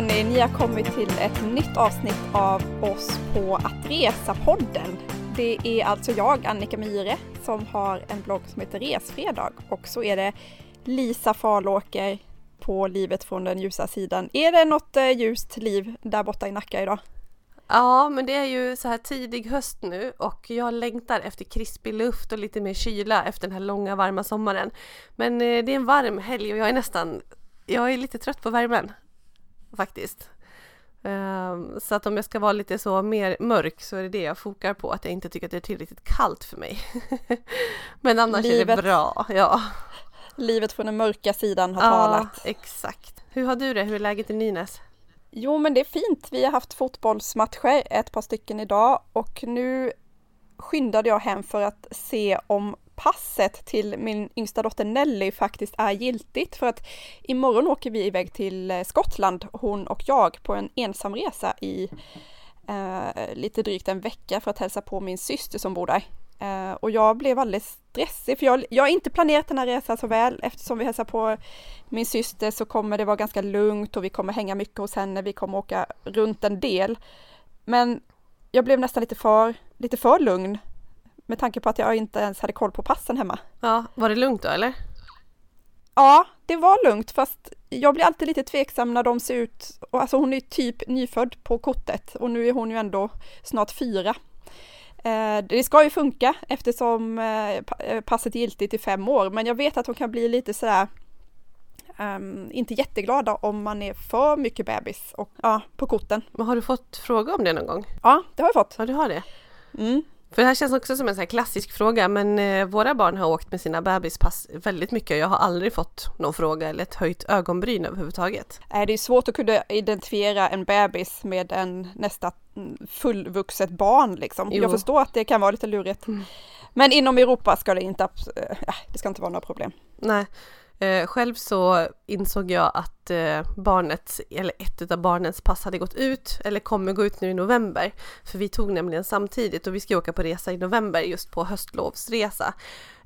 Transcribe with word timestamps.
Hörni, 0.00 0.24
ni 0.24 0.40
har 0.40 0.48
kommit 0.48 0.94
till 0.94 1.18
ett 1.20 1.44
nytt 1.54 1.76
avsnitt 1.76 2.20
av 2.32 2.62
oss 2.82 3.18
på 3.34 3.56
Att 3.56 3.86
Resa-podden. 3.88 4.96
Det 5.36 5.58
är 5.64 5.84
alltså 5.84 6.12
jag, 6.12 6.46
Annika 6.46 6.76
Myhre, 6.76 7.16
som 7.42 7.66
har 7.66 8.04
en 8.08 8.22
blogg 8.22 8.40
som 8.46 8.60
heter 8.60 8.80
Resfredag 8.80 9.52
och 9.68 9.88
så 9.88 10.02
är 10.02 10.16
det 10.16 10.32
Lisa 10.84 11.34
Farlåker 11.34 12.18
på 12.60 12.86
Livet 12.86 13.24
från 13.24 13.44
den 13.44 13.58
ljusa 13.58 13.86
sidan. 13.86 14.28
Är 14.32 14.52
det 14.52 14.64
något 14.64 14.96
eh, 14.96 15.10
ljust 15.10 15.56
liv 15.56 15.94
där 16.02 16.22
borta 16.22 16.48
i 16.48 16.52
Nacka 16.52 16.82
idag? 16.82 16.98
Ja, 17.68 18.08
men 18.08 18.26
det 18.26 18.34
är 18.34 18.46
ju 18.46 18.76
så 18.76 18.88
här 18.88 18.98
tidig 18.98 19.46
höst 19.46 19.82
nu 19.82 20.12
och 20.18 20.50
jag 20.50 20.74
längtar 20.74 21.20
efter 21.20 21.44
krispig 21.44 21.94
luft 21.94 22.32
och 22.32 22.38
lite 22.38 22.60
mer 22.60 22.74
kyla 22.74 23.24
efter 23.24 23.48
den 23.48 23.52
här 23.52 23.60
långa 23.60 23.96
varma 23.96 24.24
sommaren. 24.24 24.70
Men 25.16 25.32
eh, 25.32 25.64
det 25.64 25.72
är 25.72 25.76
en 25.76 25.86
varm 25.86 26.18
helg 26.18 26.52
och 26.52 26.58
jag 26.58 26.68
är 26.68 26.72
nästan, 26.72 27.22
jag 27.66 27.92
är 27.92 27.96
lite 27.96 28.18
trött 28.18 28.42
på 28.42 28.50
värmen 28.50 28.92
faktiskt. 29.76 30.28
Um, 31.02 31.80
så 31.80 31.94
att 31.94 32.06
om 32.06 32.16
jag 32.16 32.24
ska 32.24 32.38
vara 32.38 32.52
lite 32.52 32.78
så 32.78 33.02
mer 33.02 33.36
mörk 33.40 33.82
så 33.82 33.96
är 33.96 34.02
det 34.02 34.08
det 34.08 34.22
jag 34.22 34.38
fokar 34.38 34.74
på, 34.74 34.90
att 34.90 35.04
jag 35.04 35.12
inte 35.12 35.28
tycker 35.28 35.46
att 35.46 35.50
det 35.50 35.56
är 35.56 35.60
tillräckligt 35.60 36.04
kallt 36.04 36.44
för 36.44 36.56
mig. 36.56 36.78
Men 38.00 38.18
annars 38.18 38.42
Livet. 38.42 38.68
är 38.68 38.76
det 38.76 38.82
bra, 38.82 39.26
ja. 39.28 39.62
Livet 40.36 40.72
från 40.72 40.86
den 40.86 40.96
mörka 40.96 41.32
sidan 41.32 41.74
har 41.74 41.82
ja, 41.82 41.90
talat. 41.90 42.40
exakt. 42.44 43.24
Hur 43.30 43.46
har 43.46 43.56
du 43.56 43.74
det? 43.74 43.82
Hur 43.82 43.94
är 43.94 43.98
läget 43.98 44.30
i 44.30 44.34
Nynäs? 44.34 44.80
Jo, 45.30 45.58
men 45.58 45.74
det 45.74 45.80
är 45.80 45.84
fint. 45.84 46.28
Vi 46.30 46.44
har 46.44 46.52
haft 46.52 46.74
fotbollsmatcher, 46.74 47.82
ett 47.90 48.12
par 48.12 48.22
stycken 48.22 48.60
idag 48.60 49.02
och 49.12 49.44
nu 49.46 49.92
skyndade 50.56 51.08
jag 51.08 51.18
hem 51.18 51.42
för 51.42 51.62
att 51.62 51.86
se 51.90 52.38
om 52.46 52.76
passet 53.02 53.64
till 53.64 53.98
min 53.98 54.28
yngsta 54.36 54.62
dotter 54.62 54.84
Nelly 54.84 55.32
faktiskt 55.32 55.74
är 55.78 55.90
giltigt 55.90 56.56
för 56.56 56.66
att 56.66 56.86
imorgon 57.22 57.66
åker 57.66 57.90
vi 57.90 58.06
iväg 58.06 58.32
till 58.32 58.70
eh, 58.70 58.82
Skottland, 58.84 59.46
hon 59.52 59.86
och 59.86 60.02
jag, 60.06 60.42
på 60.42 60.54
en 60.54 60.70
ensamresa 60.74 61.54
i 61.60 61.88
eh, 62.68 63.34
lite 63.34 63.62
drygt 63.62 63.88
en 63.88 64.00
vecka 64.00 64.40
för 64.40 64.50
att 64.50 64.58
hälsa 64.58 64.80
på 64.80 65.00
min 65.00 65.18
syster 65.18 65.58
som 65.58 65.74
bor 65.74 65.86
där. 65.86 66.04
Eh, 66.38 66.72
och 66.72 66.90
jag 66.90 67.16
blev 67.16 67.38
alldeles 67.38 67.78
stressig 67.90 68.38
för 68.38 68.46
jag, 68.46 68.64
jag 68.70 68.82
har 68.82 68.88
inte 68.88 69.10
planerat 69.10 69.48
den 69.48 69.58
här 69.58 69.66
resan 69.66 69.96
så 69.96 70.06
väl 70.06 70.40
eftersom 70.42 70.78
vi 70.78 70.84
hälsar 70.84 71.04
på 71.04 71.36
min 71.88 72.06
syster 72.06 72.50
så 72.50 72.64
kommer 72.64 72.98
det 72.98 73.04
vara 73.04 73.16
ganska 73.16 73.42
lugnt 73.42 73.96
och 73.96 74.04
vi 74.04 74.10
kommer 74.10 74.32
hänga 74.32 74.54
mycket 74.54 74.78
hos 74.78 74.94
henne, 74.94 75.22
vi 75.22 75.32
kommer 75.32 75.58
åka 75.58 75.86
runt 76.04 76.44
en 76.44 76.60
del. 76.60 76.98
Men 77.64 78.00
jag 78.50 78.64
blev 78.64 78.80
nästan 78.80 79.00
lite 79.00 79.14
för, 79.14 79.54
lite 79.78 79.96
för 79.96 80.18
lugn 80.18 80.58
med 81.30 81.38
tanke 81.38 81.60
på 81.60 81.68
att 81.68 81.78
jag 81.78 81.96
inte 81.96 82.18
ens 82.18 82.40
hade 82.40 82.52
koll 82.52 82.72
på 82.72 82.82
passen 82.82 83.16
hemma. 83.16 83.38
Ja, 83.60 83.84
var 83.94 84.08
det 84.08 84.14
lugnt 84.14 84.42
då 84.42 84.48
eller? 84.48 84.74
Ja, 85.94 86.26
det 86.46 86.56
var 86.56 86.88
lugnt 86.88 87.10
fast 87.10 87.52
jag 87.68 87.94
blir 87.94 88.04
alltid 88.04 88.28
lite 88.28 88.42
tveksam 88.42 88.94
när 88.94 89.02
de 89.02 89.20
ser 89.20 89.34
ut, 89.34 89.80
alltså 89.90 90.16
hon 90.16 90.32
är 90.32 90.40
typ 90.40 90.88
nyfödd 90.88 91.36
på 91.42 91.58
kortet 91.58 92.14
och 92.14 92.30
nu 92.30 92.48
är 92.48 92.52
hon 92.52 92.70
ju 92.70 92.76
ändå 92.76 93.08
snart 93.42 93.70
fyra. 93.70 94.14
Eh, 95.04 95.44
det 95.48 95.64
ska 95.64 95.84
ju 95.84 95.90
funka 95.90 96.34
eftersom 96.48 97.18
eh, 97.18 97.50
eh, 97.50 98.00
passet 98.00 98.34
är 98.34 98.40
giltigt 98.40 98.74
i 98.74 98.78
fem 98.78 99.08
år, 99.08 99.30
men 99.30 99.46
jag 99.46 99.54
vet 99.54 99.76
att 99.76 99.86
hon 99.86 99.94
kan 99.94 100.10
bli 100.10 100.28
lite 100.28 100.54
sådär 100.54 100.86
Um, 101.98 102.48
inte 102.52 102.74
jätteglada 102.74 103.34
om 103.34 103.62
man 103.62 103.82
är 103.82 103.94
för 103.94 104.36
mycket 104.36 104.66
bebis 104.66 105.12
och, 105.16 105.30
ja, 105.42 105.60
på 105.76 105.86
korten. 105.86 106.22
Men 106.32 106.46
har 106.46 106.56
du 106.56 106.62
fått 106.62 106.96
fråga 106.96 107.34
om 107.34 107.44
det 107.44 107.52
någon 107.52 107.66
gång? 107.66 107.84
Ja, 108.02 108.22
det 108.34 108.42
har 108.42 108.48
jag 108.48 108.54
fått. 108.54 108.74
Ja, 108.78 108.86
du 108.86 108.92
har 108.92 109.08
det? 109.08 109.22
Mm. 109.78 110.02
För 110.32 110.42
det 110.42 110.48
här 110.48 110.54
känns 110.54 110.72
också 110.72 110.96
som 110.96 111.08
en 111.08 111.14
sån 111.14 111.26
klassisk 111.26 111.72
fråga 111.72 112.08
men 112.08 112.38
eh, 112.38 112.66
våra 112.66 112.94
barn 112.94 113.16
har 113.16 113.26
åkt 113.26 113.50
med 113.50 113.60
sina 113.60 113.82
bebispass 113.82 114.46
väldigt 114.52 114.90
mycket 114.90 115.18
jag 115.18 115.28
har 115.28 115.36
aldrig 115.36 115.72
fått 115.72 116.18
någon 116.18 116.32
fråga 116.32 116.68
eller 116.68 116.82
ett 116.82 116.94
höjt 116.94 117.24
ögonbryn 117.28 117.84
överhuvudtaget. 117.84 118.60
Det 118.86 118.92
är 118.92 118.98
svårt 118.98 119.28
att 119.28 119.34
kunna 119.34 119.62
identifiera 119.68 120.48
en 120.48 120.64
bebis 120.64 121.24
med 121.24 121.52
en 121.52 121.88
nästan 121.94 122.32
fullvuxet 122.90 123.70
barn 123.70 124.14
liksom. 124.14 124.48
Jo. 124.52 124.62
Jag 124.62 124.70
förstår 124.70 125.00
att 125.00 125.14
det 125.14 125.24
kan 125.24 125.40
vara 125.40 125.50
lite 125.50 125.66
lurigt. 125.66 126.06
Mm. 126.06 126.22
Men 126.74 126.92
inom 126.92 127.18
Europa 127.18 127.56
ska 127.56 127.74
det 127.74 127.80
inte, 127.80 128.04
äh, 128.36 128.74
det 128.92 128.98
ska 128.98 129.08
inte 129.08 129.20
vara 129.20 129.32
några 129.32 129.46
problem. 129.46 129.72
Nej, 129.96 130.26
Eh, 130.80 131.06
själv 131.06 131.34
så 131.34 131.88
insåg 132.06 132.50
jag 132.50 132.70
att 132.74 133.10
eh, 133.10 133.42
barnet, 133.56 134.20
eller 134.30 134.52
ett 134.58 134.92
av 134.92 134.98
barnens 134.98 135.40
pass 135.40 135.64
hade 135.64 135.78
gått 135.78 135.94
ut, 135.94 136.38
eller 136.44 136.60
kommer 136.60 136.92
gå 136.92 137.04
ut 137.04 137.20
nu 137.20 137.30
i 137.30 137.34
november. 137.34 137.92
För 138.24 138.38
vi 138.38 138.48
tog 138.48 138.72
nämligen 138.72 139.04
samtidigt 139.04 139.66
och 139.66 139.74
vi 139.74 139.80
ska 139.80 139.98
åka 139.98 140.12
på 140.12 140.22
resa 140.22 140.52
i 140.52 140.56
november 140.56 141.00
just 141.00 141.30
på 141.30 141.44
höstlovsresa. 141.44 142.54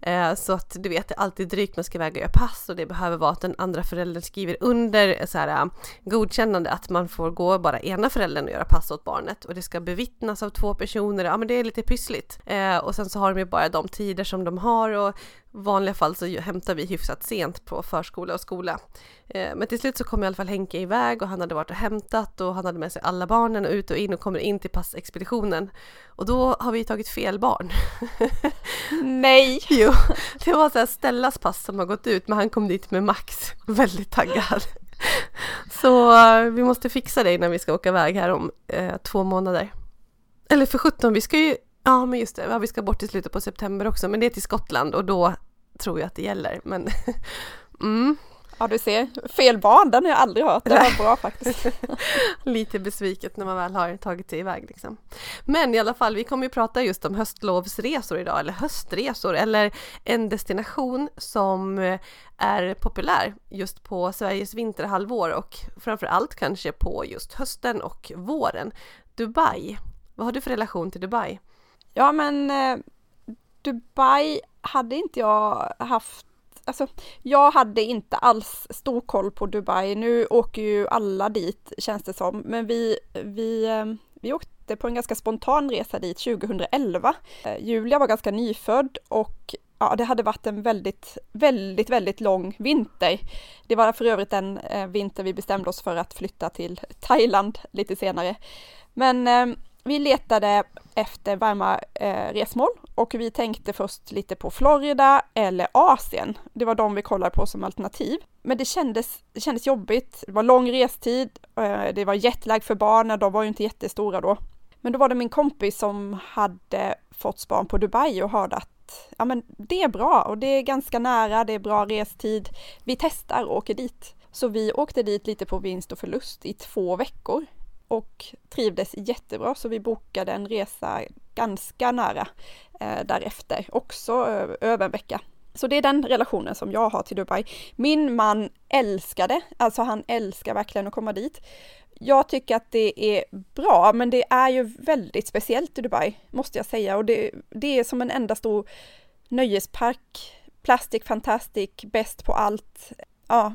Eh, 0.01 0.35
så 0.35 0.53
att 0.53 0.77
du 0.81 0.89
vet, 0.89 1.09
det 1.09 1.15
är 1.15 1.19
alltid 1.19 1.49
drygt 1.49 1.77
man 1.77 1.85
ska 1.85 1.99
väga 1.99 2.21
göra 2.21 2.31
pass 2.35 2.69
och 2.69 2.77
det 2.77 2.87
behöver 2.87 3.17
vara 3.17 3.31
att 3.31 3.41
den 3.41 3.55
andra 3.59 3.83
föräldern 3.83 4.23
skriver 4.23 4.56
under 4.61 5.27
så 5.27 5.39
här, 5.39 5.49
eh, 5.49 5.67
godkännande 6.05 6.71
att 6.71 6.91
man 6.91 7.09
får 7.09 7.31
gå 7.31 7.59
bara 7.59 7.81
ena 7.81 8.11
föräldern 8.11 8.45
och 8.45 8.51
göra 8.51 8.65
pass 8.65 8.91
åt 8.91 9.05
barnet 9.05 9.45
och 9.45 9.55
det 9.55 9.62
ska 9.62 9.81
bevittnas 9.81 10.43
av 10.43 10.51
två 10.51 10.75
personer. 10.75 11.25
Ja, 11.25 11.37
men 11.37 11.49
det 11.49 11.55
är 11.55 11.65
lite 11.65 11.83
pyssligt. 11.83 12.39
Eh, 12.47 12.79
och 12.79 12.95
sen 12.95 13.09
så 13.09 13.19
har 13.19 13.35
de 13.35 13.39
ju 13.39 13.45
bara 13.45 13.69
de 13.69 13.89
tider 13.89 14.25
som 14.25 14.45
de 14.45 14.59
har 14.59 14.91
och 14.91 15.15
vanliga 15.54 15.94
fall 15.94 16.16
så 16.16 16.26
hämtar 16.26 16.75
vi 16.75 16.84
hyfsat 16.84 17.22
sent 17.22 17.65
på 17.65 17.82
förskola 17.82 18.34
och 18.34 18.41
skola. 18.41 18.78
Eh, 19.28 19.54
men 19.56 19.69
till 19.69 19.81
slut 19.81 19.97
så 19.97 20.04
kom 20.04 20.25
i 20.25 20.26
alla 20.26 20.37
fall 20.37 20.48
Henke 20.48 20.78
iväg 20.78 21.22
och 21.22 21.28
han 21.28 21.41
hade 21.41 21.54
varit 21.54 21.70
och 21.70 21.76
hämtat 21.76 22.41
och 22.41 22.54
han 22.54 22.65
hade 22.65 22.78
med 22.78 22.92
sig 22.92 23.03
alla 23.04 23.26
barnen 23.26 23.64
ut 23.64 23.91
och 23.91 23.97
in 23.97 24.14
och 24.14 24.20
kommer 24.20 24.38
in 24.38 24.59
till 24.59 24.70
passexpeditionen. 24.70 25.70
Och 26.06 26.26
då 26.26 26.56
har 26.60 26.72
vi 26.72 26.84
tagit 26.84 27.09
fel 27.09 27.38
barn. 27.38 27.70
Nej! 29.03 29.60
jo, 29.69 29.93
det 30.44 30.53
var 30.53 30.70
så 30.70 30.78
här 30.78 30.87
Stellas 30.87 31.38
pass 31.38 31.64
som 31.64 31.78
har 31.78 31.87
gått 31.87 32.06
ut 32.06 32.28
men 32.28 32.38
han 32.38 32.50
kom 32.50 32.69
dit 32.69 32.91
med 32.91 33.03
Max, 33.03 33.53
väldigt 33.66 34.10
taggad. 34.10 34.62
Så 35.82 36.10
uh, 36.10 36.50
vi 36.50 36.64
måste 36.64 36.88
fixa 36.88 37.22
det 37.22 37.34
innan 37.34 37.50
vi 37.50 37.59
ska 37.59 37.75
åka 37.75 37.88
iväg 37.88 38.16
här 38.16 38.31
om 38.31 38.50
uh, 38.75 38.97
två 38.97 39.25
månader. 39.25 39.72
Eller 40.48 40.66
för 40.66 40.78
sjutton, 40.78 41.12
vi 41.12 41.20
ska 41.20 41.38
ju, 41.38 41.56
ja 41.84 42.06
men 42.06 42.20
just 42.20 42.37
det, 42.37 42.47
ja, 42.50 42.59
vi 42.59 42.66
ska 42.66 42.82
bort 42.82 43.03
i 43.03 43.09
slutet 43.09 43.32
på 43.32 43.41
september 43.41 43.87
också 43.87 44.09
men 44.09 44.20
det 44.20 44.26
är 44.26 44.31
till 44.31 44.43
Skottland 44.43 44.94
och 44.94 45.04
då 45.04 45.34
tror 45.79 46.01
jag 46.01 46.07
att 46.07 46.15
det 46.15 46.23
gäller. 46.23 46.61
Men 46.65 46.89
mm, 47.81 48.17
Ja 48.59 48.69
du 48.69 48.79
ser, 48.79 49.29
fel 49.29 49.59
barn, 49.59 49.91
den 49.91 50.05
har 50.05 50.11
jag 50.11 50.19
aldrig 50.19 50.47
hört. 50.47 50.65
Det 50.65 50.71
var 50.71 50.97
bra 50.99 51.17
faktiskt. 51.17 51.67
Lite 52.45 52.79
besviket 52.79 53.37
när 53.37 53.45
man 53.45 53.57
väl 53.57 53.75
har 53.75 53.97
tagit 53.97 54.31
sig 54.31 54.39
iväg 54.39 54.65
liksom. 54.69 54.97
Men 55.45 55.75
i 55.75 55.79
alla 55.79 55.95
fall, 55.95 56.17
vi 56.17 56.25
kommer 56.25 56.45
ju 56.45 56.51
prata 56.51 56.83
just 56.83 57.05
om 57.05 57.15
höstlovsresor 57.15 58.19
idag, 58.19 58.41
eller 58.41 58.53
höstresor, 58.53 59.35
eller 59.35 59.75
en 60.05 60.29
destination 60.29 61.09
som 61.17 61.79
är 62.37 62.75
populär 62.75 63.35
just 63.51 63.83
på 63.83 64.12
Sveriges 64.12 64.55
vinterhalvår 64.55 65.31
och 65.31 65.56
framför 65.77 66.06
allt 66.06 66.35
kanske 66.35 66.73
på 66.73 67.05
just 67.06 67.33
hösten 67.33 67.83
och 67.83 68.12
våren. 68.17 68.73
Dubai. 69.15 69.79
Vad 70.15 70.27
har 70.27 70.33
du 70.33 70.41
för 70.41 70.51
relation 70.51 70.91
till 70.91 71.01
Dubai? 71.01 71.41
Ja 71.95 72.12
men 72.12 72.51
eh, 72.51 72.77
Dubai 73.64 74.41
hade 74.60 74.97
inte 74.97 75.20
jag 75.20 75.72
haft 75.78 76.26
alltså, 76.64 76.86
jag 77.22 77.50
hade 77.50 77.82
inte 77.82 78.16
alls 78.16 78.66
stor 78.70 79.00
koll 79.00 79.30
på 79.30 79.47
Dubai. 79.47 79.94
Nu 79.94 80.26
åker 80.26 80.62
ju 80.62 80.88
alla 80.88 81.28
dit 81.28 81.72
känns 81.78 82.02
det 82.02 82.12
som, 82.12 82.38
men 82.38 82.66
vi, 82.66 82.98
vi, 83.25 83.66
eh, 83.66 83.84
vi 84.14 84.32
åkte 84.32 84.76
på 84.76 84.86
en 84.88 84.94
ganska 84.94 85.14
spontan 85.14 85.70
resa 85.70 85.98
dit 85.98 86.19
2011. 86.19 87.14
Eh, 87.44 87.64
Julia 87.64 87.98
var 87.98 88.06
ganska 88.06 88.30
nyfödd 88.30 88.98
och 89.08 89.54
ja, 89.78 89.96
det 89.96 90.04
hade 90.04 90.22
varit 90.22 90.46
en 90.46 90.62
väldigt, 90.62 91.19
väldigt, 91.32 91.91
väldigt 91.91 92.20
lång 92.20 92.56
vinter. 92.58 93.20
Det 93.66 93.76
var 93.76 93.92
för 93.92 94.04
övrigt 94.04 94.31
den 94.31 94.58
eh, 94.58 94.86
vinter 94.86 95.25
vi 95.25 95.34
bestämde 95.34 95.70
oss 95.70 95.82
för 95.82 95.96
att 95.96 96.14
flytta 96.14 96.50
till 96.50 96.81
Thailand 97.00 97.58
lite 97.70 97.96
senare. 97.96 98.34
Men 98.94 99.28
eh, 99.28 99.56
vi 99.84 99.99
letade 99.99 100.64
efter 100.94 101.37
varma 101.37 101.81
eh, 101.94 102.32
resmål 102.32 102.70
och 102.94 103.14
vi 103.14 103.31
tänkte 103.31 103.73
först 103.73 104.12
lite 104.12 104.37
på 104.37 104.50
Florida 104.50 105.23
eller 105.35 105.67
Asien. 105.73 106.38
Det 106.52 106.64
var 106.64 106.75
de 106.75 106.94
vi 106.94 107.02
kollade 107.02 107.31
på 107.31 107.46
som 107.46 107.64
alternativ. 107.64 108.19
Men 108.43 108.58
det 108.58 108.64
kändes, 108.64 109.19
det 109.32 109.41
kändes 109.41 109.67
jobbigt. 109.67 110.25
Det 110.26 110.32
var 110.32 110.43
lång 110.43 110.70
restid. 110.73 111.31
Eh, 111.56 111.94
det 111.94 112.05
var 112.05 112.14
jetlag 112.14 112.64
för 112.64 112.75
barnen. 112.75 113.19
De 113.19 113.32
var 113.32 113.43
ju 113.43 113.49
inte 113.49 113.62
jättestora 113.62 114.20
då. 114.20 114.37
Men 114.81 114.93
då 114.93 114.99
var 114.99 115.08
det 115.08 115.14
min 115.14 115.29
kompis 115.29 115.79
som 115.79 116.19
hade 116.23 116.94
fått 117.11 117.38
span 117.38 117.67
på 117.67 117.79
Dubai 117.79 118.23
och 118.23 118.31
hörde 118.31 118.56
att 118.56 119.08
ja, 119.19 119.25
men 119.25 119.43
det 119.46 119.82
är 119.82 119.88
bra 119.88 120.23
och 120.23 120.38
det 120.38 120.46
är 120.46 120.62
ganska 120.62 120.99
nära. 120.99 121.44
Det 121.44 121.52
är 121.52 121.58
bra 121.58 121.87
restid. 121.87 122.49
Vi 122.85 122.96
testar 122.96 123.44
och 123.44 123.56
åker 123.56 123.75
dit. 123.75 124.14
Så 124.32 124.49
vi 124.49 124.73
åkte 124.73 125.02
dit 125.02 125.26
lite 125.26 125.46
på 125.46 125.58
vinst 125.58 125.93
och 125.93 125.99
förlust 125.99 126.46
i 126.46 126.52
två 126.52 126.96
veckor 126.96 127.46
och 127.88 128.25
trivdes 128.49 128.94
jättebra 128.96 129.55
så 129.55 129.69
vi 129.69 129.81
bokade 129.81 130.32
en 130.32 130.49
resa 130.49 131.00
ganska 131.35 131.93
nära 131.93 132.29
Eh, 132.81 133.05
därefter, 133.05 133.67
också 133.73 134.12
eh, 134.12 134.69
över 134.71 134.85
en 134.85 134.91
vecka. 134.91 135.21
Så 135.55 135.67
det 135.67 135.76
är 135.76 135.82
den 135.82 136.03
relationen 136.03 136.55
som 136.55 136.73
jag 136.73 136.88
har 136.88 137.03
till 137.03 137.17
Dubai. 137.17 137.44
Min 137.76 138.17
man 138.17 138.49
älskade, 138.69 139.41
alltså 139.56 139.82
han 139.82 140.05
älskar 140.06 140.55
verkligen 140.55 140.87
att 140.87 140.93
komma 140.93 141.12
dit. 141.12 141.41
Jag 141.94 142.29
tycker 142.29 142.56
att 142.56 142.71
det 142.71 143.05
är 143.17 143.25
bra, 143.55 143.93
men 143.94 144.11
det 144.11 144.25
är 144.31 144.49
ju 144.49 144.62
väldigt 144.79 145.29
speciellt 145.29 145.79
i 145.79 145.82
Dubai, 145.82 146.19
måste 146.31 146.59
jag 146.59 146.67
säga. 146.67 146.97
Och 146.97 147.05
det, 147.05 147.31
det 147.50 147.79
är 147.79 147.85
som 147.85 148.03
en 148.03 148.11
enda 148.11 148.35
stor 148.35 148.69
nöjespark. 149.29 150.32
Plastic 150.62 151.05
Fantastic, 151.05 151.70
bäst 151.82 152.25
på 152.25 152.32
allt. 152.32 152.93
Ja, 153.29 153.55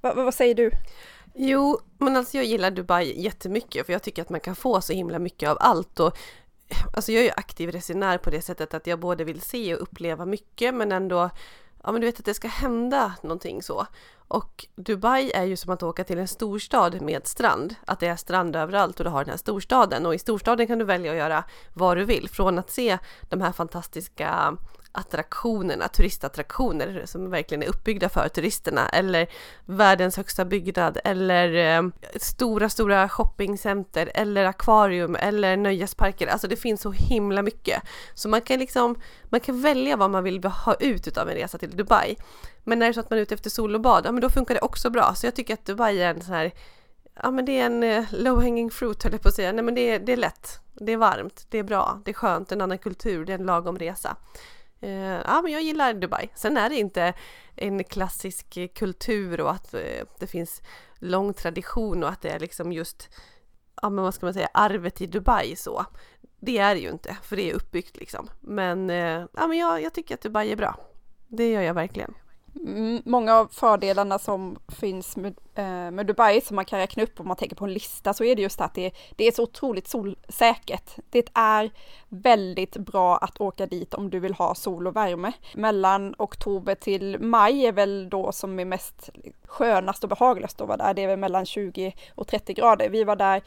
vad, 0.00 0.16
vad 0.16 0.34
säger 0.34 0.54
du? 0.54 0.70
Jo, 1.34 1.78
men 1.98 2.16
alltså 2.16 2.36
jag 2.36 2.46
gillar 2.46 2.70
Dubai 2.70 3.22
jättemycket 3.22 3.86
för 3.86 3.92
jag 3.92 4.02
tycker 4.02 4.22
att 4.22 4.30
man 4.30 4.40
kan 4.40 4.56
få 4.56 4.80
så 4.80 4.92
himla 4.92 5.18
mycket 5.18 5.48
av 5.48 5.56
allt 5.60 6.00
och 6.00 6.16
Alltså 6.92 7.12
jag 7.12 7.20
är 7.20 7.24
ju 7.24 7.32
aktiv 7.36 7.70
resenär 7.70 8.18
på 8.18 8.30
det 8.30 8.42
sättet 8.42 8.74
att 8.74 8.86
jag 8.86 9.00
både 9.00 9.24
vill 9.24 9.40
se 9.40 9.74
och 9.74 9.82
uppleva 9.82 10.26
mycket 10.26 10.74
men 10.74 10.92
ändå 10.92 11.30
Ja 11.82 11.92
men 11.92 12.00
du 12.00 12.06
vet 12.06 12.18
att 12.18 12.24
det 12.24 12.34
ska 12.34 12.48
hända 12.48 13.14
någonting 13.22 13.62
så. 13.62 13.86
Och 14.28 14.66
Dubai 14.76 15.30
är 15.34 15.44
ju 15.44 15.56
som 15.56 15.72
att 15.72 15.82
åka 15.82 16.04
till 16.04 16.18
en 16.18 16.28
storstad 16.28 17.02
med 17.02 17.26
strand. 17.26 17.74
Att 17.86 18.00
det 18.00 18.06
är 18.06 18.16
strand 18.16 18.56
överallt 18.56 18.98
och 18.98 19.04
du 19.04 19.10
har 19.10 19.24
den 19.24 19.30
här 19.30 19.38
storstaden. 19.38 20.06
Och 20.06 20.14
i 20.14 20.18
storstaden 20.18 20.66
kan 20.66 20.78
du 20.78 20.84
välja 20.84 21.10
att 21.10 21.18
göra 21.18 21.44
vad 21.72 21.96
du 21.96 22.04
vill. 22.04 22.28
Från 22.28 22.58
att 22.58 22.70
se 22.70 22.98
de 23.28 23.40
här 23.40 23.52
fantastiska 23.52 24.56
attraktionerna, 24.96 25.88
turistattraktioner 25.88 27.02
som 27.04 27.30
verkligen 27.30 27.62
är 27.62 27.68
uppbyggda 27.68 28.08
för 28.08 28.28
turisterna 28.28 28.88
eller 28.88 29.26
världens 29.64 30.16
högsta 30.16 30.44
byggnad 30.44 30.98
eller 31.04 31.78
eh, 31.78 31.90
stora, 32.16 32.68
stora 32.68 33.08
shoppingcenter 33.08 34.10
eller 34.14 34.44
akvarium 34.44 35.16
eller 35.16 35.56
nöjesparker. 35.56 36.26
Alltså 36.26 36.48
det 36.48 36.56
finns 36.56 36.80
så 36.80 36.90
himla 36.92 37.42
mycket. 37.42 37.82
Så 38.14 38.28
man 38.28 38.40
kan 38.40 38.58
liksom, 38.58 39.00
man 39.24 39.40
kan 39.40 39.62
välja 39.62 39.96
vad 39.96 40.10
man 40.10 40.24
vill 40.24 40.44
ha 40.44 40.74
ut 40.74 41.18
av 41.18 41.28
en 41.28 41.34
resa 41.34 41.58
till 41.58 41.76
Dubai. 41.76 42.16
Men 42.66 42.78
när 42.78 42.86
det 42.86 42.90
är 42.90 42.92
så 42.92 43.00
att 43.00 43.10
man 43.10 43.18
är 43.18 43.22
ute 43.22 43.34
efter 43.34 43.50
sol 43.50 43.74
och 43.74 43.80
bad, 43.80 44.06
ja 44.06 44.12
men 44.12 44.20
då 44.20 44.30
funkar 44.30 44.54
det 44.54 44.60
också 44.60 44.90
bra. 44.90 45.14
Så 45.14 45.26
jag 45.26 45.34
tycker 45.34 45.54
att 45.54 45.64
Dubai 45.64 46.02
är 46.02 46.14
en 46.14 46.22
sån 46.22 46.34
här 46.34 46.52
Ja 47.22 47.30
men 47.30 47.44
det 47.44 47.58
är 47.60 47.66
en 47.66 47.82
eh, 47.82 48.04
low 48.12 48.40
hanging 48.40 48.70
fruit 48.70 49.02
höll 49.02 49.12
jag 49.12 49.22
på 49.22 49.28
att 49.28 49.34
säga. 49.34 49.52
Nej 49.52 49.64
men 49.64 49.74
det 49.74 49.80
är, 49.80 49.98
det 49.98 50.12
är 50.12 50.16
lätt, 50.16 50.60
det 50.74 50.92
är 50.92 50.96
varmt, 50.96 51.46
det 51.50 51.58
är 51.58 51.62
bra, 51.62 52.00
det 52.04 52.10
är 52.10 52.14
skönt, 52.14 52.52
en 52.52 52.60
annan 52.60 52.78
kultur, 52.78 53.24
det 53.24 53.32
är 53.32 53.38
en 53.38 53.46
lagom 53.46 53.78
resa. 53.78 54.16
Eh, 54.80 54.90
ja, 55.00 55.40
men 55.42 55.52
jag 55.52 55.62
gillar 55.62 55.94
Dubai. 55.94 56.28
Sen 56.34 56.56
är 56.56 56.68
det 56.68 56.76
inte 56.76 57.14
en 57.54 57.84
klassisk 57.84 58.56
eh, 58.56 58.68
kultur 58.68 59.40
och 59.40 59.50
att 59.50 59.74
det 60.18 60.26
finns 60.26 60.62
lång 60.98 61.34
tradition 61.34 62.02
och 62.02 62.08
att 62.08 62.22
det 62.22 62.30
är 62.30 62.38
liksom 62.38 62.72
just, 62.72 63.08
ja 63.82 63.90
men 63.90 64.04
vad 64.04 64.14
ska 64.14 64.26
man 64.26 64.34
säga, 64.34 64.48
arvet 64.54 65.00
i 65.00 65.06
Dubai 65.06 65.56
så. 65.56 65.86
Det 66.40 66.58
är 66.58 66.74
det 66.74 66.80
ju 66.80 66.90
inte, 66.90 67.16
för 67.22 67.36
det 67.36 67.50
är 67.50 67.54
uppbyggt 67.54 67.96
liksom. 67.96 68.30
Men, 68.40 68.88
ja, 68.88 69.46
men 69.46 69.58
jag, 69.58 69.82
jag 69.82 69.94
tycker 69.94 70.14
att 70.14 70.20
Dubai 70.20 70.52
är 70.52 70.56
bra. 70.56 70.76
Det 71.28 71.50
gör 71.50 71.62
jag 71.62 71.74
verkligen. 71.74 72.14
Många 73.04 73.34
av 73.34 73.46
fördelarna 73.46 74.18
som 74.18 74.58
finns 74.68 75.16
med, 75.16 75.34
eh, 75.54 75.90
med, 75.90 76.06
Dubai 76.06 76.40
som 76.40 76.56
man 76.56 76.64
kan 76.64 76.78
räkna 76.78 77.02
upp 77.02 77.20
om 77.20 77.28
man 77.28 77.36
tänker 77.36 77.56
på 77.56 77.64
en 77.64 77.72
lista 77.72 78.14
så 78.14 78.24
är 78.24 78.36
det 78.36 78.42
just 78.42 78.60
att 78.60 78.74
det, 78.74 78.92
det 79.16 79.24
är 79.24 79.32
så 79.32 79.42
otroligt 79.42 79.88
solsäkert. 79.88 80.96
Det 81.10 81.28
är 81.34 81.70
väldigt 82.08 82.76
bra 82.76 83.16
att 83.16 83.40
åka 83.40 83.66
dit 83.66 83.94
om 83.94 84.10
du 84.10 84.20
vill 84.20 84.34
ha 84.34 84.54
sol 84.54 84.86
och 84.86 84.96
värme. 84.96 85.32
Mellan 85.54 86.14
oktober 86.18 86.74
till 86.74 87.20
maj 87.20 87.66
är 87.66 87.72
väl 87.72 88.08
då 88.10 88.32
som 88.32 88.60
är 88.60 88.64
mest 88.64 89.10
skönast 89.44 90.02
och 90.02 90.08
behagligast 90.08 90.60
att 90.60 90.68
vara 90.68 90.76
där. 90.76 90.94
Det 90.94 91.02
är 91.02 91.08
väl 91.08 91.18
mellan 91.18 91.46
20 91.46 91.94
och 92.14 92.26
30 92.26 92.54
grader. 92.54 92.88
Vi 92.88 93.04
var 93.04 93.16
där 93.16 93.42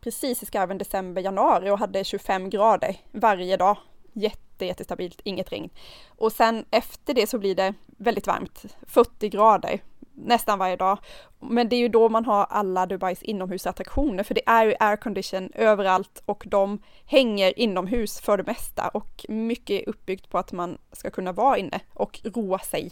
precis 0.00 0.42
i 0.42 0.46
skarven 0.46 0.78
december, 0.78 1.22
januari 1.22 1.70
och 1.70 1.78
hade 1.78 2.04
25 2.04 2.50
grader 2.50 2.96
varje 3.12 3.56
dag. 3.56 3.76
Jätte 4.12 4.66
jättestabilt, 4.66 5.20
inget 5.24 5.52
regn. 5.52 5.70
Och 6.08 6.32
sen 6.32 6.64
efter 6.70 7.14
det 7.14 7.26
så 7.26 7.38
blir 7.38 7.54
det 7.54 7.74
väldigt 7.86 8.26
varmt, 8.26 8.64
40 8.86 9.28
grader 9.28 9.80
nästan 10.14 10.58
varje 10.58 10.76
dag. 10.76 10.98
Men 11.40 11.68
det 11.68 11.76
är 11.76 11.80
ju 11.80 11.88
då 11.88 12.08
man 12.08 12.24
har 12.24 12.44
alla 12.44 12.86
Dubais 12.86 13.22
inomhusattraktioner, 13.22 14.24
för 14.24 14.34
det 14.34 14.42
är 14.46 14.66
ju 14.66 14.74
aircondition 14.80 15.50
överallt 15.54 16.22
och 16.24 16.44
de 16.46 16.82
hänger 17.06 17.58
inomhus 17.58 18.20
för 18.20 18.36
det 18.36 18.46
mesta 18.46 18.88
och 18.88 19.26
mycket 19.28 19.82
är 19.82 19.88
uppbyggt 19.88 20.28
på 20.28 20.38
att 20.38 20.52
man 20.52 20.78
ska 20.92 21.10
kunna 21.10 21.32
vara 21.32 21.58
inne 21.58 21.80
och 21.94 22.20
roa 22.24 22.58
sig. 22.58 22.90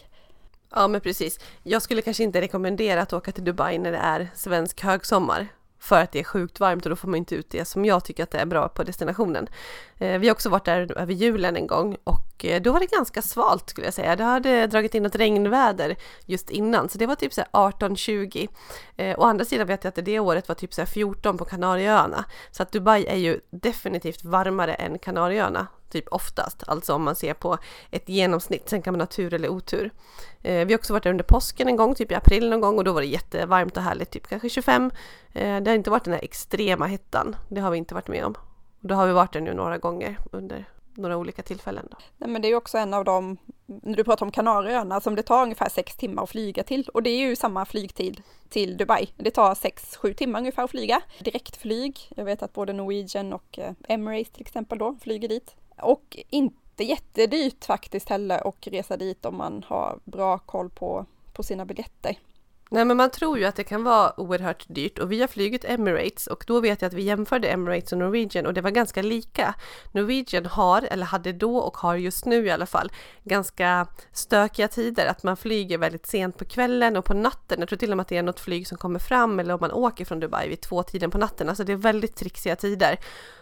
Ja 0.70 0.88
men 0.88 1.00
precis. 1.00 1.38
Jag 1.62 1.82
skulle 1.82 2.02
kanske 2.02 2.22
inte 2.22 2.40
rekommendera 2.40 3.02
att 3.02 3.12
åka 3.12 3.32
till 3.32 3.44
Dubai 3.44 3.78
när 3.78 3.92
det 3.92 3.98
är 3.98 4.28
svensk 4.34 4.80
högsommar 4.80 5.48
för 5.80 6.02
att 6.02 6.12
det 6.12 6.18
är 6.18 6.24
sjukt 6.24 6.60
varmt 6.60 6.86
och 6.86 6.90
då 6.90 6.96
får 6.96 7.08
man 7.08 7.18
inte 7.18 7.34
ut 7.34 7.50
det 7.50 7.64
som 7.64 7.84
jag 7.84 8.04
tycker 8.04 8.22
att 8.22 8.30
det 8.30 8.38
är 8.38 8.46
bra 8.46 8.68
på 8.68 8.82
destinationen. 8.82 9.48
Eh, 9.98 10.18
vi 10.18 10.28
har 10.28 10.34
också 10.34 10.48
varit 10.48 10.64
där 10.64 10.98
över 10.98 11.12
julen 11.12 11.56
en 11.56 11.66
gång 11.66 11.96
och 12.04 12.44
eh, 12.44 12.62
då 12.62 12.72
var 12.72 12.80
det 12.80 12.86
ganska 12.86 13.22
svalt 13.22 13.70
skulle 13.70 13.86
jag 13.86 13.94
säga. 13.94 14.16
Det 14.16 14.24
hade 14.24 14.66
dragit 14.66 14.94
in 14.94 15.02
något 15.02 15.16
regnväder 15.16 15.96
just 16.26 16.50
innan 16.50 16.88
så 16.88 16.98
det 16.98 17.06
var 17.06 17.14
typ 17.14 17.32
18-20. 17.32 18.48
Eh, 18.96 19.18
å 19.18 19.22
andra 19.22 19.44
sidan 19.44 19.66
vet 19.66 19.84
jag 19.84 19.88
att 19.88 20.04
det 20.04 20.20
året 20.20 20.48
var 20.48 20.54
typ 20.54 20.88
14 20.88 21.38
på 21.38 21.44
Kanarieöarna. 21.44 22.24
Så 22.50 22.62
att 22.62 22.72
Dubai 22.72 23.06
är 23.06 23.16
ju 23.16 23.40
definitivt 23.50 24.24
varmare 24.24 24.74
än 24.74 24.98
Kanarieöarna 24.98 25.66
typ 25.90 26.08
oftast, 26.10 26.62
alltså 26.66 26.94
om 26.94 27.02
man 27.02 27.16
ser 27.16 27.34
på 27.34 27.58
ett 27.90 28.08
genomsnitt. 28.08 28.68
Sen 28.68 28.82
kan 28.82 28.92
man 28.92 29.00
ha 29.00 29.06
tur 29.06 29.34
eller 29.34 29.48
otur. 29.48 29.90
Eh, 30.42 30.66
vi 30.66 30.72
har 30.72 30.78
också 30.78 30.92
varit 30.92 31.02
där 31.02 31.10
under 31.10 31.24
påsken 31.24 31.68
en 31.68 31.76
gång, 31.76 31.94
typ 31.94 32.12
i 32.12 32.14
april 32.14 32.50
någon 32.50 32.60
gång 32.60 32.78
och 32.78 32.84
då 32.84 32.92
var 32.92 33.00
det 33.00 33.06
jättevarmt 33.06 33.76
och 33.76 33.82
härligt, 33.82 34.10
typ 34.10 34.26
kanske 34.26 34.48
25. 34.48 34.90
Eh, 35.32 35.60
det 35.60 35.70
har 35.70 35.74
inte 35.74 35.90
varit 35.90 36.04
den 36.04 36.14
här 36.14 36.24
extrema 36.24 36.86
hettan, 36.86 37.36
det 37.48 37.60
har 37.60 37.70
vi 37.70 37.78
inte 37.78 37.94
varit 37.94 38.08
med 38.08 38.24
om. 38.24 38.34
Och 38.82 38.88
då 38.88 38.94
har 38.94 39.06
vi 39.06 39.12
varit 39.12 39.32
där 39.32 39.40
nu 39.40 39.54
några 39.54 39.78
gånger 39.78 40.18
under 40.32 40.66
några 40.94 41.16
olika 41.16 41.42
tillfällen. 41.42 41.88
Då. 41.90 41.96
Nej, 42.16 42.30
men 42.30 42.42
det 42.42 42.48
är 42.48 42.54
också 42.54 42.78
en 42.78 42.94
av 42.94 43.04
de, 43.04 43.36
när 43.66 43.96
du 43.96 44.04
pratar 44.04 44.26
om 44.26 44.32
Kanarieöarna, 44.32 44.94
alltså 44.94 45.06
som 45.06 45.14
det 45.14 45.22
tar 45.22 45.42
ungefär 45.42 45.68
sex 45.68 45.96
timmar 45.96 46.22
att 46.22 46.30
flyga 46.30 46.62
till. 46.62 46.88
Och 46.94 47.02
det 47.02 47.10
är 47.10 47.18
ju 47.18 47.36
samma 47.36 47.64
flygtid 47.64 48.22
till 48.48 48.76
Dubai. 48.76 49.08
Det 49.16 49.30
tar 49.30 49.54
sex, 49.54 49.96
sju 49.96 50.14
timmar 50.14 50.38
ungefär 50.38 50.64
att 50.64 50.70
flyga. 50.70 51.00
Direktflyg, 51.18 52.12
jag 52.16 52.24
vet 52.24 52.42
att 52.42 52.52
både 52.52 52.72
Norwegian 52.72 53.32
och 53.32 53.58
eh, 53.58 53.72
Emirates 53.88 54.32
till 54.32 54.42
exempel 54.42 54.78
då 54.78 54.96
flyger 55.02 55.28
dit. 55.28 55.54
Och 55.82 56.16
inte 56.30 56.84
jättedyrt 56.84 57.64
faktiskt 57.64 58.08
heller 58.08 58.48
att 58.48 58.66
resa 58.66 58.96
dit 58.96 59.24
om 59.24 59.36
man 59.36 59.64
har 59.66 59.98
bra 60.04 60.38
koll 60.38 60.70
på, 60.70 61.06
på 61.32 61.42
sina 61.42 61.64
biljetter. 61.64 62.16
Nej 62.72 62.84
men 62.84 62.96
man 62.96 63.10
tror 63.10 63.38
ju 63.38 63.44
att 63.44 63.56
det 63.56 63.64
kan 63.64 63.84
vara 63.84 64.20
oerhört 64.20 64.64
dyrt 64.68 64.98
och 64.98 65.12
vi 65.12 65.20
har 65.20 65.28
flugit 65.28 65.64
Emirates 65.64 66.26
och 66.26 66.44
då 66.46 66.60
vet 66.60 66.82
jag 66.82 66.88
att 66.88 66.94
vi 66.94 67.02
jämförde 67.02 67.48
Emirates 67.48 67.92
och 67.92 67.98
Norwegian 67.98 68.46
och 68.46 68.54
det 68.54 68.60
var 68.60 68.70
ganska 68.70 69.02
lika. 69.02 69.54
Norwegian 69.92 70.46
har, 70.46 70.82
eller 70.82 71.06
hade 71.06 71.32
då 71.32 71.56
och 71.56 71.76
har 71.76 71.96
just 71.96 72.24
nu 72.24 72.46
i 72.46 72.50
alla 72.50 72.66
fall, 72.66 72.92
ganska 73.24 73.86
stökiga 74.12 74.68
tider. 74.68 75.06
Att 75.06 75.22
man 75.22 75.36
flyger 75.36 75.78
väldigt 75.78 76.06
sent 76.06 76.38
på 76.38 76.44
kvällen 76.44 76.96
och 76.96 77.04
på 77.04 77.14
natten. 77.14 77.60
Jag 77.60 77.68
tror 77.68 77.78
till 77.78 77.90
och 77.90 77.96
med 77.96 78.02
att 78.02 78.08
det 78.08 78.16
är 78.16 78.22
något 78.22 78.40
flyg 78.40 78.66
som 78.66 78.78
kommer 78.78 78.98
fram 78.98 79.40
eller 79.40 79.54
om 79.54 79.60
man 79.60 79.72
åker 79.72 80.04
från 80.04 80.20
Dubai 80.20 80.48
vid 80.48 80.60
två 80.60 80.82
tiden 80.82 81.10
på 81.10 81.18
natten. 81.18 81.48
Alltså 81.48 81.64
det 81.64 81.72
är 81.72 81.76
väldigt 81.76 82.16
trixiga 82.16 82.56
tider. 82.56 82.98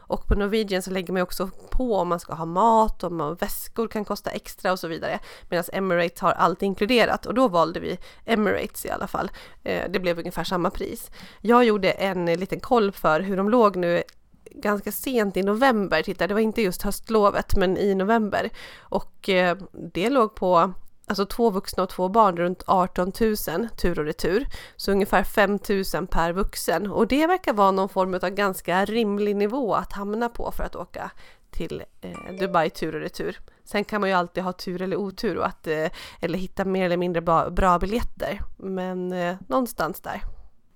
Och 0.09 0.27
på 0.27 0.35
Norwegian 0.35 0.83
så 0.83 0.91
lägger 0.91 1.13
man 1.13 1.23
också 1.23 1.51
på 1.71 1.97
om 1.97 2.09
man 2.09 2.21
ska 2.21 2.35
ha 2.35 2.45
mat, 2.45 3.05
om 3.05 3.17
man, 3.17 3.35
väskor 3.35 3.89
kan 3.89 4.05
kosta 4.05 4.31
extra 4.31 4.73
och 4.73 4.79
så 4.79 4.89
vidare. 4.89 5.19
Medan 5.49 5.65
Emirates 5.73 6.21
har 6.21 6.33
allt 6.33 6.63
inkluderat 6.63 7.27
och 7.27 7.35
då 7.35 7.49
valde 7.49 7.81
vi 7.81 7.99
Emirates 8.25 8.87
i 8.87 8.91
alla 8.91 9.07
fall. 9.07 9.31
Eh, 9.63 9.91
det 9.91 10.01
blev 10.01 10.19
ungefär 10.19 10.45
samma 10.45 10.71
pris. 10.71 11.11
Jag 11.41 11.65
gjorde 11.65 11.91
en 11.91 12.27
liten 12.27 12.61
koll 12.61 12.93
för 12.93 13.21
hur 13.21 13.37
de 13.37 13.51
låg 13.51 13.77
nu 13.77 14.03
ganska 14.51 14.93
sent 14.93 15.37
i 15.37 15.43
november, 15.43 16.03
titta 16.03 16.27
det 16.27 16.35
var 16.35 16.41
inte 16.41 16.63
just 16.63 16.83
höstlovet 16.83 17.57
men 17.57 17.77
i 17.77 17.95
november 17.95 18.51
och 18.79 19.29
eh, 19.29 19.57
det 19.93 20.11
låg 20.11 20.35
på 20.35 20.73
alltså 21.09 21.27
två 21.27 21.51
vuxna 21.51 21.83
och 21.83 21.89
två 21.89 22.09
barn 22.09 22.37
runt 22.37 22.63
18 22.67 23.13
000 23.21 23.37
tur 23.69 23.99
och 23.99 24.05
retur. 24.05 24.47
Så 24.77 24.93
ungefär 24.93 25.23
5 25.25 25.51
000 25.95 26.07
per 26.07 26.33
vuxen 26.33 26.91
och 26.91 27.07
det 27.07 27.27
verkar 27.27 27.53
vara 27.53 27.71
någon 27.71 27.89
form 27.89 28.15
av 28.15 28.31
ganska 28.31 28.85
rimlig 28.85 29.37
nivå 29.37 29.75
att 29.75 29.93
hamna 29.93 30.29
på 30.29 30.53
för 30.53 30.65
att 30.65 30.77
åka 30.77 31.11
till 31.51 31.83
eh, 32.01 32.35
Dubai 32.41 32.71
tur 32.71 32.95
och 32.95 33.01
retur. 33.01 33.39
Sen 33.65 33.85
kan 33.85 34.01
man 34.01 34.11
ju 34.11 34.17
alltid 34.17 34.45
ha 34.45 34.53
tur 34.53 34.83
eller 34.83 34.97
otur 34.97 35.37
och 35.37 35.47
att, 35.47 35.67
eh, 35.67 35.91
eller 36.21 36.39
hitta 36.39 36.65
mer 36.65 36.87
eller 36.87 36.97
mindre 36.97 37.23
bra, 37.23 37.51
bra 37.51 37.79
biljetter. 37.79 38.41
Men 38.57 39.13
eh, 39.13 39.37
någonstans 39.47 40.01
där. 40.01 40.23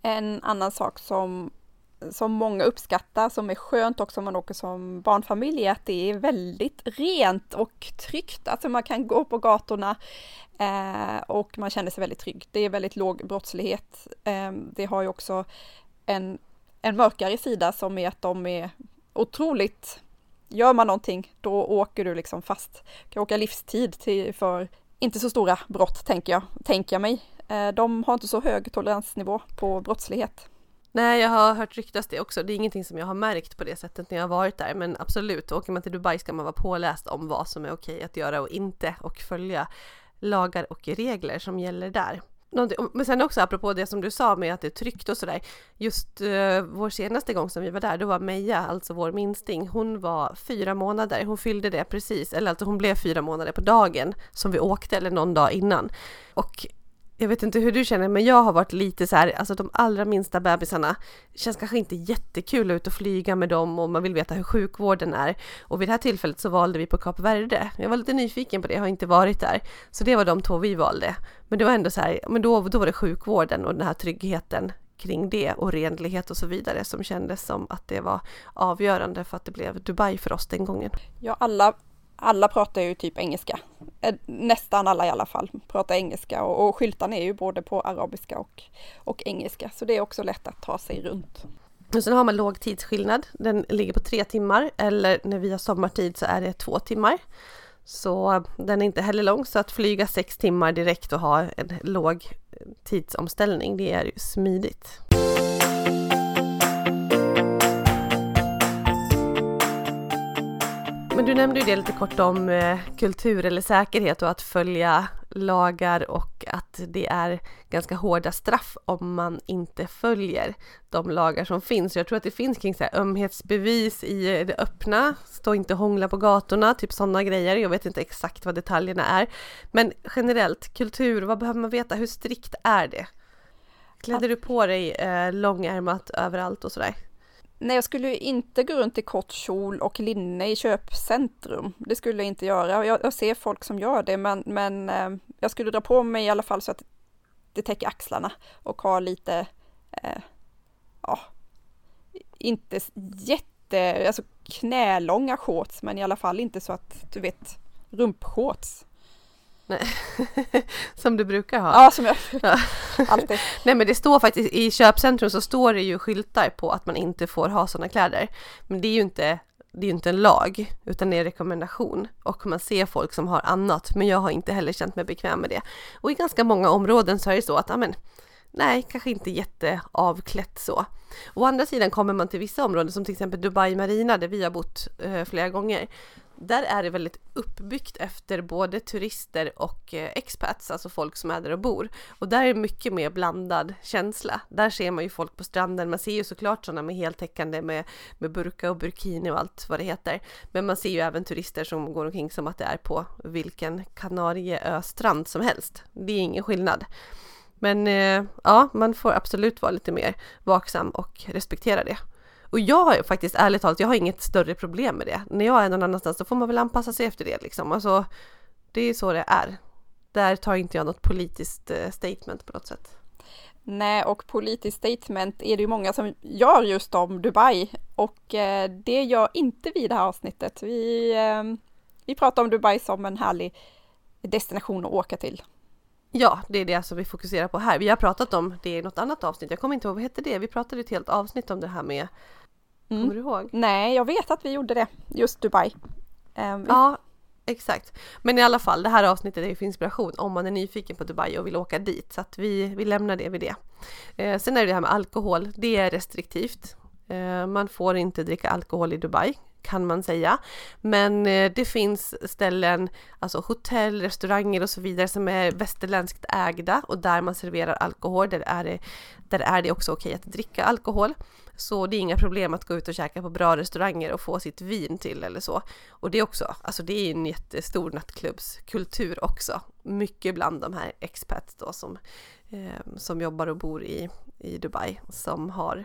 En 0.03 0.43
annan 0.43 0.71
sak 0.71 0.99
som 0.99 1.51
som 2.11 2.32
många 2.32 2.64
uppskattar, 2.64 3.28
som 3.28 3.50
är 3.50 3.54
skönt 3.54 4.00
också 4.00 4.21
om 4.21 4.25
man 4.25 4.37
åker 4.37 4.54
som 4.54 5.00
barnfamilj, 5.00 5.66
är 5.66 5.73
att 5.73 5.87
det 5.87 6.11
är 6.11 6.18
väldigt 6.18 6.82
rent 6.85 7.54
och 7.54 7.92
tryggt. 8.09 8.49
Alltså 8.49 8.68
man 8.68 8.82
kan 8.82 9.06
gå 9.06 9.25
på 9.25 9.38
gatorna 9.38 9.97
eh, 10.59 11.23
och 11.28 11.59
man 11.59 11.71
känner 11.71 11.90
sig 11.90 12.00
väldigt 12.00 12.18
trygg. 12.18 12.49
Det 12.50 12.61
är 12.61 12.71
väldigt 12.71 12.97
låg 12.97 13.26
brottslighet. 13.26 14.09
Eh, 14.25 14.52
det 14.52 14.85
har 14.85 15.02
ju 15.02 15.09
också 15.09 15.44
en, 16.06 16.38
en 16.82 16.97
mörkare 16.97 17.38
sida 17.38 17.73
som 17.73 17.99
är 17.99 18.09
att 18.09 18.23
de 18.23 18.47
är 18.47 18.71
otroligt 19.12 20.00
Gör 20.54 20.73
man 20.73 20.87
någonting, 20.87 21.32
då 21.40 21.64
åker 21.64 22.04
du 22.04 22.14
liksom 22.14 22.42
fast. 22.42 22.85
Du 23.04 23.11
kan 23.11 23.23
åka 23.23 23.37
livstid 23.37 23.92
till, 23.92 24.35
för 24.35 24.68
inte 24.99 25.18
så 25.18 25.30
stora 25.30 25.59
brott, 25.68 26.06
tänker 26.06 26.32
jag, 26.32 26.42
tänker 26.64 26.94
jag 26.94 27.02
mig. 27.02 27.23
Eh, 27.49 27.68
de 27.68 28.04
har 28.04 28.14
inte 28.14 28.28
så 28.28 28.40
hög 28.40 28.73
toleransnivå 28.73 29.40
på 29.56 29.80
brottslighet. 29.80 30.49
Nej, 30.95 31.21
jag 31.21 31.29
har 31.29 31.55
hört 31.55 31.77
ryktas 31.77 32.07
det 32.07 32.21
också. 32.21 32.43
Det 32.43 32.53
är 32.53 32.55
ingenting 32.55 32.85
som 32.85 32.99
jag 32.99 33.07
har 33.07 33.15
märkt 33.15 33.57
på 33.57 33.65
det 33.65 33.77
sättet 33.77 34.11
när 34.11 34.19
jag 34.19 34.25
har 34.25 34.29
varit 34.29 34.59
där, 34.59 34.75
men 34.75 34.97
absolut, 34.99 35.53
åker 35.53 35.73
man 35.73 35.83
till 35.83 35.93
Dubai 35.93 36.19
ska 36.19 36.33
man 36.33 36.45
vara 36.45 36.53
påläst 36.53 37.07
om 37.07 37.29
vad 37.29 37.49
som 37.49 37.65
är 37.65 37.73
okej 37.73 38.03
att 38.03 38.17
göra 38.17 38.41
och 38.41 38.49
inte 38.49 38.95
och 39.01 39.19
följa 39.19 39.69
lagar 40.21 40.73
och 40.73 40.89
regler 40.89 41.39
som 41.39 41.59
gäller 41.59 41.91
där. 41.91 42.23
Men 42.93 43.05
sen 43.05 43.23
också 43.23 43.41
apropå 43.41 43.73
det 43.73 43.87
som 43.87 44.01
du 44.01 44.11
sa 44.11 44.37
med 44.37 44.55
att 44.55 44.61
det 44.61 44.67
är 44.67 44.71
tryggt 44.71 45.09
och 45.09 45.17
sådär. 45.17 45.41
Just 45.77 46.21
uh, 46.21 46.61
vår 46.63 46.91
senaste 46.91 47.35
gång 47.35 47.51
som 47.51 47.63
vi 47.63 47.71
var 47.71 47.81
där, 47.81 47.99
då 47.99 48.07
var 48.07 48.19
Meja, 48.21 48.59
alltså 48.59 48.95
vår 48.95 49.13
minsting, 49.13 49.69
hon 49.69 50.01
var 50.01 50.35
fyra 50.35 50.75
månader. 50.75 51.25
Hon 51.25 51.39
fyllde 51.39 51.71
det 51.71 51.85
precis, 51.85 52.33
eller 52.33 52.51
alltså 52.51 52.65
hon 52.65 52.79
blev 52.79 52.95
fyra 52.95 53.23
månader 53.23 53.53
på 53.53 53.61
dagen 53.61 54.15
som 54.33 54.51
vi 54.51 54.61
åkte 54.61 54.97
eller 54.97 55.11
någon 55.11 55.35
dag 55.35 55.53
innan. 55.53 55.91
Och 56.35 56.67
jag 57.23 57.29
vet 57.29 57.43
inte 57.43 57.61
hur 57.61 57.73
du 57.73 57.85
känner, 57.85 58.09
men 58.09 58.25
jag 58.25 58.43
har 58.43 58.52
varit 58.52 58.73
lite 58.73 59.07
så 59.07 59.17
här, 59.17 59.33
alltså 59.38 59.55
de 59.55 59.71
allra 59.73 60.05
minsta 60.05 60.41
bebisarna, 60.41 60.97
känns 61.35 61.57
kanske 61.57 61.79
inte 61.79 61.97
jättekul 61.97 62.71
att 62.71 62.75
ut 62.75 62.87
och 62.87 62.93
flyga 62.93 63.37
med 63.37 63.49
dem 63.49 63.79
och 63.79 63.91
man 63.91 64.02
vill 64.02 64.14
veta 64.14 64.35
hur 64.35 64.43
sjukvården 64.43 65.14
är. 65.14 65.37
Och 65.62 65.81
vid 65.81 65.88
det 65.88 65.93
här 65.93 65.99
tillfället 65.99 66.41
så 66.41 66.49
valde 66.49 66.79
vi 66.79 66.87
på 66.87 66.99
Kap 66.99 67.21
Verde. 67.21 67.71
Jag 67.79 67.88
var 67.88 67.97
lite 67.97 68.12
nyfiken 68.12 68.62
på 68.62 68.69
det, 68.69 68.75
jag 68.75 68.81
har 68.81 68.88
inte 68.88 69.07
varit 69.07 69.41
där. 69.41 69.61
Så 69.91 70.05
det 70.05 70.17
var 70.17 70.25
de 70.25 70.41
två 70.41 70.59
vi 70.59 70.75
valde. 70.75 71.17
Men 71.49 71.59
det 71.59 71.64
var 71.64 71.73
ändå 71.73 71.91
så 71.91 72.00
här, 72.00 72.21
men 72.29 72.43
då, 72.43 72.61
då 72.61 72.79
var 72.79 72.87
det 72.87 72.93
sjukvården 72.93 73.64
och 73.64 73.75
den 73.75 73.87
här 73.87 73.95
tryggheten 73.95 74.73
kring 74.97 75.31
det 75.31 75.52
och 75.52 75.73
renlighet 75.73 76.31
och 76.31 76.37
så 76.37 76.47
vidare 76.47 76.85
som 76.85 77.02
kändes 77.05 77.43
som 77.43 77.67
att 77.71 77.88
det 77.88 78.00
var 78.00 78.21
avgörande 78.55 79.25
för 79.25 79.37
att 79.37 79.45
det 79.45 79.52
blev 79.52 79.83
Dubai 79.83 80.19
för 80.19 80.33
oss 80.33 80.47
den 80.47 80.64
gången. 80.64 80.91
Ja, 81.21 81.37
alla 81.41 81.75
alla 82.23 82.49
pratar 82.49 82.83
ju 82.83 82.95
typ 82.95 83.19
engelska. 83.19 83.59
Eh, 84.00 84.14
nästan 84.26 84.88
alla 84.88 85.07
i 85.07 85.11
alla 85.11 85.26
fall 85.26 85.50
pratar 85.69 85.95
engelska 85.95 86.43
och, 86.45 86.69
och 86.69 86.76
skyltarna 86.76 87.17
är 87.17 87.25
ju 87.25 87.33
både 87.33 87.62
på 87.62 87.81
arabiska 87.81 88.38
och, 88.38 88.62
och 88.97 89.23
engelska 89.26 89.71
så 89.75 89.85
det 89.85 89.97
är 89.97 90.00
också 90.00 90.23
lätt 90.23 90.47
att 90.47 90.62
ta 90.62 90.79
sig 90.79 91.02
runt. 91.02 91.45
Och 91.95 92.05
sen 92.05 92.12
har 92.12 92.25
man 92.25 92.37
låg 92.37 92.61
tidsskillnad. 92.61 93.26
Den 93.33 93.64
ligger 93.69 93.93
på 93.93 94.00
tre 94.00 94.25
timmar 94.25 94.71
eller 94.76 95.21
när 95.25 95.38
vi 95.38 95.50
har 95.50 95.59
sommartid 95.59 96.17
så 96.17 96.26
är 96.26 96.41
det 96.41 96.52
två 96.52 96.79
timmar. 96.79 97.19
Så 97.85 98.45
den 98.57 98.83
är 98.83 98.87
inte 98.87 99.02
heller 99.02 99.23
lång 99.23 99.47
så 99.47 99.59
att 99.59 99.71
flyga 99.71 100.07
sex 100.07 100.37
timmar 100.37 100.73
direkt 100.73 101.12
och 101.12 101.21
ha 101.21 101.41
en 101.41 101.79
låg 101.83 102.25
tidsomställning 102.85 103.76
det 103.76 103.93
är 103.93 104.05
ju 104.05 104.12
smidigt. 104.17 105.00
Men 111.16 111.25
du 111.25 111.35
nämnde 111.35 111.61
ju 111.61 111.66
det 111.66 111.76
lite 111.76 111.92
kort 111.92 112.21
om 112.21 112.49
eh, 112.49 112.78
kultur 112.99 113.47
eller 113.47 113.61
säkerhet 113.61 114.23
och 114.23 114.31
att 114.31 114.42
följa 114.42 115.09
lagar 115.31 116.11
och 116.11 116.45
att 116.47 116.81
det 116.88 117.07
är 117.07 117.40
ganska 117.71 117.95
hårda 117.95 118.33
straff 118.33 118.76
om 118.85 119.14
man 119.14 119.40
inte 119.47 119.87
följer 119.87 120.54
de 120.90 121.11
lagar 121.11 121.45
som 121.45 121.61
finns. 121.61 121.97
Jag 121.97 122.07
tror 122.07 122.16
att 122.16 122.23
det 122.23 122.31
finns 122.31 122.59
kring 122.59 122.75
så 122.75 122.85
här 122.85 123.00
ömhetsbevis 123.00 124.04
i 124.04 124.45
det 124.45 124.54
öppna, 124.59 125.14
stå 125.25 125.54
inte 125.54 125.75
och 125.75 125.78
hångla 125.78 126.09
på 126.09 126.16
gatorna, 126.16 126.75
typ 126.75 126.92
sådana 126.92 127.23
grejer. 127.23 127.57
Jag 127.57 127.69
vet 127.69 127.87
inte 127.87 128.00
exakt 128.00 128.45
vad 128.45 128.54
detaljerna 128.54 129.07
är. 129.07 129.28
Men 129.71 129.92
generellt, 130.16 130.75
kultur, 130.75 131.23
vad 131.23 131.38
behöver 131.38 131.61
man 131.61 131.71
veta? 131.71 131.95
Hur 131.95 132.07
strikt 132.07 132.54
är 132.64 132.88
det? 132.88 133.07
Klädde 134.00 134.28
du 134.28 134.37
på 134.37 134.66
dig 134.66 134.90
eh, 134.90 135.33
långärmat 135.33 136.11
överallt 136.11 136.64
och 136.64 136.73
sådär? 136.73 136.95
Nej, 137.64 137.75
jag 137.75 137.85
skulle 137.85 138.16
inte 138.16 138.62
gå 138.62 138.75
runt 138.75 138.99
i 138.99 139.02
kort 139.02 139.33
kjol 139.33 139.81
och 139.81 140.00
linne 140.00 140.50
i 140.50 140.57
köpcentrum. 140.57 141.73
Det 141.78 141.97
skulle 141.97 142.23
jag 142.23 142.26
inte 142.26 142.47
göra. 142.47 142.87
Jag, 142.87 143.00
jag 143.02 143.12
ser 143.12 143.35
folk 143.35 143.64
som 143.64 143.78
gör 143.78 144.02
det, 144.02 144.16
men, 144.16 144.42
men 144.47 144.90
eh, 144.90 145.11
jag 145.40 145.50
skulle 145.50 145.71
dra 145.71 145.81
på 145.81 146.02
mig 146.02 146.25
i 146.25 146.28
alla 146.28 146.42
fall 146.42 146.62
så 146.62 146.71
att 146.71 146.83
det 147.52 147.62
täcker 147.62 147.87
axlarna 147.87 148.33
och 148.52 148.83
ha 148.83 149.00
lite, 149.00 149.47
eh, 149.90 150.19
ja, 151.02 151.19
inte 152.38 152.81
jätte, 153.16 154.07
alltså 154.07 154.23
knälånga 154.45 155.37
shorts, 155.37 155.83
men 155.83 155.99
i 155.99 156.02
alla 156.02 156.16
fall 156.16 156.40
inte 156.40 156.61
så 156.61 156.73
att 156.73 157.12
du 157.12 157.21
vet 157.21 157.59
rumpshorts. 157.90 158.85
Nej. 159.73 160.64
som 160.95 161.17
du 161.17 161.25
brukar 161.25 161.61
ha? 161.61 161.85
Ja, 161.85 161.91
som 161.91 162.05
jag 162.05 162.17
ja. 162.43 162.59
alltid. 163.09 163.38
Nej 163.64 163.75
men 163.75 163.87
det 163.87 163.95
står 163.95 164.21
faktiskt, 164.21 164.52
i 164.52 164.71
köpcentrum 164.71 165.31
så 165.31 165.41
står 165.41 165.75
det 165.75 165.83
ju 165.83 165.99
skyltar 165.99 166.49
på 166.49 166.71
att 166.71 166.87
man 166.87 166.97
inte 166.97 167.26
får 167.26 167.49
ha 167.49 167.67
sådana 167.67 167.88
kläder. 167.88 168.29
Men 168.67 168.81
det 168.81 168.88
är 168.88 168.93
ju 168.93 169.00
inte, 169.00 169.38
det 169.73 169.87
är 169.87 169.91
inte 169.91 170.11
en 170.11 170.23
lag, 170.23 170.73
utan 170.85 171.11
det 171.11 171.17
är 171.17 171.19
en 171.19 171.25
rekommendation. 171.25 172.09
Och 172.23 172.47
man 172.47 172.59
ser 172.59 172.87
folk 172.87 173.12
som 173.12 173.29
har 173.29 173.41
annat, 173.45 173.95
men 173.95 174.07
jag 174.07 174.19
har 174.19 174.31
inte 174.31 174.52
heller 174.52 174.73
känt 174.73 174.97
mig 174.97 175.05
bekväm 175.05 175.41
med 175.41 175.50
det. 175.50 175.61
Och 176.00 176.11
i 176.11 176.14
ganska 176.14 176.45
många 176.45 176.71
områden 176.71 177.19
så 177.19 177.31
är 177.31 177.37
det 177.37 177.43
så 177.43 177.57
att, 177.57 177.71
amen, 177.71 177.95
nej, 178.50 178.87
kanske 178.88 179.11
inte 179.11 179.31
jätteavklätt 179.31 180.59
så. 180.59 180.85
Å 181.35 181.45
andra 181.45 181.67
sidan 181.67 181.91
kommer 181.91 182.12
man 182.12 182.29
till 182.29 182.41
vissa 182.41 182.64
områden 182.64 182.93
som 182.93 183.05
till 183.05 183.12
exempel 183.12 183.41
Dubai 183.41 183.76
Marina 183.76 184.19
där 184.19 184.29
vi 184.29 184.43
har 184.43 184.50
bott 184.50 184.88
eh, 184.99 185.25
flera 185.25 185.49
gånger 185.49 185.87
där 186.37 186.62
är 186.62 186.83
det 186.83 186.91
väldigt 186.91 187.21
uppbyggt 187.33 187.97
efter 187.97 188.41
både 188.41 188.81
turister 188.81 189.53
och 189.57 189.95
eh, 189.95 190.11
expats, 190.15 190.71
alltså 190.71 190.89
folk 190.89 191.17
som 191.17 191.31
är 191.31 191.41
där 191.41 191.51
och 191.51 191.59
bor. 191.59 191.89
Och 192.09 192.29
där 192.29 192.43
är 192.43 192.55
det 192.55 192.61
mycket 192.61 192.93
mer 192.93 193.11
blandad 193.11 193.75
känsla. 193.83 194.41
Där 194.49 194.71
ser 194.71 194.91
man 194.91 195.05
ju 195.05 195.11
folk 195.11 195.37
på 195.37 195.45
stranden, 195.45 195.91
man 195.91 195.99
ser 195.99 196.12
ju 196.12 196.25
såklart 196.25 196.65
sådana 196.65 196.83
med 196.83 196.97
heltäckande 196.97 197.62
med, 197.62 197.85
med 198.19 198.33
burka 198.33 198.71
och 198.71 198.77
burkini 198.77 199.31
och 199.31 199.39
allt 199.39 199.67
vad 199.69 199.81
det 199.81 199.85
heter. 199.85 200.21
Men 200.53 200.67
man 200.67 200.77
ser 200.77 200.91
ju 200.91 201.01
även 201.01 201.25
turister 201.25 201.65
som 201.65 201.93
går 201.93 202.05
omkring 202.05 202.31
som 202.31 202.47
att 202.47 202.59
det 202.59 202.65
är 202.65 202.77
på 202.77 203.07
vilken 203.25 203.85
Kanarieöstrand 203.95 205.29
som 205.29 205.43
helst. 205.43 205.83
Det 205.93 206.12
är 206.12 206.19
ingen 206.19 206.45
skillnad. 206.45 206.85
Men 207.55 207.87
eh, 207.87 208.25
ja, 208.45 208.69
man 208.73 208.95
får 208.95 209.12
absolut 209.12 209.62
vara 209.62 209.73
lite 209.73 209.93
mer 209.93 210.15
vaksam 210.45 210.91
och 210.91 211.25
respektera 211.27 211.85
det. 211.85 211.99
Och 212.52 212.61
jag 212.61 212.85
har 212.85 213.02
faktiskt 213.02 213.35
ärligt 213.35 213.62
talat, 213.62 213.80
jag 213.80 213.88
har 213.88 213.94
inget 213.94 214.23
större 214.23 214.54
problem 214.54 214.97
med 214.97 215.06
det. 215.06 215.23
När 215.30 215.44
jag 215.44 215.64
är 215.64 215.68
någon 215.68 215.82
annanstans 215.82 216.18
så 216.18 216.25
får 216.25 216.37
man 216.37 216.49
väl 216.49 216.59
anpassa 216.59 216.92
sig 216.92 217.06
efter 217.06 217.25
det 217.25 217.42
liksom. 217.42 217.73
Alltså, 217.73 218.04
det 218.73 218.80
är 218.80 218.94
så 218.94 219.12
det 219.12 219.25
är. 219.26 219.56
Där 220.12 220.37
tar 220.37 220.54
inte 220.54 220.76
jag 220.76 220.87
något 220.87 221.02
politiskt 221.02 221.71
eh, 221.71 221.90
statement 221.90 222.47
på 222.47 222.52
något 222.52 222.66
sätt. 222.66 222.97
Nej, 223.62 224.04
och 224.04 224.26
politiskt 224.26 224.76
statement 224.76 225.42
är 225.42 225.56
det 225.56 225.61
ju 225.61 225.66
många 225.66 225.92
som 225.92 226.14
gör 226.21 226.62
just 226.62 226.94
om 226.94 227.23
Dubai 227.23 227.71
och 227.94 228.35
eh, 228.35 228.71
det 228.71 229.02
gör 229.02 229.28
inte 229.35 229.73
vi 229.75 229.85
i 229.85 229.88
det 229.88 229.94
här 229.94 230.06
avsnittet. 230.06 230.62
Vi, 230.62 231.14
eh, 231.14 231.42
vi 232.06 232.14
pratar 232.14 232.42
om 232.42 232.50
Dubai 232.50 232.78
som 232.78 233.04
en 233.04 233.18
härlig 233.18 233.54
destination 234.23 234.85
att 234.85 234.92
åka 234.92 235.16
till. 235.16 235.42
Ja, 236.11 236.40
det 236.49 236.59
är 236.59 236.64
det 236.64 236.82
som 236.82 236.97
vi 236.97 237.04
fokuserar 237.04 237.49
på 237.49 237.59
här. 237.59 237.78
Vi 237.78 237.88
har 237.88 237.97
pratat 237.97 238.35
om 238.35 238.54
det 238.62 238.78
i 238.78 238.82
något 238.82 238.99
annat 238.99 239.25
avsnitt. 239.25 239.50
Jag 239.50 239.61
kommer 239.61 239.75
inte 239.75 239.88
ihåg, 239.88 239.94
vad 239.94 240.02
hette 240.02 240.21
det? 240.21 240.38
Vi 240.38 240.47
pratade 240.47 240.80
ett 240.80 240.90
helt 240.90 241.09
avsnitt 241.09 241.50
om 241.50 241.61
det 241.61 241.66
här 241.66 241.82
med 241.82 242.09
Mm. 242.93 243.03
Kommer 243.03 243.15
du 243.15 243.21
ihåg? 243.21 243.49
Nej, 243.53 243.95
jag 243.95 244.05
vet 244.05 244.31
att 244.31 244.45
vi 244.45 244.51
gjorde 244.51 244.75
det, 244.75 244.87
just 245.09 245.41
Dubai. 245.41 245.75
Um, 246.35 246.67
ja, 246.69 246.99
exakt. 247.47 247.99
Men 248.23 248.39
i 248.39 248.43
alla 248.43 248.59
fall, 248.59 248.83
det 248.83 248.89
här 248.89 249.05
avsnittet 249.05 249.47
är 249.47 249.55
för 249.55 249.67
inspiration 249.67 250.13
om 250.19 250.33
man 250.33 250.47
är 250.47 250.51
nyfiken 250.51 250.97
på 250.97 251.05
Dubai 251.05 251.39
och 251.39 251.47
vill 251.47 251.57
åka 251.57 251.79
dit. 251.79 252.13
Så 252.13 252.21
att 252.21 252.39
vi, 252.39 252.67
vi 252.67 252.85
lämnar 252.85 253.17
det 253.17 253.29
vid 253.29 253.41
det. 253.41 253.55
Eh, 254.17 254.39
sen 254.39 254.57
är 254.57 254.61
det 254.61 254.67
det 254.67 254.75
här 254.75 254.81
med 254.81 254.93
alkohol, 254.93 255.49
det 255.57 255.77
är 255.77 255.91
restriktivt. 255.91 256.77
Eh, 257.09 257.47
man 257.47 257.69
får 257.69 257.97
inte 257.97 258.25
dricka 258.25 258.51
alkohol 258.51 258.93
i 258.93 258.97
Dubai 258.97 259.35
kan 259.63 259.87
man 259.87 260.03
säga. 260.03 260.39
Men 260.81 261.27
eh, 261.27 261.53
det 261.55 261.65
finns 261.65 262.31
ställen, 262.31 262.89
alltså 263.19 263.41
hotell, 263.41 264.01
restauranger 264.01 264.63
och 264.63 264.71
så 264.71 264.81
vidare 264.81 265.09
som 265.09 265.29
är 265.29 265.53
västerländskt 265.53 266.25
ägda 266.29 266.83
och 266.89 266.99
där 266.99 267.21
man 267.21 267.35
serverar 267.35 267.75
alkohol, 267.75 268.29
där 268.29 268.43
är 268.47 268.65
det, 268.65 268.79
där 269.29 269.41
är 269.41 269.63
det 269.63 269.71
också 269.71 269.93
okej 269.93 270.15
att 270.15 270.25
dricka 270.25 270.65
alkohol. 270.65 271.15
Så 271.56 271.87
det 271.87 271.97
är 271.97 272.00
inga 272.00 272.16
problem 272.16 272.54
att 272.54 272.64
gå 272.64 272.75
ut 272.75 272.88
och 272.88 272.94
käka 272.94 273.23
på 273.23 273.30
bra 273.30 273.56
restauranger 273.56 274.12
och 274.12 274.21
få 274.21 274.40
sitt 274.40 274.61
vin 274.61 274.99
till 274.99 275.25
eller 275.25 275.40
så. 275.40 275.62
Och 275.90 276.11
det 276.11 276.18
är 276.18 276.23
också, 276.23 276.54
alltså 276.62 276.82
det 276.82 276.92
är 276.92 277.11
en 277.11 277.26
jättestor 277.26 277.90
nattklubbskultur 277.90 279.25
också. 279.25 279.61
Mycket 279.82 280.35
bland 280.35 280.61
de 280.61 280.73
här 280.73 280.92
expats 281.00 281.54
då 281.54 281.73
som, 281.73 281.99
eh, 282.50 282.97
som 282.97 283.21
jobbar 283.21 283.47
och 283.47 283.56
bor 283.56 283.85
i, 283.85 284.09
i 284.38 284.59
Dubai 284.59 285.00
som 285.09 285.50
har 285.50 285.85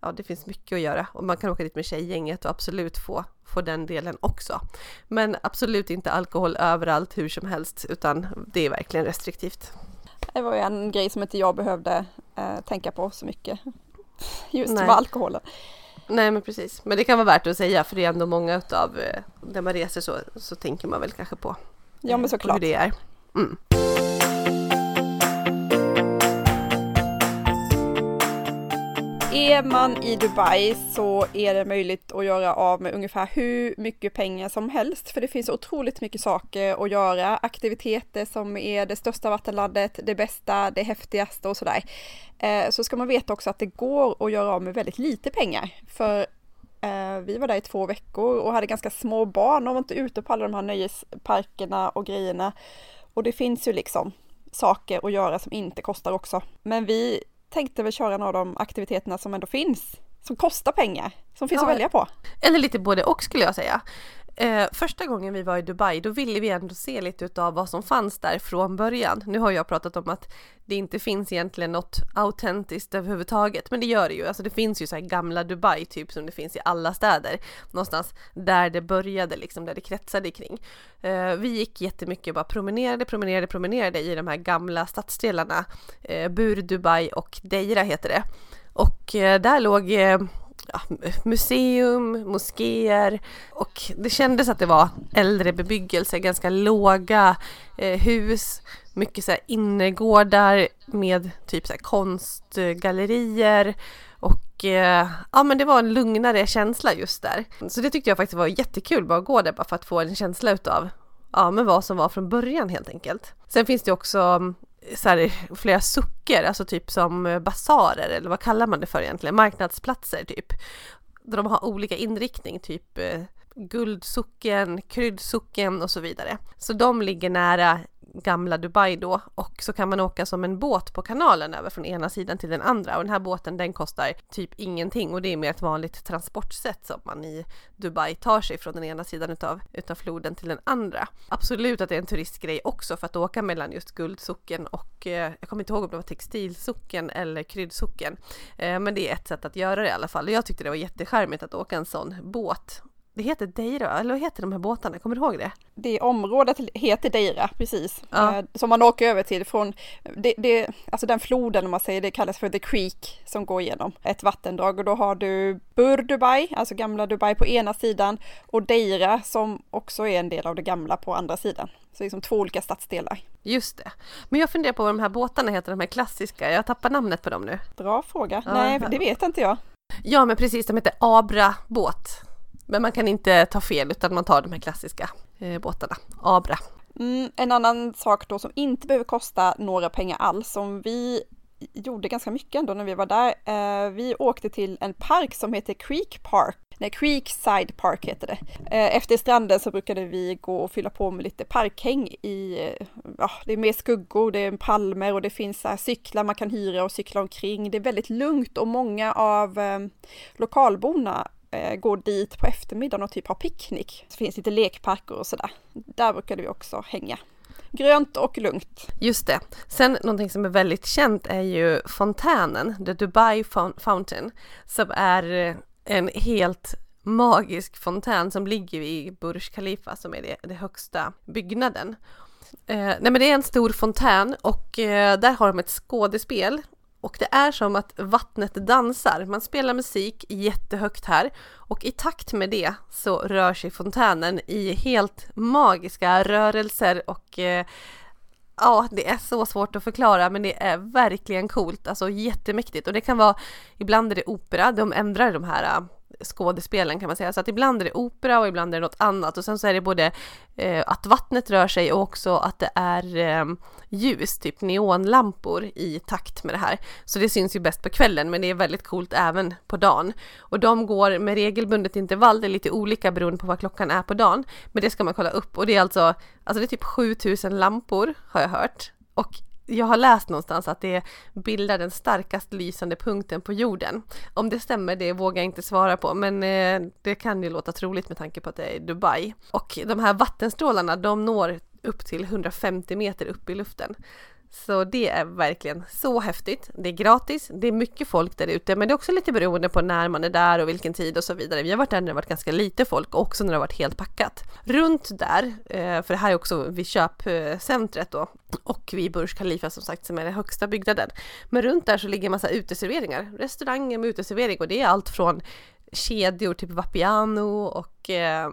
ja, 0.00 0.12
det 0.12 0.22
finns 0.22 0.46
mycket 0.46 0.76
att 0.76 0.82
göra 0.82 1.06
och 1.12 1.24
man 1.24 1.36
kan 1.36 1.50
åka 1.50 1.62
dit 1.62 1.74
med 1.74 1.84
tjejgänget 1.84 2.44
och 2.44 2.50
absolut 2.50 2.98
få, 2.98 3.24
få 3.44 3.60
den 3.60 3.86
delen 3.86 4.16
också. 4.20 4.60
Men 5.08 5.36
absolut 5.42 5.90
inte 5.90 6.10
alkohol 6.10 6.56
överallt 6.56 7.18
hur 7.18 7.28
som 7.28 7.48
helst 7.48 7.86
utan 7.88 8.26
det 8.46 8.66
är 8.66 8.70
verkligen 8.70 9.06
restriktivt. 9.06 9.72
Det 10.34 10.42
var 10.42 10.54
ju 10.54 10.60
en 10.60 10.90
grej 10.90 11.10
som 11.10 11.22
inte 11.22 11.38
jag 11.38 11.56
behövde 11.56 12.04
eh, 12.34 12.60
tänka 12.60 12.92
på 12.92 13.10
så 13.10 13.26
mycket 13.26 13.58
just 14.50 14.74
Nej. 14.74 14.86
med 14.86 14.96
alkoholen. 14.96 15.40
Nej 16.08 16.30
men 16.30 16.42
precis, 16.42 16.84
men 16.84 16.96
det 16.96 17.04
kan 17.04 17.18
vara 17.18 17.26
värt 17.26 17.46
att 17.46 17.56
säga 17.56 17.84
för 17.84 17.96
det 17.96 18.04
är 18.04 18.08
ändå 18.08 18.26
många 18.26 18.56
utav, 18.56 18.98
eh, 18.98 19.22
när 19.40 19.60
man 19.60 19.72
reser 19.72 20.00
så, 20.00 20.16
så 20.36 20.54
tänker 20.54 20.88
man 20.88 21.00
väl 21.00 21.12
kanske 21.12 21.36
på, 21.36 21.56
ja, 22.00 22.16
men 22.16 22.30
såklart. 22.30 22.54
hur 22.54 22.60
det 22.60 22.74
är. 22.74 22.92
Mm. 23.34 23.56
Är 29.36 29.62
man 29.62 30.02
i 30.02 30.16
Dubai 30.16 30.74
så 30.74 31.26
är 31.32 31.54
det 31.54 31.64
möjligt 31.64 32.12
att 32.12 32.24
göra 32.24 32.54
av 32.54 32.82
med 32.82 32.94
ungefär 32.94 33.28
hur 33.32 33.74
mycket 33.78 34.14
pengar 34.14 34.48
som 34.48 34.70
helst, 34.70 35.10
för 35.10 35.20
det 35.20 35.28
finns 35.28 35.48
otroligt 35.48 36.00
mycket 36.00 36.20
saker 36.20 36.84
att 36.84 36.90
göra, 36.90 37.36
aktiviteter 37.36 38.24
som 38.24 38.56
är 38.56 38.86
det 38.86 38.96
största 38.96 39.30
vattenlandet, 39.30 40.00
det 40.02 40.14
bästa, 40.14 40.70
det 40.70 40.82
häftigaste 40.82 41.48
och 41.48 41.56
sådär. 41.56 41.84
Eh, 42.38 42.70
så 42.70 42.84
ska 42.84 42.96
man 42.96 43.08
veta 43.08 43.32
också 43.32 43.50
att 43.50 43.58
det 43.58 43.66
går 43.66 44.26
att 44.26 44.32
göra 44.32 44.52
av 44.52 44.62
med 44.62 44.74
väldigt 44.74 44.98
lite 44.98 45.30
pengar, 45.30 45.70
för 45.88 46.20
eh, 46.80 47.18
vi 47.24 47.38
var 47.38 47.48
där 47.48 47.56
i 47.56 47.60
två 47.60 47.86
veckor 47.86 48.38
och 48.38 48.52
hade 48.52 48.66
ganska 48.66 48.90
små 48.90 49.24
barn 49.24 49.68
och 49.68 49.74
var 49.74 49.78
inte 49.78 49.94
ute 49.94 50.22
på 50.22 50.32
alla 50.32 50.48
de 50.48 50.54
här 50.54 50.62
nöjesparkerna 50.62 51.88
och 51.88 52.06
grejerna. 52.06 52.52
Och 53.14 53.22
det 53.22 53.32
finns 53.32 53.68
ju 53.68 53.72
liksom 53.72 54.12
saker 54.52 55.06
att 55.06 55.12
göra 55.12 55.38
som 55.38 55.52
inte 55.52 55.82
kostar 55.82 56.12
också. 56.12 56.42
Men 56.62 56.84
vi 56.84 57.24
tänkte 57.48 57.82
väl 57.82 57.92
köra 57.92 58.16
några 58.16 58.38
av 58.38 58.46
de 58.46 58.56
aktiviteterna 58.56 59.18
som 59.18 59.34
ändå 59.34 59.46
finns, 59.46 59.96
som 60.22 60.36
kostar 60.36 60.72
pengar, 60.72 61.12
som 61.38 61.48
finns 61.48 61.62
ja, 61.62 61.68
att 61.68 61.74
välja 61.74 61.88
på. 61.88 62.08
Eller 62.42 62.58
lite 62.58 62.78
både 62.78 63.04
och 63.04 63.22
skulle 63.22 63.44
jag 63.44 63.54
säga. 63.54 63.80
Eh, 64.38 64.66
första 64.72 65.06
gången 65.06 65.34
vi 65.34 65.42
var 65.42 65.56
i 65.56 65.62
Dubai, 65.62 66.00
då 66.00 66.10
ville 66.10 66.40
vi 66.40 66.48
ändå 66.48 66.74
se 66.74 67.00
lite 67.00 67.24
utav 67.24 67.54
vad 67.54 67.68
som 67.68 67.82
fanns 67.82 68.18
där 68.18 68.38
från 68.38 68.76
början. 68.76 69.22
Nu 69.26 69.38
har 69.38 69.50
jag 69.50 69.66
pratat 69.66 69.96
om 69.96 70.08
att 70.08 70.32
det 70.64 70.74
inte 70.74 70.98
finns 70.98 71.32
egentligen 71.32 71.72
något 71.72 71.96
autentiskt 72.14 72.94
överhuvudtaget, 72.94 73.70
men 73.70 73.80
det 73.80 73.86
gör 73.86 74.08
det 74.08 74.14
ju. 74.14 74.26
Alltså 74.26 74.42
det 74.42 74.50
finns 74.50 74.82
ju 74.82 74.86
så 74.86 74.96
här 74.96 75.02
gamla 75.02 75.44
Dubai 75.44 75.84
typ 75.84 76.12
som 76.12 76.26
det 76.26 76.32
finns 76.32 76.56
i 76.56 76.58
alla 76.64 76.94
städer. 76.94 77.38
Någonstans 77.70 78.14
där 78.34 78.70
det 78.70 78.80
började 78.80 79.36
liksom, 79.36 79.64
där 79.64 79.74
det 79.74 79.80
kretsade 79.80 80.30
kring. 80.30 80.58
Eh, 81.02 81.32
vi 81.32 81.48
gick 81.48 81.80
jättemycket, 81.80 82.34
bara 82.34 82.44
promenerade, 82.44 83.04
promenerade, 83.04 83.46
promenerade 83.46 84.00
i 84.00 84.14
de 84.14 84.26
här 84.26 84.36
gamla 84.36 84.86
stadsdelarna. 84.86 85.64
Eh, 86.02 86.28
Bur 86.28 86.62
Dubai 86.62 87.08
och 87.08 87.40
Deira 87.42 87.82
heter 87.82 88.08
det. 88.08 88.22
Och 88.72 89.14
eh, 89.14 89.40
där 89.40 89.60
låg 89.60 89.92
eh, 89.92 90.20
ja, 90.72 90.80
museum, 91.24 92.22
moskéer 92.32 93.20
och 93.50 93.82
det 93.96 94.10
kändes 94.10 94.48
att 94.48 94.58
det 94.58 94.66
var 94.66 94.88
äldre 95.12 95.52
bebyggelse, 95.52 96.18
ganska 96.18 96.50
låga 96.50 97.36
eh, 97.78 98.00
hus, 98.00 98.62
mycket 98.92 99.24
så 99.24 99.30
här 99.30 99.40
innergårdar 99.46 100.68
med 100.86 101.30
typ 101.46 101.66
så 101.66 101.72
här 101.72 101.80
konstgallerier 101.80 103.74
och 104.20 104.64
eh, 104.64 105.08
ja 105.32 105.42
men 105.42 105.58
det 105.58 105.64
var 105.64 105.78
en 105.78 105.92
lugnare 105.92 106.46
känsla 106.46 106.94
just 106.94 107.22
där. 107.22 107.44
Så 107.68 107.80
det 107.80 107.90
tyckte 107.90 108.10
jag 108.10 108.16
faktiskt 108.16 108.38
var 108.38 108.46
jättekul 108.46 109.04
bara 109.04 109.18
att 109.18 109.24
gå 109.24 109.42
där 109.42 109.52
bara 109.52 109.64
för 109.64 109.76
att 109.76 109.84
få 109.84 110.00
en 110.00 110.16
känsla 110.16 110.50
utav 110.50 110.88
ja 111.32 111.50
men 111.50 111.66
vad 111.66 111.84
som 111.84 111.96
var 111.96 112.08
från 112.08 112.28
början 112.28 112.68
helt 112.68 112.88
enkelt. 112.88 113.34
Sen 113.48 113.66
finns 113.66 113.82
det 113.82 113.92
också 113.92 114.18
mm, 114.18 114.54
så 114.94 115.08
här, 115.08 115.32
flera 115.56 115.80
socker, 115.80 116.44
alltså 116.44 116.64
typ 116.64 116.90
som 116.90 117.26
eh, 117.26 117.38
basarer 117.38 118.08
eller 118.08 118.28
vad 118.28 118.40
kallar 118.40 118.66
man 118.66 118.80
det 118.80 118.86
för 118.86 119.02
egentligen? 119.02 119.34
Marknadsplatser 119.34 120.24
typ. 120.24 120.52
Där 121.22 121.36
de 121.36 121.46
har 121.46 121.64
olika 121.64 121.96
inriktning, 121.96 122.60
typ 122.60 122.98
eh, 122.98 123.20
guldsocken, 123.54 124.82
kryddsocken 124.82 125.82
och 125.82 125.90
så 125.90 126.00
vidare. 126.00 126.38
Så 126.58 126.72
de 126.72 127.02
ligger 127.02 127.30
nära 127.30 127.80
gamla 128.22 128.58
Dubai 128.58 128.96
då 128.96 129.20
och 129.34 129.62
så 129.62 129.72
kan 129.72 129.88
man 129.88 130.00
åka 130.00 130.26
som 130.26 130.44
en 130.44 130.58
båt 130.58 130.92
på 130.92 131.02
kanalen 131.02 131.54
över 131.54 131.70
från 131.70 131.84
ena 131.84 132.08
sidan 132.08 132.38
till 132.38 132.50
den 132.50 132.62
andra. 132.62 132.96
Och 132.96 133.04
den 133.04 133.12
här 133.12 133.18
båten 133.18 133.56
den 133.56 133.72
kostar 133.72 134.12
typ 134.30 134.50
ingenting 134.56 135.14
och 135.14 135.22
det 135.22 135.28
är 135.28 135.36
mer 135.36 135.50
ett 135.50 135.62
vanligt 135.62 136.04
transportsätt 136.04 136.86
som 136.86 137.00
man 137.04 137.24
i 137.24 137.44
Dubai 137.76 138.14
tar 138.14 138.40
sig 138.40 138.58
från 138.58 138.74
den 138.74 138.84
ena 138.84 139.04
sidan 139.04 139.30
utav, 139.30 139.60
utav 139.72 139.94
floden 139.94 140.34
till 140.34 140.48
den 140.48 140.58
andra. 140.64 141.08
Absolut 141.28 141.80
att 141.80 141.88
det 141.88 141.94
är 141.94 141.98
en 141.98 142.06
turistgrej 142.06 142.60
också 142.64 142.96
för 142.96 143.06
att 143.06 143.16
åka 143.16 143.42
mellan 143.42 143.72
just 143.72 143.92
guldsocken 143.92 144.66
och 144.66 145.06
eh, 145.06 145.32
jag 145.40 145.48
kommer 145.48 145.62
inte 145.62 145.72
ihåg 145.72 145.84
om 145.84 145.90
det 145.90 145.96
var 145.96 146.02
textilsocken 146.02 147.10
eller 147.10 147.42
kryddsocken. 147.42 148.16
Eh, 148.56 148.80
men 148.80 148.94
det 148.94 149.08
är 149.08 149.14
ett 149.14 149.28
sätt 149.28 149.44
att 149.44 149.56
göra 149.56 149.82
det 149.82 149.88
i 149.88 149.92
alla 149.92 150.08
fall. 150.08 150.24
Och 150.24 150.32
jag 150.32 150.46
tyckte 150.46 150.64
det 150.64 150.70
var 150.70 150.76
jättecharmigt 150.76 151.42
att 151.42 151.54
åka 151.54 151.76
en 151.76 151.84
sån 151.84 152.14
båt 152.22 152.82
det 153.16 153.22
heter 153.22 153.46
Deira, 153.46 154.00
eller 154.00 154.14
vad 154.14 154.20
heter 154.20 154.42
de 154.42 154.52
här 154.52 154.58
båtarna? 154.58 154.98
Kommer 154.98 155.16
du 155.16 155.22
ihåg 155.22 155.38
det? 155.38 155.50
Det 155.74 156.00
området 156.00 156.60
heter 156.74 157.10
Deira, 157.10 157.50
precis. 157.58 158.02
Ja. 158.10 158.38
Eh, 158.38 158.44
som 158.54 158.68
man 158.68 158.82
åker 158.82 159.08
över 159.08 159.22
till 159.22 159.44
från, 159.44 159.72
det, 160.16 160.34
det, 160.38 160.68
alltså 160.92 161.06
den 161.06 161.20
floden 161.20 161.64
om 161.64 161.70
man 161.70 161.80
säger, 161.80 162.00
det 162.00 162.10
kallas 162.10 162.38
för 162.38 162.48
The 162.48 162.58
Creek 162.58 163.22
som 163.24 163.46
går 163.46 163.60
igenom 163.60 163.92
ett 164.02 164.22
vattendrag 164.22 164.78
och 164.78 164.84
då 164.84 164.94
har 164.94 165.14
du 165.14 165.60
Bur 165.74 166.02
Dubai, 166.02 166.48
alltså 166.56 166.74
gamla 166.74 167.06
Dubai 167.06 167.34
på 167.34 167.46
ena 167.46 167.74
sidan 167.74 168.18
och 168.46 168.62
Deira 168.62 169.20
som 169.22 169.62
också 169.70 170.06
är 170.06 170.20
en 170.20 170.28
del 170.28 170.46
av 170.46 170.54
det 170.54 170.62
gamla 170.62 170.96
på 170.96 171.14
andra 171.14 171.36
sidan. 171.36 171.68
Så 171.92 172.02
det 172.02 172.06
är 172.06 172.10
som 172.10 172.20
två 172.20 172.36
olika 172.36 172.62
stadsdelar. 172.62 173.20
Just 173.42 173.76
det. 173.76 173.92
Men 174.28 174.40
jag 174.40 174.50
funderar 174.50 174.72
på 174.72 174.82
vad 174.82 174.94
de 174.94 175.00
här 175.00 175.08
båtarna 175.08 175.50
heter, 175.50 175.72
de 175.72 175.80
här 175.80 175.86
klassiska. 175.86 176.52
Jag 176.52 176.66
tappar 176.66 176.90
namnet 176.90 177.22
på 177.22 177.30
dem 177.30 177.42
nu. 177.42 177.58
Bra 177.76 178.02
fråga. 178.02 178.42
Ja. 178.46 178.54
Nej, 178.54 178.80
det 178.90 178.98
vet 178.98 179.22
inte 179.22 179.40
jag. 179.40 179.56
Ja, 180.04 180.24
men 180.24 180.36
precis. 180.36 180.66
De 180.66 180.76
heter 180.76 180.92
Abra 181.00 181.54
båt. 181.66 182.25
Men 182.66 182.82
man 182.82 182.92
kan 182.92 183.08
inte 183.08 183.46
ta 183.46 183.60
fel 183.60 183.90
utan 183.90 184.14
man 184.14 184.24
tar 184.24 184.42
de 184.42 184.52
här 184.52 184.60
klassiska 184.60 185.10
eh, 185.38 185.58
båtarna, 185.58 185.96
Abra. 186.22 186.58
Mm, 187.00 187.30
en 187.36 187.52
annan 187.52 187.94
sak 187.94 188.28
då 188.28 188.38
som 188.38 188.50
inte 188.54 188.86
behöver 188.86 189.04
kosta 189.04 189.54
några 189.58 189.90
pengar 189.90 190.16
alls, 190.20 190.48
som 190.50 190.82
vi 190.82 191.22
gjorde 191.72 192.08
ganska 192.08 192.30
mycket 192.30 192.58
ändå 192.58 192.74
när 192.74 192.84
vi 192.84 192.94
var 192.94 193.06
där. 193.06 193.34
Eh, 193.44 193.90
vi 193.90 194.14
åkte 194.18 194.48
till 194.48 194.78
en 194.80 194.94
park 194.94 195.34
som 195.34 195.52
heter 195.52 195.74
Creek 195.74 196.22
Park. 196.22 196.56
Nej, 196.78 196.90
Creekside 196.90 197.76
Park 197.76 198.04
heter 198.04 198.26
det. 198.26 198.38
Eh, 198.76 198.96
efter 198.96 199.16
stranden 199.16 199.60
så 199.60 199.70
brukade 199.70 200.04
vi 200.04 200.38
gå 200.40 200.56
och 200.56 200.72
fylla 200.72 200.90
på 200.90 201.10
med 201.10 201.24
lite 201.24 201.44
parkhäng 201.44 202.08
i, 202.22 202.58
eh, 202.60 202.86
ja, 203.18 203.30
det 203.44 203.52
är 203.52 203.56
mer 203.56 203.72
skuggor, 203.72 204.30
det 204.30 204.38
är 204.38 204.52
palmer 204.56 205.12
och 205.12 205.22
det 205.22 205.30
finns 205.30 205.64
här, 205.64 205.76
cyklar 205.76 206.24
man 206.24 206.34
kan 206.34 206.50
hyra 206.50 206.84
och 206.84 206.92
cykla 206.92 207.20
omkring. 207.20 207.70
Det 207.70 207.78
är 207.78 207.82
väldigt 207.82 208.10
lugnt 208.10 208.58
och 208.58 208.68
många 208.68 209.12
av 209.12 209.58
eh, 209.58 209.78
lokalborna 210.36 211.28
eh, 211.50 211.76
går 211.76 211.96
dit 211.96 212.38
på 212.38 212.46
eftermiddagen 212.46 213.02
och 213.02 213.10
typ 213.10 213.28
har 213.28 213.34
picknick. 213.34 214.06
Det 214.08 214.16
finns 214.16 214.36
lite 214.36 214.50
lekparker 214.50 215.14
och 215.14 215.26
sådär. 215.26 215.50
Där 215.72 216.12
brukade 216.12 216.42
vi 216.42 216.48
också 216.48 216.84
hänga. 216.86 217.18
Grönt 217.72 218.16
och 218.16 218.38
lugnt. 218.38 218.86
Just 219.00 219.26
det. 219.26 219.40
Sen 219.68 219.98
någonting 220.02 220.30
som 220.30 220.44
är 220.44 220.48
väldigt 220.48 220.86
känt 220.86 221.26
är 221.26 221.40
ju 221.40 221.80
fontänen, 221.86 222.84
The 222.84 222.92
Dubai 222.92 223.44
Fountain, 223.76 224.30
som 224.66 224.90
är 224.90 225.48
eh, 225.48 225.56
en 225.84 226.10
helt 226.14 226.74
magisk 227.02 227.76
fontän 227.76 228.30
som 228.30 228.46
ligger 228.46 228.80
i 228.80 229.16
Burj 229.20 229.40
Khalifa 229.40 229.96
som 229.96 230.14
är 230.14 230.22
det, 230.22 230.36
det 230.42 230.54
högsta 230.54 231.12
byggnaden. 231.24 231.96
Eh, 232.66 232.76
nej 232.76 232.98
men 233.00 233.14
det 233.14 233.30
är 233.30 233.34
en 233.34 233.42
stor 233.42 233.70
fontän 233.70 234.36
och 234.42 234.78
eh, 234.78 235.18
där 235.18 235.32
har 235.32 235.48
de 235.48 235.58
ett 235.58 235.70
skådespel 235.70 236.62
och 237.06 237.16
det 237.18 237.28
är 237.30 237.52
som 237.52 237.76
att 237.76 237.92
vattnet 237.96 238.54
dansar. 238.54 239.24
Man 239.24 239.40
spelar 239.40 239.74
musik 239.74 240.24
jättehögt 240.28 241.04
här. 241.04 241.30
Och 241.54 241.84
i 241.84 241.90
takt 241.90 242.32
med 242.32 242.50
det 242.50 242.74
så 242.90 243.18
rör 243.18 243.54
sig 243.54 243.70
fontänen 243.70 244.40
i 244.46 244.72
helt 244.72 245.28
magiska 245.34 246.22
rörelser. 246.22 247.02
Och 247.10 247.38
eh, 247.38 247.66
Ja, 248.60 248.88
det 248.90 249.08
är 249.08 249.18
så 249.18 249.46
svårt 249.46 249.76
att 249.76 249.84
förklara 249.84 250.30
men 250.30 250.42
det 250.42 250.62
är 250.62 250.76
verkligen 250.76 251.48
coolt, 251.48 251.88
alltså 251.88 252.10
jättemäktigt. 252.10 252.86
Och 252.86 252.92
det 252.92 253.00
kan 253.00 253.16
vara 253.18 253.34
ibland 253.78 254.12
är 254.12 254.16
det 254.16 254.24
opera, 254.26 254.72
de 254.72 254.92
ändrar 254.92 255.32
de 255.32 255.44
här 255.44 255.86
skådespelen 256.24 257.00
kan 257.00 257.06
man 257.06 257.16
säga. 257.16 257.32
Så 257.32 257.40
att 257.40 257.48
ibland 257.48 257.80
är 257.80 257.84
det 257.84 257.92
opera 257.92 258.40
och 258.40 258.48
ibland 258.48 258.74
är 258.74 258.80
det 258.80 258.86
något 258.86 258.96
annat 258.98 259.38
och 259.38 259.44
sen 259.44 259.58
så 259.58 259.66
är 259.66 259.74
det 259.74 259.80
både 259.80 260.12
eh, 260.56 260.84
att 260.86 261.06
vattnet 261.06 261.50
rör 261.50 261.68
sig 261.68 261.92
och 261.92 262.00
också 262.00 262.36
att 262.36 262.58
det 262.58 262.70
är 262.74 263.16
eh, 263.16 263.44
ljus, 263.88 264.38
typ 264.38 264.60
neonlampor 264.60 265.64
i 265.64 266.00
takt 266.06 266.44
med 266.44 266.54
det 266.54 266.58
här. 266.58 266.78
Så 267.04 267.18
det 267.18 267.28
syns 267.28 267.56
ju 267.56 267.60
bäst 267.60 267.82
på 267.82 267.88
kvällen 267.88 268.30
men 268.30 268.40
det 268.40 268.50
är 268.50 268.54
väldigt 268.54 268.82
coolt 268.82 269.12
även 269.12 269.54
på 269.66 269.76
dagen. 269.76 270.12
Och 270.38 270.60
de 270.60 270.86
går 270.86 271.18
med 271.18 271.34
regelbundet 271.34 271.96
intervall, 271.96 272.40
det 272.40 272.46
är 272.46 272.48
lite 272.48 272.70
olika 272.70 273.12
beroende 273.12 273.38
på 273.38 273.46
vad 273.46 273.60
klockan 273.60 273.90
är 273.90 274.02
på 274.02 274.14
dagen. 274.14 274.44
Men 274.72 274.80
det 274.80 274.90
ska 274.90 275.04
man 275.04 275.14
kolla 275.14 275.30
upp 275.30 275.58
och 275.58 275.66
det 275.66 275.76
är 275.76 275.80
alltså, 275.80 276.14
alltså 276.44 276.60
det 276.60 276.64
är 276.64 276.66
typ 276.66 276.84
7000 276.84 277.58
lampor 277.58 278.14
har 278.28 278.40
jag 278.40 278.48
hört. 278.48 278.92
Och 279.14 279.45
jag 279.66 279.86
har 279.86 279.96
läst 279.96 280.28
någonstans 280.28 280.68
att 280.68 280.80
det 280.80 281.02
bildar 281.34 281.78
den 281.78 281.90
starkast 281.90 282.52
lysande 282.52 282.96
punkten 282.96 283.40
på 283.40 283.52
jorden. 283.52 284.02
Om 284.34 284.48
det 284.48 284.60
stämmer, 284.60 284.96
det 284.96 285.12
vågar 285.12 285.36
jag 285.36 285.44
inte 285.44 285.62
svara 285.62 285.96
på, 285.96 286.14
men 286.14 286.42
eh, 286.42 286.90
det 287.02 287.14
kan 287.14 287.42
ju 287.42 287.50
låta 287.50 287.72
troligt 287.72 288.08
med 288.08 288.18
tanke 288.18 288.40
på 288.40 288.48
att 288.48 288.56
det 288.56 288.76
är 288.76 288.80
Dubai. 288.80 289.34
Och 289.50 289.78
de 289.86 289.98
här 289.98 290.14
vattenstrålarna, 290.14 290.96
de 290.96 291.24
når 291.24 291.60
upp 291.82 292.06
till 292.06 292.24
150 292.24 292.96
meter 292.96 293.26
upp 293.26 293.50
i 293.50 293.54
luften. 293.54 293.94
Så 294.50 294.84
det 294.84 295.08
är 295.08 295.24
verkligen 295.24 295.84
så 295.90 296.20
häftigt. 296.20 296.70
Det 296.74 296.88
är 296.88 296.92
gratis, 296.92 297.50
det 297.54 297.66
är 297.66 297.72
mycket 297.72 298.08
folk 298.08 298.36
där 298.36 298.46
ute, 298.46 298.76
men 298.76 298.88
det 298.88 298.92
är 298.92 298.94
också 298.94 299.12
lite 299.12 299.32
beroende 299.32 299.68
på 299.68 299.80
när 299.80 300.08
man 300.08 300.24
är 300.24 300.30
där 300.30 300.58
och 300.58 300.68
vilken 300.68 300.94
tid 300.94 301.16
och 301.16 301.24
så 301.24 301.34
vidare. 301.34 301.62
Vi 301.62 301.70
har 301.70 301.76
varit 301.76 301.90
där 301.90 302.00
när 302.00 302.06
det 302.06 302.14
varit 302.14 302.28
ganska 302.28 302.52
lite 302.52 302.84
folk 302.84 303.14
och 303.14 303.20
också 303.20 303.44
när 303.44 303.50
det 303.50 303.56
har 303.56 303.60
varit 303.60 303.78
helt 303.78 303.96
packat. 303.96 304.44
Runt 304.64 305.18
där, 305.18 305.54
eh, 305.64 306.02
för 306.02 306.08
det 306.08 306.16
här 306.16 306.30
är 306.30 306.34
också 306.34 306.70
vid 306.70 306.86
köpcentret 306.86 308.10
då 308.10 308.28
och 308.62 308.90
vid 308.92 309.12
Burj 309.12 309.28
Khalifa 309.28 309.70
som 309.70 309.82
sagt 309.82 310.06
som 310.06 310.18
är 310.18 310.24
den 310.24 310.34
högsta 310.34 310.66
byggnaden. 310.66 311.10
Men 311.50 311.62
runt 311.62 311.86
där 311.86 311.98
så 311.98 312.08
ligger 312.08 312.26
en 312.26 312.32
massa 312.32 312.48
uteserveringar, 312.48 313.32
restauranger 313.38 313.98
med 313.98 314.08
uteservering 314.08 314.56
och 314.60 314.68
det 314.68 314.80
är 314.80 314.86
allt 314.86 315.08
från 315.08 315.40
kedjor, 315.92 316.54
typ 316.54 316.70
Vapiano 316.70 317.64
och 317.64 318.10
eh, 318.10 318.50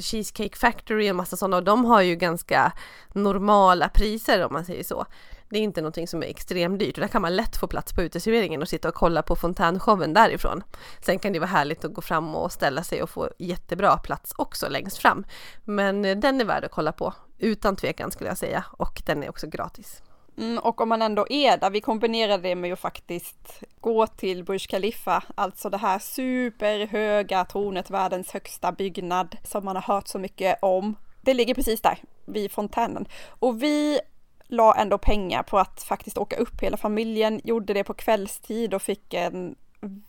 Cheesecake 0.00 0.56
Factory 0.56 1.10
och 1.10 1.16
massa 1.16 1.36
sådana 1.36 1.56
och 1.56 1.64
de 1.64 1.84
har 1.84 2.02
ju 2.02 2.16
ganska 2.16 2.72
normala 3.12 3.88
priser 3.88 4.44
om 4.44 4.52
man 4.52 4.64
säger 4.64 4.84
så. 4.84 5.06
Det 5.48 5.58
är 5.58 5.62
inte 5.62 5.80
någonting 5.80 6.08
som 6.08 6.22
är 6.22 6.26
extremt 6.26 6.78
dyrt 6.78 6.96
och 6.96 7.00
där 7.00 7.08
kan 7.08 7.22
man 7.22 7.36
lätt 7.36 7.56
få 7.56 7.66
plats 7.66 7.92
på 7.92 8.02
uteserveringen 8.02 8.62
och 8.62 8.68
sitta 8.68 8.88
och 8.88 8.94
kolla 8.94 9.22
på 9.22 9.36
fontänshowen 9.36 10.14
därifrån. 10.14 10.62
Sen 11.00 11.18
kan 11.18 11.32
det 11.32 11.38
vara 11.38 11.50
härligt 11.50 11.84
att 11.84 11.94
gå 11.94 12.00
fram 12.00 12.34
och 12.34 12.52
ställa 12.52 12.82
sig 12.82 13.02
och 13.02 13.10
få 13.10 13.30
jättebra 13.38 13.96
plats 13.96 14.32
också 14.36 14.68
längst 14.68 14.98
fram. 14.98 15.26
Men 15.64 16.04
eh, 16.04 16.16
den 16.16 16.40
är 16.40 16.44
värd 16.44 16.64
att 16.64 16.70
kolla 16.70 16.92
på 16.92 17.14
utan 17.38 17.76
tvekan 17.76 18.10
skulle 18.10 18.30
jag 18.30 18.38
säga 18.38 18.64
och 18.70 19.02
den 19.06 19.22
är 19.22 19.28
också 19.28 19.46
gratis. 19.46 20.02
Mm, 20.38 20.58
och 20.58 20.80
om 20.80 20.88
man 20.88 21.02
ändå 21.02 21.26
är 21.30 21.56
där, 21.56 21.70
vi 21.70 21.80
kombinerar 21.80 22.38
det 22.38 22.54
med 22.54 22.72
att 22.72 22.78
faktiskt 22.78 23.62
gå 23.80 24.06
till 24.06 24.44
Burj 24.44 24.58
Khalifa, 24.58 25.22
alltså 25.34 25.70
det 25.70 25.76
här 25.76 25.98
superhöga 25.98 27.44
tornet, 27.44 27.90
världens 27.90 28.30
högsta 28.30 28.72
byggnad 28.72 29.36
som 29.44 29.64
man 29.64 29.76
har 29.76 29.82
hört 29.82 30.08
så 30.08 30.18
mycket 30.18 30.58
om. 30.62 30.96
Det 31.20 31.34
ligger 31.34 31.54
precis 31.54 31.80
där, 31.80 31.98
vid 32.24 32.52
fontänen. 32.52 33.08
Och 33.28 33.62
vi 33.62 34.00
la 34.46 34.74
ändå 34.74 34.98
pengar 34.98 35.42
på 35.42 35.58
att 35.58 35.82
faktiskt 35.82 36.18
åka 36.18 36.36
upp. 36.36 36.62
Hela 36.62 36.76
familjen 36.76 37.40
gjorde 37.44 37.74
det 37.74 37.84
på 37.84 37.94
kvällstid 37.94 38.74
och 38.74 38.82
fick 38.82 39.14
en 39.14 39.56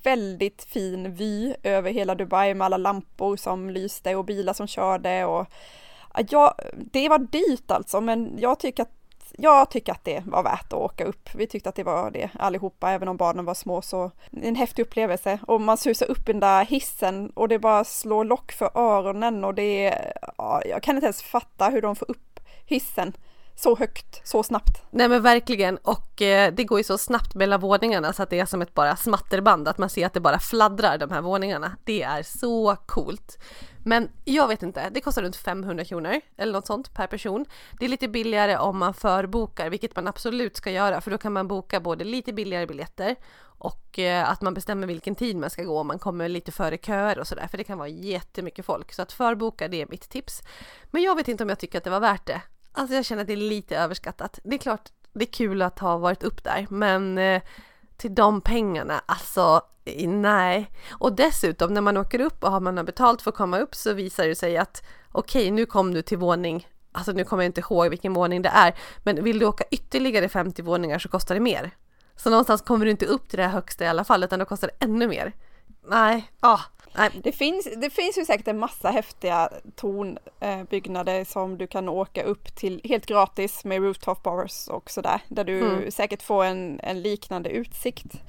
väldigt 0.04 0.64
fin 0.64 1.14
vy 1.14 1.54
över 1.64 1.92
hela 1.92 2.16
Dubai 2.16 2.54
med 2.54 2.66
alla 2.66 2.78
lampor 2.78 3.36
som 3.36 3.70
lyste 3.70 4.16
och 4.16 4.26
bilar 4.26 4.54
som 4.54 4.68
körde 4.68 5.26
och 5.26 5.48
ja, 6.30 6.56
det 6.76 7.10
var 7.10 7.20
dyrt 7.20 7.72
alltså, 7.72 8.02
men 8.02 8.38
jag 8.40 8.60
tycker 8.60 8.84
att 8.84 8.94
jag 9.40 9.72
tycker 9.72 9.92
att 9.92 10.06
det 10.06 10.24
var 10.26 10.44
värt 10.44 10.74
att 10.74 10.80
åka 10.80 11.06
upp. 11.06 11.30
Vi 11.36 11.48
tyckte 11.48 11.70
att 11.70 11.76
det 11.76 11.84
var 11.84 12.12
det 12.12 12.30
allihopa, 12.40 12.92
även 12.92 13.08
om 13.08 13.18
barnen 13.18 13.46
var 13.46 13.54
små 13.54 13.82
så 13.82 14.12
en 14.32 14.56
häftig 14.56 14.84
upplevelse. 14.84 15.40
Och 15.48 15.62
man 15.62 15.78
susar 15.78 16.12
upp 16.12 16.26
den 16.26 16.40
där 16.40 16.66
hissen 16.66 17.30
och 17.30 17.48
det 17.48 17.60
bara 17.60 17.84
slår 17.84 18.26
lock 18.26 18.52
för 18.52 18.78
öronen 18.78 19.44
och 19.44 19.54
det 19.54 19.88
är, 19.88 20.14
ja, 20.38 20.62
jag 20.66 20.84
kan 20.84 20.96
inte 20.96 21.06
ens 21.06 21.22
fatta 21.22 21.70
hur 21.70 21.82
de 21.82 21.96
får 21.96 22.12
upp 22.12 22.40
hissen 22.66 23.14
så 23.60 23.76
högt, 23.76 24.28
så 24.28 24.44
snabbt. 24.44 24.84
Nej 24.90 25.10
men 25.10 25.22
verkligen 25.22 25.78
och 25.78 26.22
eh, 26.22 26.54
det 26.54 26.64
går 26.64 26.80
ju 26.80 26.84
så 26.84 26.98
snabbt 26.98 27.36
mellan 27.36 27.60
våningarna 27.60 28.14
så 28.14 28.24
att 28.24 28.30
det 28.30 28.40
är 28.40 28.46
som 28.46 28.62
ett 28.62 28.74
bara 28.74 28.96
smatterband, 28.96 29.68
att 29.68 29.78
man 29.78 29.90
ser 29.90 30.06
att 30.06 30.14
det 30.14 30.20
bara 30.20 30.40
fladdrar 30.40 30.98
de 30.98 31.12
här 31.12 31.22
våningarna. 31.22 31.78
Det 31.84 32.04
är 32.04 32.24
så 32.24 32.76
coolt. 32.86 33.38
Men 33.84 34.10
jag 34.26 34.48
vet 34.48 34.64
inte, 34.64 34.90
det 34.90 35.02
kostar 35.02 35.22
runt 35.22 35.36
500 35.36 35.86
kronor 35.86 36.22
eller 36.38 36.54
något 36.54 36.68
sånt 36.68 36.94
per 36.94 37.08
person. 37.08 37.46
Det 37.80 37.86
är 37.86 37.90
lite 37.90 38.08
billigare 38.08 38.58
om 38.58 38.78
man 38.78 38.94
förbokar, 38.94 39.70
vilket 39.70 39.96
man 39.96 40.08
absolut 40.08 40.58
ska 40.58 40.72
göra, 40.72 41.02
för 41.02 41.12
då 41.12 41.18
kan 41.18 41.34
man 41.34 41.48
boka 41.48 41.80
både 41.80 42.04
lite 42.04 42.34
billigare 42.34 42.66
biljetter 42.66 43.16
och 43.42 44.00
eh, 44.00 44.30
att 44.30 44.42
man 44.42 44.54
bestämmer 44.54 44.88
vilken 44.88 45.16
tid 45.16 45.38
man 45.38 45.50
ska 45.50 45.64
gå 45.64 45.80
om 45.80 45.88
man 45.88 46.00
kommer 46.00 46.30
lite 46.30 46.52
före 46.52 46.78
köer 46.78 47.20
och 47.20 47.28
sådär, 47.28 47.48
för 47.48 47.58
det 47.58 47.64
kan 47.64 47.78
vara 47.78 47.88
jättemycket 47.88 48.66
folk. 48.66 48.94
Så 48.94 49.02
att 49.02 49.12
förboka, 49.12 49.68
det 49.68 49.82
är 49.82 49.88
mitt 49.90 50.10
tips. 50.10 50.42
Men 50.86 51.04
jag 51.04 51.16
vet 51.16 51.28
inte 51.28 51.44
om 51.44 51.50
jag 51.50 51.60
tycker 51.60 51.78
att 51.78 51.84
det 51.84 51.90
var 51.90 52.00
värt 52.00 52.26
det. 52.26 52.42
Alltså 52.78 52.96
jag 52.96 53.06
känner 53.06 53.22
att 53.22 53.28
det 53.28 53.34
är 53.34 53.38
lite 53.38 53.78
överskattat. 53.78 54.40
Det 54.44 54.56
är 54.56 54.60
klart, 54.60 54.90
det 55.14 55.24
är 55.24 55.32
kul 55.32 55.62
att 55.62 55.80
ha 55.80 55.98
varit 55.98 56.24
upp 56.24 56.44
där, 56.44 56.68
men 56.70 57.18
eh, 57.18 57.42
till 57.98 58.16
de 58.16 58.42
pengarna, 58.42 59.02
alltså 59.06 59.62
nej. 60.06 60.72
Och 60.90 61.14
dessutom 61.14 61.74
när 61.74 61.82
man 61.82 61.98
åker 61.98 62.20
upp 62.20 62.44
och 62.44 62.52
har 62.52 62.60
man 62.60 62.86
betalt 62.86 63.22
för 63.22 63.32
att 63.32 63.38
komma 63.38 63.60
upp 63.60 63.76
så 63.76 63.94
visar 63.94 64.28
det 64.28 64.36
sig 64.36 64.58
att 64.58 64.84
okej, 65.12 65.42
okay, 65.42 65.52
nu 65.52 65.66
kom 65.66 65.94
du 65.94 66.02
till 66.02 66.18
våning, 66.18 66.68
alltså 66.92 67.12
nu 67.12 67.24
kommer 67.24 67.44
jag 67.44 67.50
inte 67.50 67.62
ihåg 67.62 67.90
vilken 67.90 68.14
våning 68.14 68.42
det 68.42 68.50
är, 68.50 68.76
men 69.04 69.24
vill 69.24 69.40
du 69.40 69.46
åka 69.46 69.64
ytterligare 69.72 70.30
50 70.30 70.62
våningar 70.62 71.00
så 71.00 71.10
kostar 71.10 71.36
det 71.36 71.42
mer. 71.42 71.72
Så 72.16 72.30
någonstans 72.30 72.62
kommer 72.62 72.86
du 72.86 72.92
inte 72.92 73.06
upp 73.06 73.30
till 73.30 73.40
det 73.40 73.48
högsta 73.48 73.86
i 73.86 73.88
alla 73.88 74.04
fall, 74.04 74.24
utan 74.24 74.40
då 74.40 74.46
kostar 74.46 74.68
det 74.68 74.86
ännu 74.86 75.08
mer. 75.08 75.34
Nej, 75.88 76.32
ah, 76.40 76.60
det 77.24 77.32
finns, 77.32 77.68
det 77.78 77.90
finns 77.90 78.18
ju 78.18 78.26
säkert 78.26 78.48
en 78.48 78.60
massa 78.60 78.90
häftiga 78.90 79.50
tornbyggnader 79.76 81.24
som 81.24 81.58
du 81.58 81.68
kan 81.68 81.90
åka 81.90 82.24
upp 82.24 82.56
till 82.56 82.82
helt 82.84 83.06
gratis 83.06 83.66
med 83.66 83.82
rooftop 83.82 84.24
bars 84.24 84.68
och 84.68 84.90
sådär, 84.90 85.22
där 85.28 85.44
du 85.44 85.60
mm. 85.60 85.92
säkert 85.92 86.22
får 86.22 86.46
en, 86.46 86.80
en 86.84 87.02
liknande 87.02 87.50
utsikt. 87.50 88.22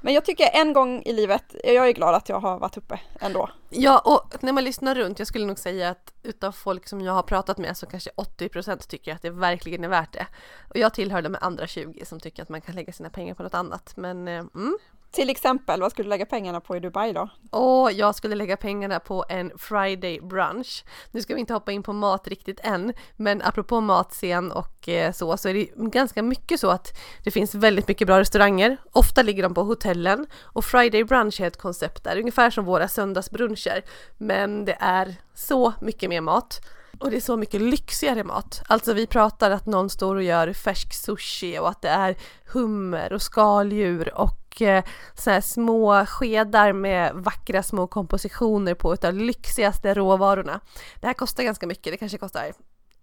Men 0.00 0.14
jag 0.14 0.24
tycker 0.24 0.50
en 0.52 0.72
gång 0.72 1.02
i 1.02 1.12
livet, 1.12 1.56
jag 1.64 1.88
är 1.88 1.92
glad 1.92 2.14
att 2.14 2.28
jag 2.28 2.40
har 2.40 2.58
varit 2.58 2.76
uppe 2.76 3.00
ändå. 3.20 3.50
Ja, 3.70 3.98
och 3.98 4.42
när 4.42 4.52
man 4.52 4.64
lyssnar 4.64 4.94
runt, 4.94 5.18
jag 5.18 5.28
skulle 5.28 5.46
nog 5.46 5.58
säga 5.58 5.90
att 5.90 6.12
utav 6.22 6.52
folk 6.52 6.88
som 6.88 7.00
jag 7.00 7.12
har 7.12 7.22
pratat 7.22 7.58
med 7.58 7.76
så 7.76 7.86
kanske 7.86 8.10
80% 8.10 8.88
tycker 8.88 9.14
att 9.14 9.22
det 9.22 9.30
verkligen 9.30 9.84
är 9.84 9.88
värt 9.88 10.12
det. 10.12 10.26
Och 10.70 10.76
jag 10.76 10.94
tillhör 10.94 11.22
de 11.22 11.36
andra 11.40 11.66
20 11.66 12.04
som 12.04 12.20
tycker 12.20 12.42
att 12.42 12.48
man 12.48 12.60
kan 12.60 12.74
lägga 12.74 12.92
sina 12.92 13.10
pengar 13.10 13.34
på 13.34 13.42
något 13.42 13.54
annat. 13.54 13.96
Men 13.96 14.28
eh, 14.28 14.44
mm, 14.54 14.78
till 15.12 15.30
exempel, 15.30 15.80
vad 15.80 15.90
skulle 15.90 16.06
du 16.06 16.10
lägga 16.10 16.26
pengarna 16.26 16.60
på 16.60 16.76
i 16.76 16.80
Dubai 16.80 17.12
då? 17.12 17.28
Åh, 17.50 17.92
jag 17.92 18.14
skulle 18.14 18.34
lägga 18.34 18.56
pengarna 18.56 19.00
på 19.00 19.24
en 19.28 19.52
Friday 19.58 20.20
brunch. 20.20 20.84
Nu 21.10 21.20
ska 21.20 21.34
vi 21.34 21.40
inte 21.40 21.54
hoppa 21.54 21.72
in 21.72 21.82
på 21.82 21.92
mat 21.92 22.28
riktigt 22.28 22.60
än, 22.62 22.92
men 23.16 23.42
apropå 23.42 23.80
matscen 23.80 24.52
och 24.52 24.88
eh, 24.88 25.12
så, 25.12 25.36
så 25.36 25.48
är 25.48 25.54
det 25.54 25.68
ganska 25.76 26.22
mycket 26.22 26.60
så 26.60 26.70
att 26.70 26.98
det 27.24 27.30
finns 27.30 27.54
väldigt 27.54 27.88
mycket 27.88 28.06
bra 28.06 28.20
restauranger. 28.20 28.76
Ofta 28.92 29.22
ligger 29.22 29.42
de 29.42 29.54
på 29.54 29.62
hotellen 29.62 30.26
och 30.42 30.64
Friday 30.64 31.04
brunch 31.04 31.40
är 31.40 31.46
ett 31.46 31.60
koncept 31.60 32.04
där, 32.04 32.18
ungefär 32.18 32.50
som 32.50 32.64
våra 32.64 32.88
söndagsbruncher. 32.88 33.84
Men 34.18 34.64
det 34.64 34.76
är 34.80 35.14
så 35.34 35.72
mycket 35.80 36.10
mer 36.10 36.20
mat. 36.20 36.60
Och 37.02 37.10
det 37.10 37.16
är 37.16 37.20
så 37.20 37.36
mycket 37.36 37.60
lyxigare 37.60 38.24
mat. 38.24 38.62
Alltså 38.66 38.92
vi 38.92 39.06
pratar 39.06 39.50
att 39.50 39.66
någon 39.66 39.90
står 39.90 40.16
och 40.16 40.22
gör 40.22 40.52
färsk 40.52 40.94
sushi 40.94 41.58
och 41.58 41.68
att 41.68 41.82
det 41.82 41.88
är 41.88 42.16
hummer 42.46 43.12
och 43.12 43.22
skaldjur 43.22 44.14
och 44.14 44.62
eh, 44.62 44.84
så 45.14 45.30
här 45.30 45.40
små 45.40 46.06
skedar 46.06 46.72
med 46.72 47.14
vackra 47.14 47.62
små 47.62 47.86
kompositioner 47.86 48.74
på 48.74 48.94
utav 48.94 49.14
lyxigaste 49.14 49.94
råvarorna. 49.94 50.60
Det 51.00 51.06
här 51.06 51.14
kostar 51.14 51.42
ganska 51.42 51.66
mycket, 51.66 51.92
det 51.92 51.96
kanske 51.96 52.18
kostar 52.18 52.52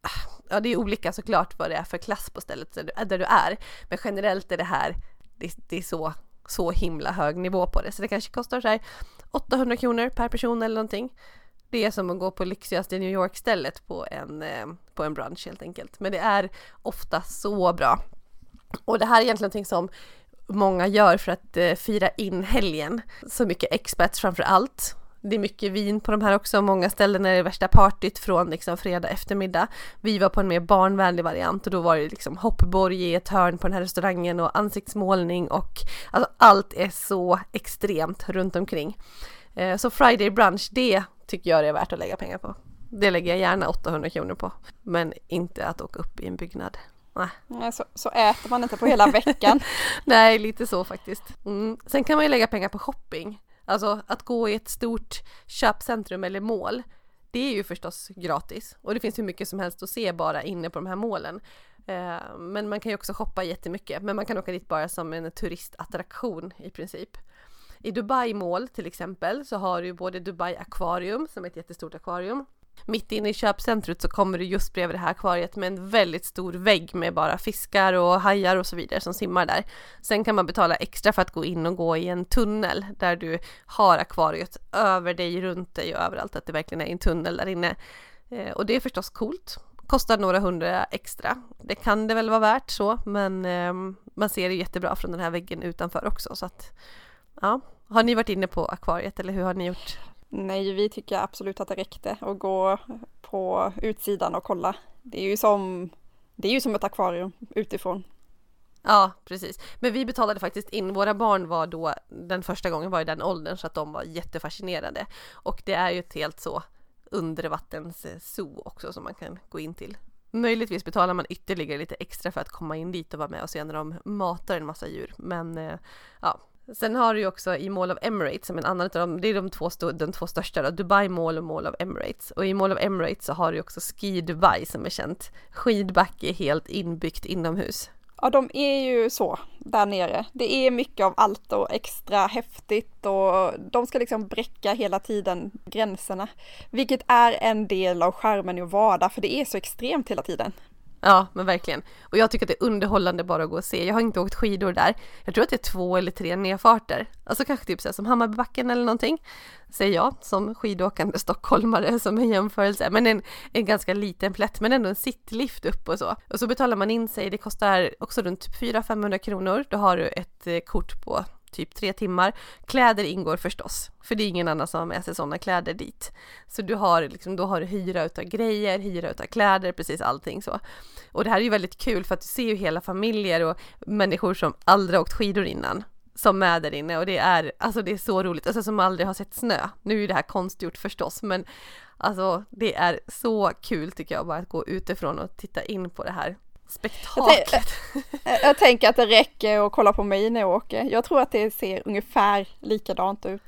ah, 0.02 0.30
Ja, 0.50 0.60
det 0.60 0.70
är 0.70 0.78
olika 0.78 1.14
såklart 1.14 1.60
vad 1.60 1.70
det 1.70 1.76
är 1.76 1.84
för 1.84 1.98
klass 1.98 2.30
på 2.30 2.42
stället 2.42 2.74
där 3.06 3.18
du 3.18 3.24
är, 3.24 3.58
men 3.90 3.98
generellt 4.04 4.52
är 4.52 4.58
det 4.58 4.64
här, 4.64 4.96
det, 5.38 5.54
det 5.70 5.78
är 5.78 5.82
så, 5.82 6.14
så 6.48 6.72
himla 6.72 7.12
hög 7.12 7.38
nivå 7.38 7.68
på 7.68 7.82
det, 7.82 7.92
så 7.92 8.02
det 8.02 8.08
kanske 8.08 8.32
kostar 8.32 8.62
så 8.62 8.68
här 8.68 8.80
800 9.32 9.78
kronor 9.78 10.10
per 10.10 10.30
person 10.30 10.64
eller 10.64 10.76
någonting. 10.76 11.10
Det 11.70 11.86
är 11.86 11.92
som 11.92 12.10
att 12.10 12.20
gå 12.20 12.32
på 12.32 12.46
lyxigaste 12.46 13.00
New 13.00 13.12
York-stället 13.12 13.88
på 13.88 14.06
en, 14.12 14.42
eh, 14.42 14.66
på 14.96 15.04
en 15.04 15.14
brunch 15.14 15.46
helt 15.46 15.62
enkelt. 15.62 16.00
Men 16.00 16.12
det 16.12 16.18
är 16.18 16.50
ofta 16.82 17.22
så 17.22 17.74
bra. 17.74 18.00
Och 18.86 19.00
det 19.00 19.06
här 19.06 19.18
är 19.18 19.24
egentligen 19.24 19.46
någonting 19.46 19.66
som 19.66 19.90
många 20.48 20.88
gör 20.88 21.18
för 21.18 21.32
att 21.32 21.58
eh, 21.58 21.76
fira 21.76 22.10
in 22.10 22.44
helgen. 22.44 23.02
Så 23.28 23.46
mycket 23.46 23.74
expats 23.74 24.20
framför 24.20 24.44
allt. 24.44 24.96
Det 25.22 25.36
är 25.36 25.40
mycket 25.40 25.72
vin 25.72 26.00
på 26.00 26.12
de 26.12 26.22
här 26.22 26.36
också, 26.36 26.62
många 26.62 26.90
ställen 26.90 27.26
är 27.26 27.36
det 27.36 27.44
värsta 27.44 27.68
partyt 27.68 28.20
från 28.20 28.50
liksom 28.50 28.78
fredag 28.78 29.08
eftermiddag. 29.08 29.68
Vi 30.02 30.20
var 30.20 30.30
på 30.30 30.40
en 30.40 30.48
mer 30.48 30.60
barnvänlig 30.60 31.24
variant 31.24 31.66
och 31.66 31.72
då 31.72 31.82
var 31.82 31.98
det 31.98 32.10
liksom 32.10 32.38
hoppborg 32.38 33.02
i 33.02 33.16
ett 33.16 33.30
hörn 33.30 33.58
på 33.58 33.68
den 33.68 33.74
här 33.74 33.82
restaurangen 33.82 34.40
och 34.40 34.58
ansiktsmålning 34.58 35.52
och 35.52 35.72
alltså 36.12 36.32
allt 36.38 36.74
är 36.74 36.90
så 36.90 37.40
extremt 37.52 38.30
runt 38.30 38.56
omkring. 38.56 38.98
Eh, 39.56 39.78
så 39.78 39.90
Friday 39.90 40.30
brunch, 40.30 40.70
det 40.72 41.04
tycker 41.30 41.50
jag 41.50 41.64
det 41.64 41.68
är 41.68 41.74
värt 41.74 41.94
att 41.94 42.00
lägga 42.00 42.18
pengar 42.18 42.38
på. 42.38 42.56
Det 42.92 43.12
lägger 43.12 43.32
jag 43.32 43.40
gärna 43.40 43.70
800 43.70 44.10
kronor 44.10 44.36
på, 44.36 44.52
men 44.82 45.14
inte 45.28 45.68
att 45.68 45.82
åka 45.82 46.00
upp 46.00 46.20
i 46.20 46.28
en 46.28 46.36
byggnad. 46.36 46.78
Nej. 47.48 47.72
Så, 47.72 47.86
så 47.96 48.10
äter 48.10 48.50
man 48.50 48.64
inte 48.64 48.78
på 48.78 48.86
hela 48.86 49.08
veckan. 49.08 49.60
Nej, 50.06 50.40
lite 50.40 50.68
så 50.68 50.84
faktiskt. 50.84 51.24
Mm. 51.46 51.78
Sen 51.86 52.04
kan 52.04 52.16
man 52.16 52.26
ju 52.26 52.30
lägga 52.30 52.48
pengar 52.48 52.70
på 52.70 52.80
shopping. 52.80 53.42
Alltså 53.66 54.02
att 54.08 54.24
gå 54.24 54.50
i 54.50 54.56
ett 54.56 54.70
stort 54.70 55.16
köpcentrum 55.48 56.24
eller 56.24 56.40
mål. 56.40 56.84
Det 57.32 57.40
är 57.40 57.54
ju 57.56 57.64
förstås 57.64 58.08
gratis 58.16 58.78
och 58.82 58.94
det 58.94 59.00
finns 59.00 59.18
hur 59.18 59.24
mycket 59.24 59.48
som 59.48 59.60
helst 59.60 59.84
att 59.84 59.90
se 59.90 60.12
bara 60.14 60.44
inne 60.44 60.70
på 60.70 60.80
de 60.80 60.86
här 60.86 60.96
målen. 60.96 61.40
Eh, 61.88 62.38
men 62.38 62.70
man 62.70 62.80
kan 62.80 62.90
ju 62.90 62.96
också 62.96 63.14
shoppa 63.14 63.44
jättemycket, 63.44 64.04
men 64.04 64.16
man 64.16 64.26
kan 64.26 64.38
åka 64.38 64.52
dit 64.52 64.68
bara 64.68 64.90
som 64.90 65.14
en 65.14 65.32
turistattraktion 65.32 66.54
i 66.58 66.70
princip. 66.70 67.18
I 67.84 67.92
Dubai 67.92 68.34
Mall 68.34 68.68
till 68.68 68.86
exempel 68.86 69.46
så 69.46 69.58
har 69.58 69.82
du 69.82 69.94
både 69.94 70.20
Dubai 70.20 70.56
Aquarium 70.56 71.28
som 71.34 71.44
är 71.46 71.50
ett 71.50 71.56
jättestort 71.56 71.96
akvarium. 71.96 72.46
Mitt 72.86 73.12
inne 73.12 73.30
i 73.30 73.34
köpcentret 73.34 74.02
så 74.02 74.08
kommer 74.08 74.38
du 74.38 74.46
just 74.46 74.74
bredvid 74.74 74.96
det 74.96 75.00
här 75.00 75.12
akvariet 75.12 75.56
med 75.56 75.68
en 75.68 75.90
väldigt 75.90 76.26
stor 76.26 76.54
vägg 76.54 76.96
med 76.96 77.14
bara 77.14 77.38
fiskar 77.38 77.94
och 77.94 78.22
hajar 78.22 78.58
och 78.58 78.66
så 78.66 78.76
vidare 78.76 79.02
som 79.02 79.14
simmar 79.14 79.46
där. 79.46 79.66
Sen 80.02 80.24
kan 80.24 80.36
man 80.36 80.46
betala 80.46 80.76
extra 80.76 81.14
för 81.14 81.22
att 81.22 81.32
gå 81.32 81.46
in 81.46 81.66
och 81.66 81.76
gå 81.76 81.98
i 81.98 82.08
en 82.08 82.26
tunnel 82.26 82.86
där 82.98 83.16
du 83.16 83.40
har 83.66 83.98
akvariet 83.98 84.58
över 84.72 85.14
dig, 85.14 85.42
runt 85.42 85.76
dig 85.76 85.96
och 85.96 86.02
överallt, 86.02 86.36
att 86.36 86.46
det 86.46 86.54
verkligen 86.54 86.82
är 86.82 86.86
en 86.86 86.98
tunnel 86.98 87.38
där 87.38 87.48
inne. 87.48 87.76
Eh, 88.30 88.52
och 88.52 88.66
det 88.66 88.76
är 88.76 88.80
förstås 88.80 89.10
coolt. 89.10 89.58
Kostar 89.88 90.18
några 90.18 90.40
hundra 90.40 90.84
extra. 90.84 91.44
Det 91.64 91.76
kan 91.76 92.08
det 92.08 92.14
väl 92.16 92.30
vara 92.30 92.40
värt 92.40 92.70
så, 92.70 93.00
men 93.06 93.46
eh, 93.46 93.74
man 94.16 94.30
ser 94.30 94.50
det 94.50 94.56
jättebra 94.56 94.96
från 94.96 95.12
den 95.12 95.20
här 95.20 95.32
väggen 95.32 95.64
utanför 95.64 96.08
också 96.08 96.36
så 96.36 96.46
att 96.46 96.74
Ja, 97.42 97.60
har 97.88 98.04
ni 98.04 98.16
varit 98.16 98.30
inne 98.30 98.48
på 98.48 98.66
akvariet 98.66 99.20
eller 99.20 99.34
hur 99.34 99.44
har 99.44 99.54
ni 99.54 99.66
gjort? 99.66 99.98
Nej, 100.30 100.74
vi 100.74 100.90
tycker 100.90 101.18
absolut 101.18 101.60
att 101.60 101.68
det 101.68 101.76
räckte 101.76 102.18
att 102.22 102.40
gå 102.40 102.78
på 103.22 103.74
utsidan 103.82 104.36
och 104.36 104.44
kolla. 104.44 104.76
Det 105.02 105.20
är 105.20 105.30
ju 105.30 105.38
som, 105.38 105.90
det 106.36 106.48
är 106.48 106.52
ju 106.52 106.62
som 106.62 106.76
ett 106.76 106.84
akvarium 106.84 107.32
utifrån. 107.56 108.04
Ja, 108.82 109.12
precis. 109.26 109.60
Men 109.80 109.94
vi 109.94 110.06
betalade 110.06 110.40
faktiskt 110.40 110.70
in, 110.70 110.94
våra 110.94 111.14
barn 111.14 111.48
var 111.48 111.68
då, 111.68 111.94
den 112.10 112.44
första 112.44 112.70
gången 112.70 112.92
var 112.92 113.02
i 113.02 113.06
den 113.06 113.22
åldern 113.22 113.58
så 113.58 113.68
att 113.68 113.74
de 113.74 113.92
var 113.92 114.04
jättefascinerade. 114.04 115.06
Och 115.32 115.62
det 115.66 115.74
är 115.74 115.92
ju 115.92 116.00
ett 116.00 116.14
helt 116.14 116.40
så 116.40 116.64
undervattens 117.12 118.06
zoo 118.20 118.62
också 118.66 118.94
som 118.94 119.04
man 119.04 119.14
kan 119.14 119.40
gå 119.50 119.60
in 119.60 119.74
till. 119.74 119.98
Möjligtvis 120.32 120.86
betalar 120.86 121.14
man 121.14 121.26
ytterligare 121.30 121.78
lite 121.78 121.96
extra 121.96 122.32
för 122.32 122.42
att 122.42 122.50
komma 122.50 122.78
in 122.78 122.92
dit 122.92 123.14
och 123.14 123.20
vara 123.20 123.30
med 123.30 123.44
och 123.44 123.50
se 123.50 123.64
när 123.64 123.74
de 123.74 123.96
matar 124.06 124.58
en 124.58 124.66
massa 124.66 124.88
djur. 124.88 125.14
Men 125.18 125.58
eh, 125.58 125.80
ja, 126.22 126.40
Sen 126.74 126.96
har 126.96 127.14
du 127.14 127.20
ju 127.20 127.28
också 127.28 127.56
i 127.56 127.70
Mall 127.70 127.92
of 127.92 127.98
Emirates 128.02 128.48
som 128.48 128.58
en 128.58 128.66
annan 128.66 128.86
av 128.86 128.90
dem, 128.90 129.22
det 129.22 129.28
är 129.28 129.34
de 129.34 129.50
två, 129.50 129.70
de 129.94 130.12
två 130.12 130.28
största 130.28 130.62
då, 130.62 130.70
Dubai 130.70 131.10
Mall 131.10 131.38
och 131.38 131.44
Mall 131.44 131.68
of 131.68 131.76
Emirates. 131.80 132.32
Och 132.32 132.46
i 132.46 132.54
Mall 132.54 132.72
of 132.72 132.78
Emirates 132.82 133.26
så 133.26 133.34
har 133.34 133.52
du 133.52 133.60
också 133.60 133.80
Ski 133.80 134.22
Dubai 134.22 134.66
som 134.66 134.86
är 134.86 134.90
känt. 134.90 135.32
Skidbacke 135.52 136.32
helt 136.32 136.68
inbyggt 136.70 137.26
inomhus. 137.26 137.90
Ja, 138.22 138.30
de 138.30 138.50
är 138.54 138.80
ju 138.80 139.10
så 139.10 139.40
där 139.60 139.86
nere. 139.86 140.26
Det 140.34 140.54
är 140.54 140.72
mycket 140.72 141.06
av 141.06 141.14
allt 141.18 141.54
och 141.54 141.72
extra 141.72 142.28
häftigt 142.28 143.06
och 143.06 143.54
de 143.72 143.88
ska 143.88 144.00
liksom 144.00 144.28
bräcka 144.28 144.74
hela 144.74 145.00
tiden 145.00 145.52
gränserna. 145.66 146.28
Vilket 146.70 147.02
är 147.08 147.38
en 147.42 147.68
del 147.68 148.04
av 148.04 148.12
skärmen 148.12 148.58
i 148.58 148.62
att 148.62 148.72
vara 148.72 148.98
där, 148.98 149.10
för 149.10 149.22
det 149.22 149.34
är 149.34 149.46
så 149.46 149.58
extremt 149.58 150.10
hela 150.12 150.22
tiden. 150.22 150.52
Ja, 151.02 151.28
men 151.34 151.46
verkligen. 151.46 151.82
Och 152.02 152.18
jag 152.18 152.32
tycker 152.32 152.46
att 152.46 152.48
det 152.48 152.62
är 152.62 152.68
underhållande 152.68 153.24
bara 153.24 153.44
att 153.44 153.50
gå 153.50 153.58
och 153.58 153.64
se. 153.64 153.88
Jag 153.88 153.94
har 153.94 154.02
inte 154.02 154.20
åkt 154.20 154.36
skidor 154.36 154.74
där. 154.74 154.96
Jag 155.26 155.34
tror 155.36 155.44
att 155.44 155.50
det 155.50 155.56
är 155.56 155.72
två 155.72 155.98
eller 155.98 156.12
tre 156.12 156.36
nedfarter. 156.36 157.10
Alltså 157.24 157.46
kanske 157.46 157.66
typ 157.66 157.82
så 157.82 157.94
som 157.94 158.06
Hammarbybacken 158.06 158.70
eller 158.70 158.86
någonting. 158.86 159.18
Säger 159.70 159.96
jag 159.96 160.16
som 160.22 160.56
skidåkande 160.56 161.20
stockholmare 161.20 162.00
som 162.00 162.18
en 162.18 162.30
jämförelse. 162.30 162.90
Men 162.90 163.08
en, 163.08 163.22
en 163.54 163.66
ganska 163.66 163.94
liten 163.94 164.34
plätt 164.34 164.62
men 164.62 164.74
ändå 164.74 164.90
en 164.90 164.96
sittlift 164.96 165.66
upp 165.66 165.90
och 165.90 166.00
så. 166.00 166.16
Och 166.30 166.40
så 166.40 166.48
betalar 166.48 166.76
man 166.76 166.92
in 166.92 167.08
sig. 167.08 167.30
Det 167.30 167.38
kostar 167.38 167.96
också 168.00 168.22
runt 168.22 168.48
400-500 168.62 169.18
kronor. 169.18 169.66
Då 169.70 169.78
har 169.78 169.98
du 169.98 170.08
ett 170.08 170.48
eh, 170.48 170.60
kort 170.60 171.02
på 171.06 171.26
typ 171.52 171.76
tre 171.76 171.94
timmar. 171.94 172.34
Kläder 172.66 173.04
ingår 173.04 173.38
förstås, 173.38 173.92
för 174.04 174.16
det 174.16 174.24
är 174.24 174.28
ingen 174.28 174.48
annan 174.48 174.68
som 174.68 174.80
har 174.80 174.86
med 174.86 175.06
sig 175.06 175.16
sådana 175.16 175.38
kläder 175.38 175.74
dit. 175.74 176.12
Så 176.48 176.62
du 176.62 176.76
har 176.76 177.02
liksom, 177.02 177.36
då 177.36 177.46
har 177.46 177.62
du 177.62 177.68
hyra 177.68 178.04
utav 178.04 178.24
grejer, 178.24 178.80
hyra 178.80 179.10
utav 179.10 179.26
kläder, 179.26 179.72
precis 179.72 180.02
allting 180.02 180.42
så. 180.42 180.60
Och 181.12 181.24
det 181.24 181.30
här 181.30 181.38
är 181.38 181.44
ju 181.44 181.50
väldigt 181.50 181.78
kul 181.78 182.06
för 182.06 182.14
att 182.14 182.22
du 182.22 182.28
ser 182.28 182.44
ju 182.44 182.56
hela 182.56 182.82
familjer 182.82 183.44
och 183.44 183.58
människor 183.80 184.34
som 184.34 184.54
aldrig 184.66 185.00
åkt 185.00 185.14
skidor 185.14 185.46
innan 185.46 185.84
som 186.16 186.44
är 186.44 186.60
där 186.60 186.74
inne 186.74 186.98
och 186.98 187.06
det 187.06 187.18
är, 187.18 187.52
alltså 187.58 187.82
det 187.82 187.92
är 187.92 187.98
så 187.98 188.24
roligt, 188.24 188.48
alltså 188.48 188.64
som 188.64 188.80
aldrig 188.80 189.08
har 189.08 189.14
sett 189.14 189.34
snö. 189.34 189.70
Nu 189.82 190.04
är 190.04 190.08
det 190.08 190.14
här 190.14 190.22
konstgjort 190.22 190.78
förstås, 190.78 191.24
men 191.24 191.46
alltså 191.98 192.44
det 192.50 192.76
är 192.76 193.00
så 193.08 193.52
kul 193.62 193.92
tycker 193.92 194.16
jag 194.16 194.28
bara 194.28 194.38
att 194.38 194.50
gå 194.50 194.68
utifrån 194.68 195.20
och 195.20 195.38
titta 195.38 195.64
in 195.64 195.90
på 195.90 196.04
det 196.04 196.12
här 196.12 196.38
spektaklet. 196.70 197.68
Jag, 198.24 198.40
jag, 198.44 198.58
tänker 198.58 198.90
att 198.90 198.96
det 198.96 199.06
räcker 199.06 199.66
att 199.66 199.72
kolla 199.72 199.94
på 199.94 200.04
mig 200.04 200.30
när 200.30 200.40
jag 200.40 200.50
åker. 200.50 200.84
Jag 200.84 201.04
tror 201.04 201.20
att 201.20 201.32
det 201.32 201.54
ser 201.54 201.82
ungefär 201.86 202.48
likadant 202.60 203.26
ut. 203.26 203.42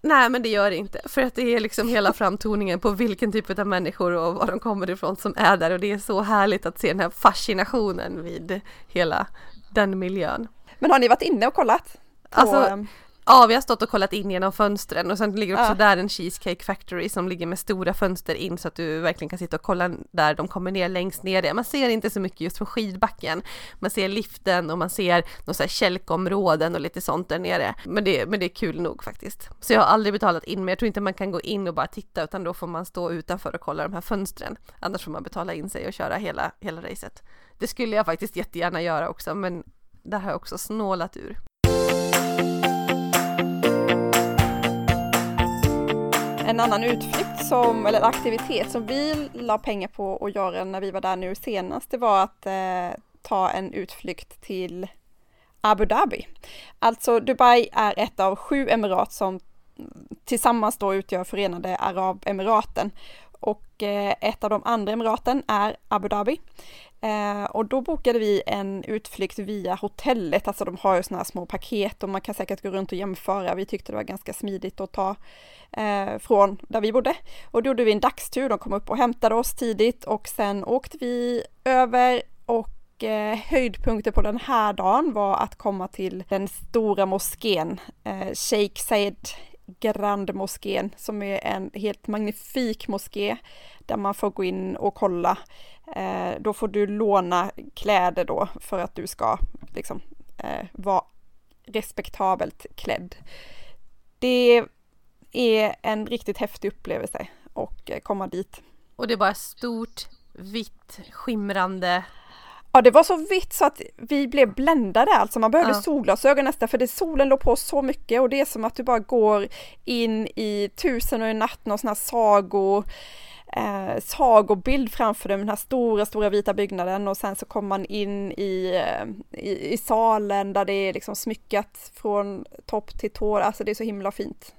Nej 0.00 0.30
men 0.30 0.42
det 0.42 0.48
gör 0.48 0.70
det 0.70 0.76
inte, 0.76 1.00
för 1.04 1.22
att 1.22 1.34
det 1.34 1.42
är 1.42 1.60
liksom 1.60 1.88
hela 1.88 2.12
framtoningen 2.12 2.80
på 2.80 2.90
vilken 2.90 3.32
typ 3.32 3.58
av 3.58 3.66
människor 3.66 4.12
och 4.12 4.34
var 4.34 4.46
de 4.46 4.58
kommer 4.58 4.90
ifrån 4.90 5.16
som 5.16 5.34
är 5.36 5.56
där 5.56 5.70
och 5.70 5.80
det 5.80 5.92
är 5.92 5.98
så 5.98 6.20
härligt 6.20 6.66
att 6.66 6.78
se 6.78 6.88
den 6.88 7.00
här 7.00 7.10
fascinationen 7.10 8.22
vid 8.22 8.60
hela 8.88 9.26
den 9.70 9.98
miljön. 9.98 10.48
Men 10.78 10.90
har 10.90 10.98
ni 10.98 11.08
varit 11.08 11.22
inne 11.22 11.46
och 11.46 11.54
kollat? 11.54 11.96
På, 12.30 12.40
alltså, 12.40 12.56
ehm, 12.56 12.86
Ja, 13.26 13.46
vi 13.48 13.54
har 13.54 13.60
stått 13.60 13.82
och 13.82 13.88
kollat 13.88 14.12
in 14.12 14.30
genom 14.30 14.52
fönstren 14.52 15.10
och 15.10 15.18
sen 15.18 15.32
ligger 15.32 15.54
också 15.54 15.64
ja. 15.68 15.74
där 15.74 15.96
en 15.96 16.08
Cheesecake 16.08 16.64
Factory 16.64 17.08
som 17.08 17.28
ligger 17.28 17.46
med 17.46 17.58
stora 17.58 17.94
fönster 17.94 18.34
in 18.34 18.58
så 18.58 18.68
att 18.68 18.74
du 18.74 19.00
verkligen 19.00 19.28
kan 19.28 19.38
sitta 19.38 19.56
och 19.56 19.62
kolla 19.62 19.90
där 20.10 20.34
de 20.34 20.48
kommer 20.48 20.70
ner 20.70 20.88
längst 20.88 21.22
ner. 21.22 21.54
Man 21.54 21.64
ser 21.64 21.88
inte 21.88 22.10
så 22.10 22.20
mycket 22.20 22.40
just 22.40 22.58
från 22.58 22.66
skidbacken. 22.66 23.42
Man 23.78 23.90
ser 23.90 24.08
liften 24.08 24.70
och 24.70 24.78
man 24.78 24.90
ser 24.90 25.24
några 25.44 25.54
så 25.54 25.62
här 25.62 25.68
kälkområden 25.68 26.74
och 26.74 26.80
lite 26.80 27.00
sånt 27.00 27.28
där 27.28 27.38
nere. 27.38 27.74
Men 27.84 28.04
det, 28.04 28.26
men 28.26 28.40
det 28.40 28.46
är 28.46 28.54
kul 28.54 28.80
nog 28.80 29.04
faktiskt. 29.04 29.48
Så 29.60 29.72
jag 29.72 29.80
har 29.80 29.86
aldrig 29.86 30.12
betalat 30.12 30.44
in, 30.44 30.58
men 30.58 30.68
jag 30.68 30.78
tror 30.78 30.86
inte 30.86 31.00
man 31.00 31.14
kan 31.14 31.30
gå 31.30 31.40
in 31.40 31.68
och 31.68 31.74
bara 31.74 31.86
titta 31.86 32.24
utan 32.24 32.44
då 32.44 32.54
får 32.54 32.66
man 32.66 32.86
stå 32.86 33.10
utanför 33.10 33.54
och 33.54 33.60
kolla 33.60 33.82
de 33.82 33.92
här 33.92 34.00
fönstren. 34.00 34.56
Annars 34.80 35.04
får 35.04 35.10
man 35.10 35.22
betala 35.22 35.54
in 35.54 35.70
sig 35.70 35.86
och 35.86 35.92
köra 35.92 36.16
hela, 36.16 36.52
hela 36.60 36.82
racet. 36.82 37.22
Det 37.58 37.66
skulle 37.66 37.96
jag 37.96 38.06
faktiskt 38.06 38.36
jättegärna 38.36 38.82
göra 38.82 39.08
också, 39.08 39.34
men 39.34 39.64
där 40.02 40.18
har 40.18 40.30
jag 40.30 40.36
också 40.36 40.58
snålat 40.58 41.16
ur. 41.16 41.38
En 46.46 46.60
annan 46.60 46.84
utflykt 46.84 47.46
som, 47.46 47.86
eller 47.86 48.02
aktivitet 48.02 48.70
som 48.70 48.86
vi 48.86 49.28
la 49.32 49.58
pengar 49.58 49.88
på 49.88 50.26
att 50.26 50.34
göra 50.34 50.64
när 50.64 50.80
vi 50.80 50.90
var 50.90 51.00
där 51.00 51.16
nu 51.16 51.34
senast, 51.34 51.90
det 51.90 51.96
var 51.96 52.22
att 52.22 52.46
eh, 52.46 53.00
ta 53.22 53.50
en 53.50 53.72
utflykt 53.72 54.40
till 54.40 54.86
Abu 55.60 55.84
Dhabi. 55.84 56.26
Alltså 56.78 57.20
Dubai 57.20 57.68
är 57.72 57.94
ett 57.96 58.20
av 58.20 58.36
sju 58.36 58.68
emirat 58.68 59.12
som 59.12 59.40
tillsammans 60.24 60.78
då 60.78 60.94
utgör 60.94 61.24
Förenade 61.24 61.76
Arabemiraten 61.76 62.90
och 63.44 63.82
eh, 63.82 64.14
ett 64.20 64.44
av 64.44 64.50
de 64.50 64.62
andra 64.64 64.92
emiraten 64.92 65.42
är 65.48 65.76
Abu 65.88 66.08
Dhabi. 66.08 66.40
Eh, 67.00 67.44
och 67.44 67.66
då 67.66 67.80
bokade 67.80 68.18
vi 68.18 68.42
en 68.46 68.84
utflykt 68.84 69.38
via 69.38 69.74
hotellet, 69.74 70.48
alltså 70.48 70.64
de 70.64 70.76
har 70.80 70.96
ju 70.96 71.02
sådana 71.02 71.18
här 71.18 71.24
små 71.24 71.46
paket 71.46 72.02
och 72.02 72.08
man 72.08 72.20
kan 72.20 72.34
säkert 72.34 72.62
gå 72.62 72.70
runt 72.70 72.92
och 72.92 72.98
jämföra. 72.98 73.54
Vi 73.54 73.66
tyckte 73.66 73.92
det 73.92 73.96
var 73.96 74.02
ganska 74.02 74.32
smidigt 74.32 74.80
att 74.80 74.92
ta 74.92 75.16
eh, 75.72 76.18
från 76.18 76.58
där 76.68 76.80
vi 76.80 76.92
bodde. 76.92 77.14
Och 77.50 77.62
då 77.62 77.68
gjorde 77.68 77.84
vi 77.84 77.92
en 77.92 78.00
dagstur, 78.00 78.48
de 78.48 78.58
kom 78.58 78.72
upp 78.72 78.90
och 78.90 78.96
hämtade 78.96 79.34
oss 79.34 79.54
tidigt 79.54 80.04
och 80.04 80.28
sen 80.28 80.64
åkte 80.64 80.98
vi 81.00 81.42
över 81.64 82.22
och 82.46 83.04
eh, 83.04 83.38
höjdpunkter 83.38 84.10
på 84.10 84.22
den 84.22 84.38
här 84.38 84.72
dagen 84.72 85.12
var 85.12 85.36
att 85.36 85.56
komma 85.56 85.88
till 85.88 86.24
den 86.28 86.48
stora 86.48 87.06
moskén, 87.06 87.80
eh, 88.04 88.34
Sheikh 88.34 88.82
Zayed 88.82 89.16
Grand 89.66 90.34
moskén 90.34 90.94
som 90.96 91.22
är 91.22 91.44
en 91.44 91.70
helt 91.74 92.06
magnifik 92.06 92.88
moské 92.88 93.36
där 93.78 93.96
man 93.96 94.14
får 94.14 94.30
gå 94.30 94.44
in 94.44 94.76
och 94.76 94.94
kolla. 94.94 95.38
Eh, 95.96 96.32
då 96.40 96.52
får 96.52 96.68
du 96.68 96.86
låna 96.86 97.50
kläder 97.74 98.24
då 98.24 98.48
för 98.60 98.78
att 98.78 98.94
du 98.94 99.06
ska 99.06 99.38
liksom 99.74 100.00
eh, 100.38 100.66
vara 100.72 101.04
respektabelt 101.66 102.66
klädd. 102.74 103.16
Det 104.18 104.64
är 105.32 105.76
en 105.82 106.06
riktigt 106.06 106.38
häftig 106.38 106.68
upplevelse 106.68 107.26
och 107.52 107.90
eh, 107.90 108.00
komma 108.00 108.26
dit. 108.26 108.62
Och 108.96 109.06
det 109.06 109.14
är 109.14 109.18
bara 109.18 109.34
stort, 109.34 110.06
vitt, 110.32 111.00
skimrande. 111.10 112.04
Ja, 112.76 112.82
det 112.82 112.90
var 112.90 113.02
så 113.02 113.16
vitt 113.16 113.52
så 113.52 113.64
att 113.64 113.80
vi 113.96 114.28
blev 114.28 114.54
bländade 114.54 115.12
alltså. 115.12 115.38
Man 115.38 115.50
behövde 115.50 115.72
ja. 115.72 115.82
solglasögon 115.82 116.44
nästan 116.44 116.68
för 116.68 116.78
det, 116.78 116.88
solen 116.88 117.28
låg 117.28 117.40
på 117.40 117.56
så 117.56 117.82
mycket 117.82 118.20
och 118.20 118.28
det 118.28 118.40
är 118.40 118.44
som 118.44 118.64
att 118.64 118.74
du 118.74 118.82
bara 118.82 118.98
går 118.98 119.48
in 119.84 120.26
i 120.26 120.70
tusen 120.76 121.22
och 121.22 121.28
en 121.28 121.38
natt, 121.38 121.66
någon 121.66 121.78
sån 121.78 121.88
här 121.88 121.94
sago 121.94 122.84
eh, 123.56 124.00
sagobild 124.00 124.92
framför 124.92 125.28
dig, 125.28 125.38
den 125.38 125.48
här 125.48 125.56
stora, 125.56 126.06
stora 126.06 126.30
vita 126.30 126.54
byggnaden 126.54 127.08
och 127.08 127.16
sen 127.16 127.36
så 127.36 127.46
kommer 127.46 127.68
man 127.68 127.84
in 127.84 128.32
i, 128.32 128.82
eh, 128.84 129.40
i, 129.40 129.72
i 129.72 129.76
salen 129.76 130.52
där 130.52 130.64
det 130.64 130.72
är 130.72 130.92
liksom 130.92 131.16
smyckat 131.16 131.90
från 131.94 132.44
topp 132.66 132.98
till 132.98 133.10
tå, 133.10 133.36
alltså 133.38 133.64
det 133.64 133.70
är 133.70 133.74
så 133.74 133.84
himla 133.84 134.12
fint. 134.12 134.54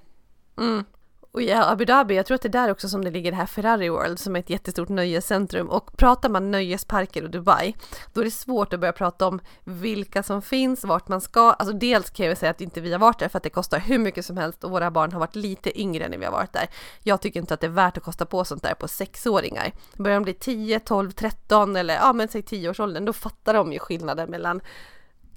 Mm. 0.57 0.83
Och 1.35 1.41
i 1.41 1.51
Abu 1.51 1.85
Dhabi, 1.85 2.15
jag 2.15 2.25
tror 2.25 2.35
att 2.35 2.41
det 2.41 2.47
är 2.47 2.49
där 2.49 2.71
också 2.71 2.89
som 2.89 3.03
det 3.03 3.11
ligger 3.11 3.31
det 3.31 3.37
här 3.37 3.45
Ferrari 3.45 3.89
World 3.89 4.19
som 4.19 4.35
är 4.35 4.39
ett 4.39 4.49
jättestort 4.49 4.89
nöjescentrum. 4.89 5.69
Och 5.69 5.97
pratar 5.97 6.29
man 6.29 6.51
nöjesparker 6.51 7.23
och 7.23 7.29
Dubai, 7.29 7.75
då 8.13 8.21
är 8.21 8.25
det 8.25 8.31
svårt 8.31 8.73
att 8.73 8.79
börja 8.79 8.93
prata 8.93 9.27
om 9.27 9.39
vilka 9.63 10.23
som 10.23 10.41
finns, 10.41 10.83
vart 10.83 11.07
man 11.07 11.21
ska. 11.21 11.51
Alltså 11.51 11.75
dels 11.75 12.09
kan 12.09 12.25
jag 12.25 12.37
säga 12.37 12.51
att 12.51 12.61
inte 12.61 12.81
vi 12.81 12.91
har 12.91 12.99
varit 12.99 13.19
där 13.19 13.27
för 13.27 13.37
att 13.37 13.43
det 13.43 13.49
kostar 13.49 13.79
hur 13.79 13.97
mycket 13.97 14.25
som 14.25 14.37
helst 14.37 14.63
och 14.63 14.71
våra 14.71 14.91
barn 14.91 15.11
har 15.11 15.19
varit 15.19 15.35
lite 15.35 15.81
yngre 15.81 16.09
när 16.09 16.17
vi 16.17 16.25
har 16.25 16.31
varit 16.31 16.53
där. 16.53 16.67
Jag 17.03 17.21
tycker 17.21 17.39
inte 17.39 17.53
att 17.53 17.61
det 17.61 17.67
är 17.67 17.71
värt 17.71 17.97
att 17.97 18.03
kosta 18.03 18.25
på 18.25 18.45
sånt 18.45 18.63
där 18.63 18.73
på 18.73 18.87
sexåringar. 18.87 19.71
Börjar 19.97 20.17
de 20.17 20.23
bli 20.23 20.33
10, 20.33 20.79
12, 20.79 21.11
13 21.11 21.75
eller 21.75 21.95
ja 21.95 22.13
men 22.13 22.27
säg 22.27 22.41
10-årsåldern, 22.41 23.05
då 23.05 23.13
fattar 23.13 23.53
de 23.53 23.73
ju 23.73 23.79
skillnaden 23.79 24.29
mellan 24.29 24.61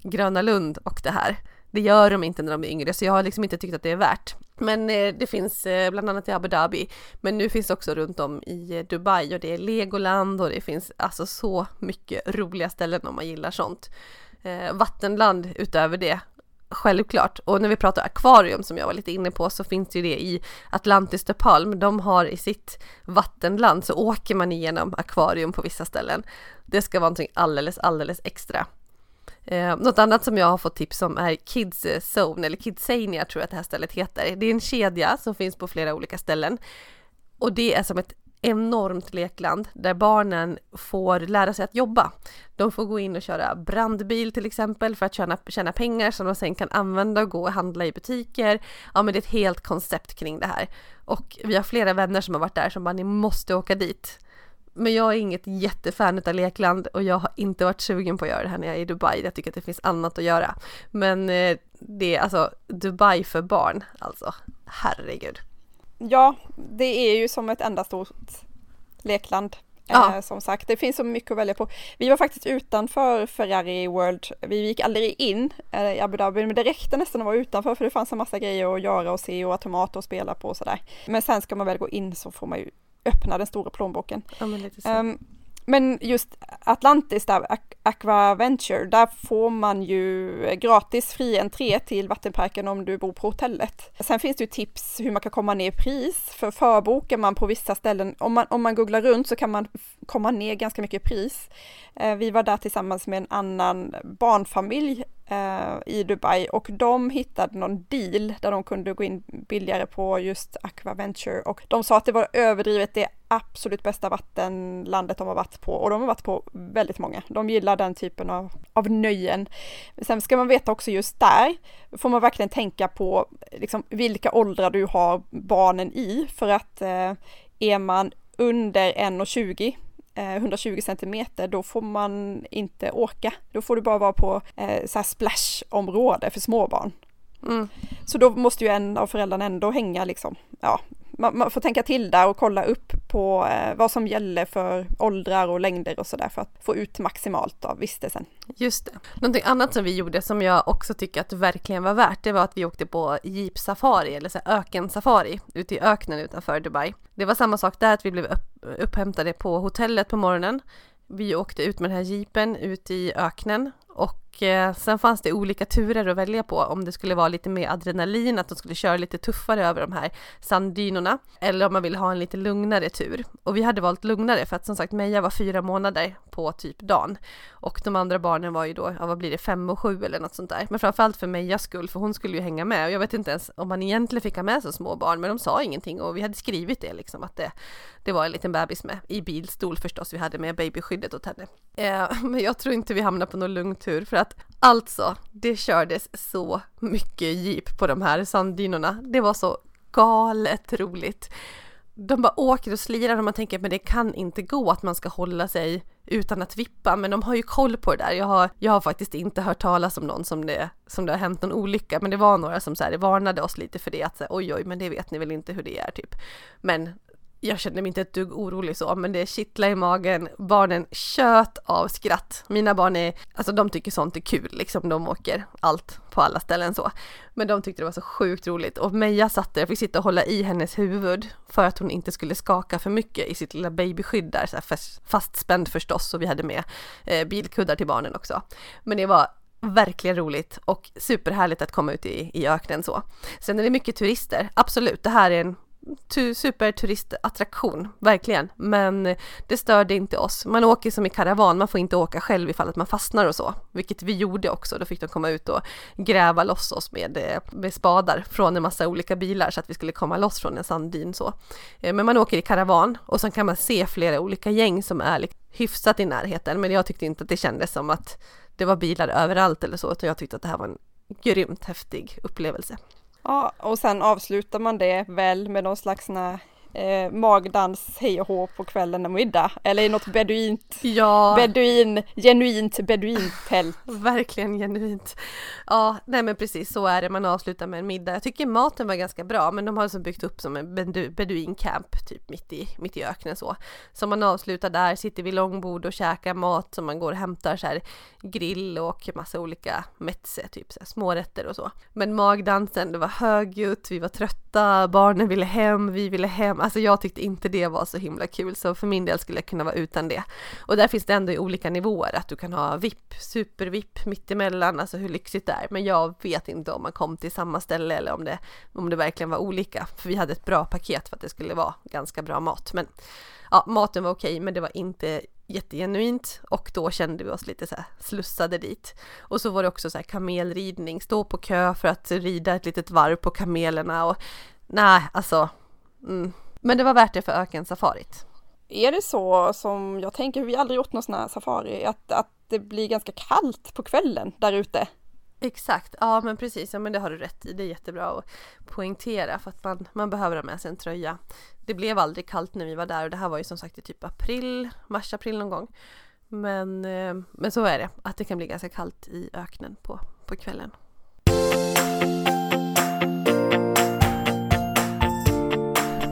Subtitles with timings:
[0.02, 1.36] Gröna Lund och det här.
[1.70, 3.82] Det gör de inte när de är yngre, så jag har liksom inte tyckt att
[3.82, 4.36] det är värt.
[4.58, 6.88] Men eh, det finns eh, bland annat i Abu Dhabi,
[7.20, 10.50] men nu finns det också runt om i eh, Dubai och det är Legoland och
[10.50, 13.90] det finns alltså så mycket roliga ställen om man gillar sånt.
[14.72, 16.20] Vattenland utöver det,
[16.70, 17.38] självklart.
[17.44, 20.22] Och när vi pratar akvarium som jag var lite inne på så finns ju det
[20.22, 21.78] i Atlantis de Palm.
[21.78, 26.22] De har i sitt vattenland så åker man igenom akvarium på vissa ställen.
[26.66, 28.66] Det ska vara någonting alldeles, alldeles extra.
[29.50, 33.40] Eh, något annat som jag har fått tips om är Kids Zone, eller Kidsania tror
[33.40, 34.36] jag att det här stället heter.
[34.36, 36.58] Det är en kedja som finns på flera olika ställen.
[37.38, 42.12] Och det är som ett enormt lekland där barnen får lära sig att jobba.
[42.56, 46.26] De får gå in och köra brandbil till exempel för att tjäna, tjäna pengar som
[46.26, 48.60] de sen kan använda och gå och handla i butiker.
[48.94, 50.68] Ja men det är ett helt koncept kring det här.
[51.04, 54.18] Och vi har flera vänner som har varit där som bara ni måste åka dit.
[54.78, 58.30] Men jag är inget jättefan av lekland och jag har inte varit sugen på att
[58.30, 59.20] göra det här när jag är i Dubai.
[59.24, 60.54] Jag tycker att det finns annat att göra.
[60.90, 64.34] Men eh, det är alltså Dubai för barn, alltså
[64.66, 65.38] herregud.
[65.98, 68.08] Ja, det är ju som ett enda stort
[69.02, 69.56] lekland.
[69.86, 70.14] Ja.
[70.14, 71.68] Eh, som sagt, det finns så mycket att välja på.
[71.98, 74.26] Vi var faktiskt utanför Ferrari World.
[74.40, 77.74] Vi gick aldrig in eh, i Abu Dhabi, men det räckte nästan att vara utanför
[77.74, 80.48] för det fanns en massa grejer att göra och se och automater att spela på
[80.48, 80.82] och sådär.
[81.06, 82.70] Men sen ska man väl gå in så får man ju
[83.04, 84.22] öppna den stora plånboken.
[84.38, 85.18] Ja, men, um,
[85.66, 86.28] Men just
[86.60, 87.46] Atlantis där,
[87.82, 93.96] Aquaventure, där får man ju gratis fri entré till vattenparken om du bor på hotellet.
[94.00, 97.34] Sen finns det ju tips hur man kan komma ner i pris, för förbokar man
[97.34, 99.68] på vissa ställen, om man, om man googlar runt så kan man
[100.06, 101.48] komma ner ganska mycket i pris.
[101.96, 107.58] Eh, vi var där tillsammans med en annan barnfamilj eh, i Dubai och de hittade
[107.58, 112.04] någon deal där de kunde gå in billigare på just Aquaventure och de sa att
[112.04, 116.24] det var överdrivet det absolut bästa vattenlandet de har varit på och de har varit
[116.24, 117.22] på väldigt många.
[117.28, 119.48] De gillar den typen av, av nöjen.
[120.02, 121.56] Sen ska man veta också just där
[121.98, 127.12] får man verkligen tänka på liksom, vilka åldrar du har barnen i för att eh,
[127.58, 129.76] är man under 1,20
[130.22, 133.32] 120 centimeter, då får man inte åka.
[133.52, 136.92] Då får du bara vara på eh, så här splash-område för småbarn.
[137.42, 137.68] Mm.
[138.04, 140.80] Så då måste ju en av föräldrarna ändå hänga liksom, ja,
[141.18, 144.86] man, man, får tänka till där och kolla upp på eh, vad som gäller för
[144.98, 148.24] åldrar och längder och sådär för att få ut maximalt av vistelsen.
[148.56, 148.92] Just det.
[149.14, 152.32] Någonting annat som vi gjorde som jag också tycker att det verkligen var värt, det
[152.32, 156.94] var att vi åkte på jeepsafari eller så ökensafari ute i öknen utanför Dubai.
[157.14, 160.60] Det var samma sak där att vi blev upp, upphämtade på hotellet på morgonen.
[161.06, 165.32] Vi åkte ut med den här jeepen ut i öknen och eh, sen fanns det
[165.32, 168.74] olika turer att välja på om det skulle vara lite mer adrenalin, att de skulle
[168.74, 172.90] köra lite tuffare över de här sanddynorna eller om man vill ha en lite lugnare
[172.90, 173.24] tur.
[173.42, 176.78] Och vi hade valt lugnare för att som sagt Meja var fyra månader på typ
[176.78, 177.18] dagen
[177.50, 180.20] och de andra barnen var ju då, ja, vad blir det, fem och sju eller
[180.20, 180.66] något sånt där.
[180.70, 183.30] Men framförallt för Mejas skull, för hon skulle ju hänga med och jag vet inte
[183.30, 186.16] ens om man egentligen fick ha med så små barn, men de sa ingenting och
[186.16, 187.52] vi hade skrivit det liksom att det,
[188.04, 190.12] det var en liten bebis med i bilstol förstås.
[190.12, 191.46] Vi hade med babyskyddet åt henne.
[191.78, 195.56] Eh, men jag tror inte vi hamnar på någon lugn tur för att alltså, det
[195.56, 198.92] kördes så mycket jeep på de här sanddynorna.
[199.02, 199.58] Det var så
[199.92, 201.30] galet roligt.
[201.94, 204.94] De bara åker och slirar och man tänker men det kan inte gå att man
[204.94, 208.12] ska hålla sig utan att vippa, men de har ju koll på det där.
[208.12, 211.18] Jag har, jag har faktiskt inte hört talas om någon som det, som det har
[211.18, 214.02] hänt någon olycka, men det var några som så här, varnade oss lite för det,
[214.02, 216.14] att så här, oj oj, men det vet ni väl inte hur det är typ.
[216.60, 216.90] Men
[217.40, 220.28] jag kände mig inte ett dugg orolig så, men det kittlade i magen.
[220.38, 222.44] Barnen tjöt av skratt.
[222.48, 226.40] Mina barn är, alltså de tycker sånt är kul, liksom de åker allt på alla
[226.40, 226.90] ställen så.
[227.34, 229.98] Men de tyckte det var så sjukt roligt och Meja satt där, jag fick sitta
[229.98, 233.54] och hålla i hennes huvud för att hon inte skulle skaka för mycket i sitt
[233.54, 236.64] lilla babyskydd där, så här fastspänd förstås och vi hade med
[237.04, 238.42] eh, bilkuddar till barnen också.
[238.84, 239.26] Men det var
[239.60, 243.02] verkligen roligt och superhärligt att komma ut i, i öknen så.
[243.40, 245.56] Sen är det mycket turister, absolut, det här är en
[246.34, 248.48] superturistattraktion, verkligen.
[248.56, 250.46] Men det störde inte oss.
[250.46, 253.34] Man åker som i karavan, man får inte åka själv ifall att man fastnar och
[253.34, 253.54] så.
[253.72, 255.60] Vilket vi gjorde också, då fick de komma ut och
[255.96, 259.74] gräva loss oss med, eh, med spadar från en massa olika bilar så att vi
[259.74, 261.32] skulle komma loss från en sanddyn så.
[261.80, 265.00] Eh, men man åker i karavan och sen kan man se flera olika gäng som
[265.00, 266.60] är hyfsat i närheten.
[266.60, 268.22] Men jag tyckte inte att det kändes som att
[268.56, 270.78] det var bilar överallt eller så, utan jag tyckte att det här var en
[271.22, 272.76] grymt häftig upplevelse.
[273.28, 276.08] Ja, och sen avslutar man det väl med någon slags
[276.72, 279.52] eh, magdans hej och hå på kvällen och middag.
[279.62, 281.34] Eller i något beduint, ja.
[281.36, 283.78] beduin, genuint beduintält.
[283.84, 285.16] Verkligen genuint.
[285.66, 288.12] Ja, nej men precis så är det, man avslutar med en middag.
[288.12, 291.10] Jag tycker maten var ganska bra, men de har alltså byggt upp som en bedu,
[291.10, 293.56] beduincamp typ mitt i, mitt i öknen så.
[293.92, 297.56] Så man avslutar där, sitter vid långbord och käkar mat som man går och hämtar
[297.56, 297.80] så här
[298.22, 301.70] grill och massa olika metse, typ så här smårätter och så.
[301.92, 306.80] Men magdansen, det var högljutt, vi var trötta, barnen ville hem, vi ville hem alltså
[306.80, 309.64] jag tyckte inte det var så himla kul så för min del skulle jag kunna
[309.64, 310.22] vara utan det.
[310.58, 314.80] Och där finns det ändå i olika nivåer att du kan ha VIP, super-VIP mittemellan,
[314.80, 315.66] alltså hur lyxigt det är.
[315.70, 318.38] Men jag vet inte om man kom till samma ställe eller om det,
[318.72, 319.86] om det verkligen var olika.
[319.96, 322.72] För vi hade ett bra paket för att det skulle vara ganska bra mat.
[322.72, 322.86] Men
[323.50, 327.66] ja, maten var okej, men det var inte jättegenuint och då kände vi oss lite
[327.66, 328.94] så här slussade dit.
[329.18, 332.66] Och så var det också så här kamelridning, stå på kö för att rida ett
[332.66, 334.16] litet varv på kamelerna och
[334.66, 335.48] nej, alltså
[336.02, 338.26] mm, men det var värt det för ökensafarit.
[338.68, 342.12] Är det så som jag tänker, vi har aldrig gjort någon sån här safari, att,
[342.12, 344.88] att det blir ganska kallt på kvällen där ute?
[345.40, 347.52] Exakt, ja men precis, ja men det har du rätt i.
[347.52, 348.24] Det är jättebra att
[348.66, 351.18] poängtera för att man, man behöver ha med sig en tröja.
[351.66, 353.78] Det blev aldrig kallt när vi var där och det här var ju som sagt
[353.78, 355.68] i typ april, mars-april någon gång.
[356.28, 360.00] Men, eh, men så är det, att det kan bli ganska kallt i öknen på,
[360.26, 360.70] på kvällen.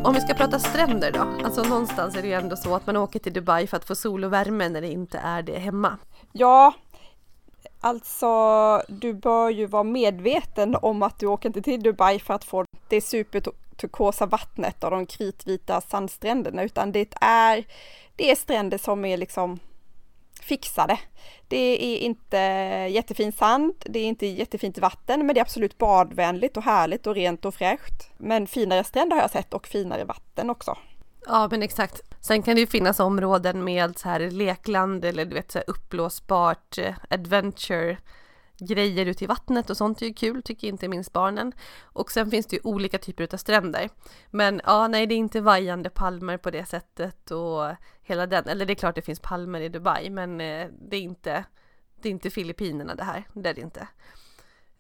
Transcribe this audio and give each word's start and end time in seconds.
Om 0.07 0.15
vi 0.15 0.21
ska 0.21 0.35
prata 0.35 0.59
stränder 0.59 1.13
då, 1.13 1.45
alltså 1.45 1.63
någonstans 1.63 2.17
är 2.17 2.23
det 2.23 2.29
ju 2.29 2.35
ändå 2.35 2.57
så 2.57 2.75
att 2.75 2.87
man 2.87 2.97
åker 2.97 3.19
till 3.19 3.33
Dubai 3.33 3.67
för 3.67 3.77
att 3.77 3.85
få 3.85 3.95
sol 3.95 4.25
och 4.25 4.33
värme 4.33 4.69
när 4.69 4.81
det 4.81 4.89
inte 4.89 5.19
är 5.19 5.43
det 5.43 5.59
hemma. 5.59 5.99
Ja, 6.33 6.75
alltså 7.81 8.27
du 8.89 9.15
bör 9.15 9.51
ju 9.51 9.67
vara 9.67 9.83
medveten 9.83 10.77
om 10.83 11.03
att 11.03 11.19
du 11.19 11.27
åker 11.27 11.49
inte 11.49 11.63
till 11.63 11.83
Dubai 11.83 12.19
för 12.19 12.35
att 12.35 12.45
få 12.45 12.65
det 12.89 13.01
superturkosa 13.01 14.27
vattnet 14.27 14.85
och 14.85 14.91
de 14.91 15.07
kritvita 15.07 15.81
sandstränderna 15.81 16.63
utan 16.63 16.93
det 16.93 17.15
är, 17.21 17.65
det 18.17 18.31
är 18.31 18.37
stränder 18.37 18.79
som 18.79 19.05
är 19.05 19.17
liksom 19.17 19.59
fixa 20.47 20.87
Det 20.87 20.99
Det 21.49 21.57
är 21.57 21.99
inte 21.99 22.37
jättefin 22.91 23.33
sand, 23.33 23.75
det 23.79 23.99
är 23.99 24.05
inte 24.05 24.27
jättefint 24.27 24.79
vatten, 24.79 25.27
men 25.27 25.35
det 25.35 25.41
är 25.41 25.43
absolut 25.43 25.79
badvänligt 25.79 26.57
och 26.57 26.63
härligt 26.63 27.07
och 27.07 27.15
rent 27.15 27.45
och 27.45 27.55
fräscht. 27.55 28.11
Men 28.19 28.47
finare 28.47 28.85
stränder 28.85 29.17
har 29.17 29.23
jag 29.23 29.31
sett 29.31 29.55
och 29.55 29.67
finare 29.67 30.05
vatten 30.05 30.51
också. 30.51 30.79
Ja 31.27 31.49
men 31.51 31.63
exakt. 31.63 32.03
Sen 32.21 32.43
kan 32.43 32.55
det 32.55 32.61
ju 32.61 32.67
finnas 32.67 33.01
områden 33.01 33.65
med 33.65 33.99
så 33.99 34.09
här 34.09 34.31
lekland 34.31 35.05
eller 35.05 35.25
du 35.25 35.35
vet 35.35 35.53
så 35.53 35.59
här 35.59 35.71
uppblåsbart 35.71 36.79
eh, 36.79 36.95
adventure 37.11 37.97
grejer 38.59 39.07
ute 39.07 39.25
i 39.25 39.27
vattnet 39.27 39.71
och 39.71 39.77
sånt 39.77 40.03
är 40.03 40.07
ju 40.07 40.15
kul, 40.15 40.43
tycker 40.43 40.69
inte 40.69 40.89
minst 40.89 41.13
barnen. 41.13 41.53
Och 41.83 42.11
sen 42.11 42.31
finns 42.31 42.47
det 42.47 42.57
ju 42.57 42.63
olika 42.65 42.99
typer 42.99 43.29
av 43.33 43.37
stränder. 43.37 43.89
Men 44.31 44.61
ja, 44.65 44.89
nej, 44.89 45.07
det 45.07 45.15
är 45.15 45.17
inte 45.17 45.41
vajande 45.41 45.91
palmer 45.91 46.37
på 46.37 46.51
det 46.51 46.67
sättet 46.67 47.31
och 47.31 47.71
hela 48.07 48.27
den, 48.27 48.49
eller 48.49 48.67
det 48.67 48.73
är 48.73 48.75
klart 48.75 48.95
det 48.95 49.03
finns 49.03 49.21
palmer 49.21 49.61
i 49.61 49.69
Dubai, 49.69 50.11
men 50.11 50.41
eh, 50.41 50.69
det 50.81 50.97
är 50.97 51.01
inte, 51.01 51.45
det 52.01 52.09
är 52.09 52.11
inte 52.11 52.31
Filippinerna 52.31 52.95
det 52.95 53.05
här, 53.05 53.25
det 53.33 53.51
är 53.51 53.55
det 53.55 53.61
inte. 53.61 53.89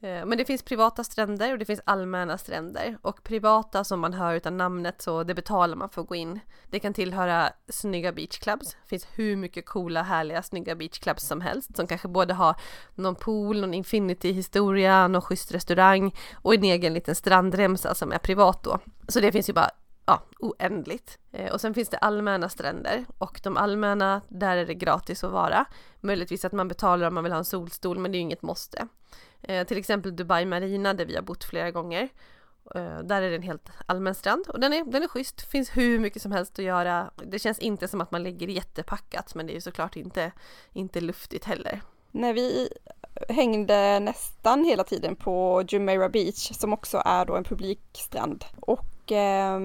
Eh, 0.00 0.26
men 0.26 0.38
det 0.38 0.44
finns 0.44 0.62
privata 0.62 1.04
stränder 1.04 1.52
och 1.52 1.58
det 1.58 1.64
finns 1.64 1.80
allmänna 1.84 2.38
stränder 2.38 2.98
och 3.02 3.22
privata 3.22 3.84
som 3.84 4.00
man 4.00 4.12
hör 4.12 4.34
utan 4.34 4.56
namnet 4.56 5.02
så 5.02 5.22
det 5.22 5.34
betalar 5.34 5.76
man 5.76 5.88
för 5.88 6.02
att 6.02 6.08
gå 6.08 6.14
in. 6.14 6.40
Det 6.70 6.80
kan 6.80 6.94
tillhöra 6.94 7.52
snygga 7.68 8.12
beachclubs. 8.12 8.76
Det 8.82 8.88
finns 8.88 9.06
hur 9.14 9.36
mycket 9.36 9.66
coola, 9.66 10.02
härliga, 10.02 10.42
snygga 10.42 10.74
beachclubs 10.74 11.26
som 11.26 11.40
helst 11.40 11.76
som 11.76 11.86
kanske 11.86 12.08
både 12.08 12.34
har 12.34 12.56
någon 12.94 13.14
pool, 13.14 13.60
någon 13.60 13.74
infinity 13.74 14.32
historia, 14.32 15.08
någon 15.08 15.22
schysst 15.22 15.52
restaurang 15.52 16.14
och 16.34 16.54
en 16.54 16.64
egen 16.64 16.94
liten 16.94 17.14
strandremsa 17.14 17.94
som 17.94 18.12
är 18.12 18.18
privat 18.18 18.62
då. 18.62 18.78
Så 19.08 19.20
det 19.20 19.32
finns 19.32 19.48
ju 19.48 19.52
bara 19.52 19.70
ja, 20.06 20.22
oändligt. 20.38 21.18
Eh, 21.32 21.52
och 21.52 21.60
sen 21.60 21.74
finns 21.74 21.88
det 21.88 21.98
allmänna 21.98 22.48
stränder 22.48 23.04
och 23.18 23.40
de 23.42 23.56
allmänna, 23.56 24.20
där 24.28 24.56
är 24.56 24.66
det 24.66 24.74
gratis 24.74 25.24
att 25.24 25.32
vara. 25.32 25.64
Möjligtvis 26.00 26.44
att 26.44 26.52
man 26.52 26.68
betalar 26.68 27.08
om 27.08 27.14
man 27.14 27.24
vill 27.24 27.32
ha 27.32 27.38
en 27.38 27.44
solstol, 27.44 27.98
men 27.98 28.12
det 28.12 28.16
är 28.16 28.18
ju 28.18 28.22
inget 28.22 28.42
måste. 28.42 28.88
Eh, 29.42 29.66
till 29.66 29.78
exempel 29.78 30.16
Dubai 30.16 30.46
Marina 30.46 30.94
där 30.94 31.06
vi 31.06 31.14
har 31.14 31.22
bott 31.22 31.44
flera 31.44 31.70
gånger. 31.70 32.08
Eh, 32.74 32.98
där 32.98 33.22
är 33.22 33.30
det 33.30 33.36
en 33.36 33.42
helt 33.42 33.70
allmän 33.86 34.14
strand 34.14 34.44
och 34.48 34.60
den 34.60 34.72
är, 34.72 34.84
den 34.84 35.02
är 35.02 35.08
schysst. 35.08 35.50
finns 35.50 35.76
hur 35.76 35.98
mycket 35.98 36.22
som 36.22 36.32
helst 36.32 36.58
att 36.58 36.64
göra. 36.64 37.10
Det 37.24 37.38
känns 37.38 37.58
inte 37.58 37.88
som 37.88 38.00
att 38.00 38.10
man 38.10 38.22
ligger 38.22 38.48
jättepackat 38.48 39.34
men 39.34 39.46
det 39.46 39.52
är 39.52 39.54
ju 39.54 39.60
såklart 39.60 39.96
inte, 39.96 40.32
inte 40.72 41.00
luftigt 41.00 41.44
heller. 41.44 41.82
När 42.10 42.34
vi 42.34 42.68
hängde 43.28 44.00
nästan 44.00 44.64
hela 44.64 44.84
tiden 44.84 45.16
på 45.16 45.64
Jumeirah 45.68 46.10
Beach 46.10 46.52
som 46.52 46.72
också 46.72 47.02
är 47.04 47.24
då 47.24 47.36
en 47.36 47.44
publikstrand. 47.44 48.44
Och 48.60 48.95
eh, 49.12 49.60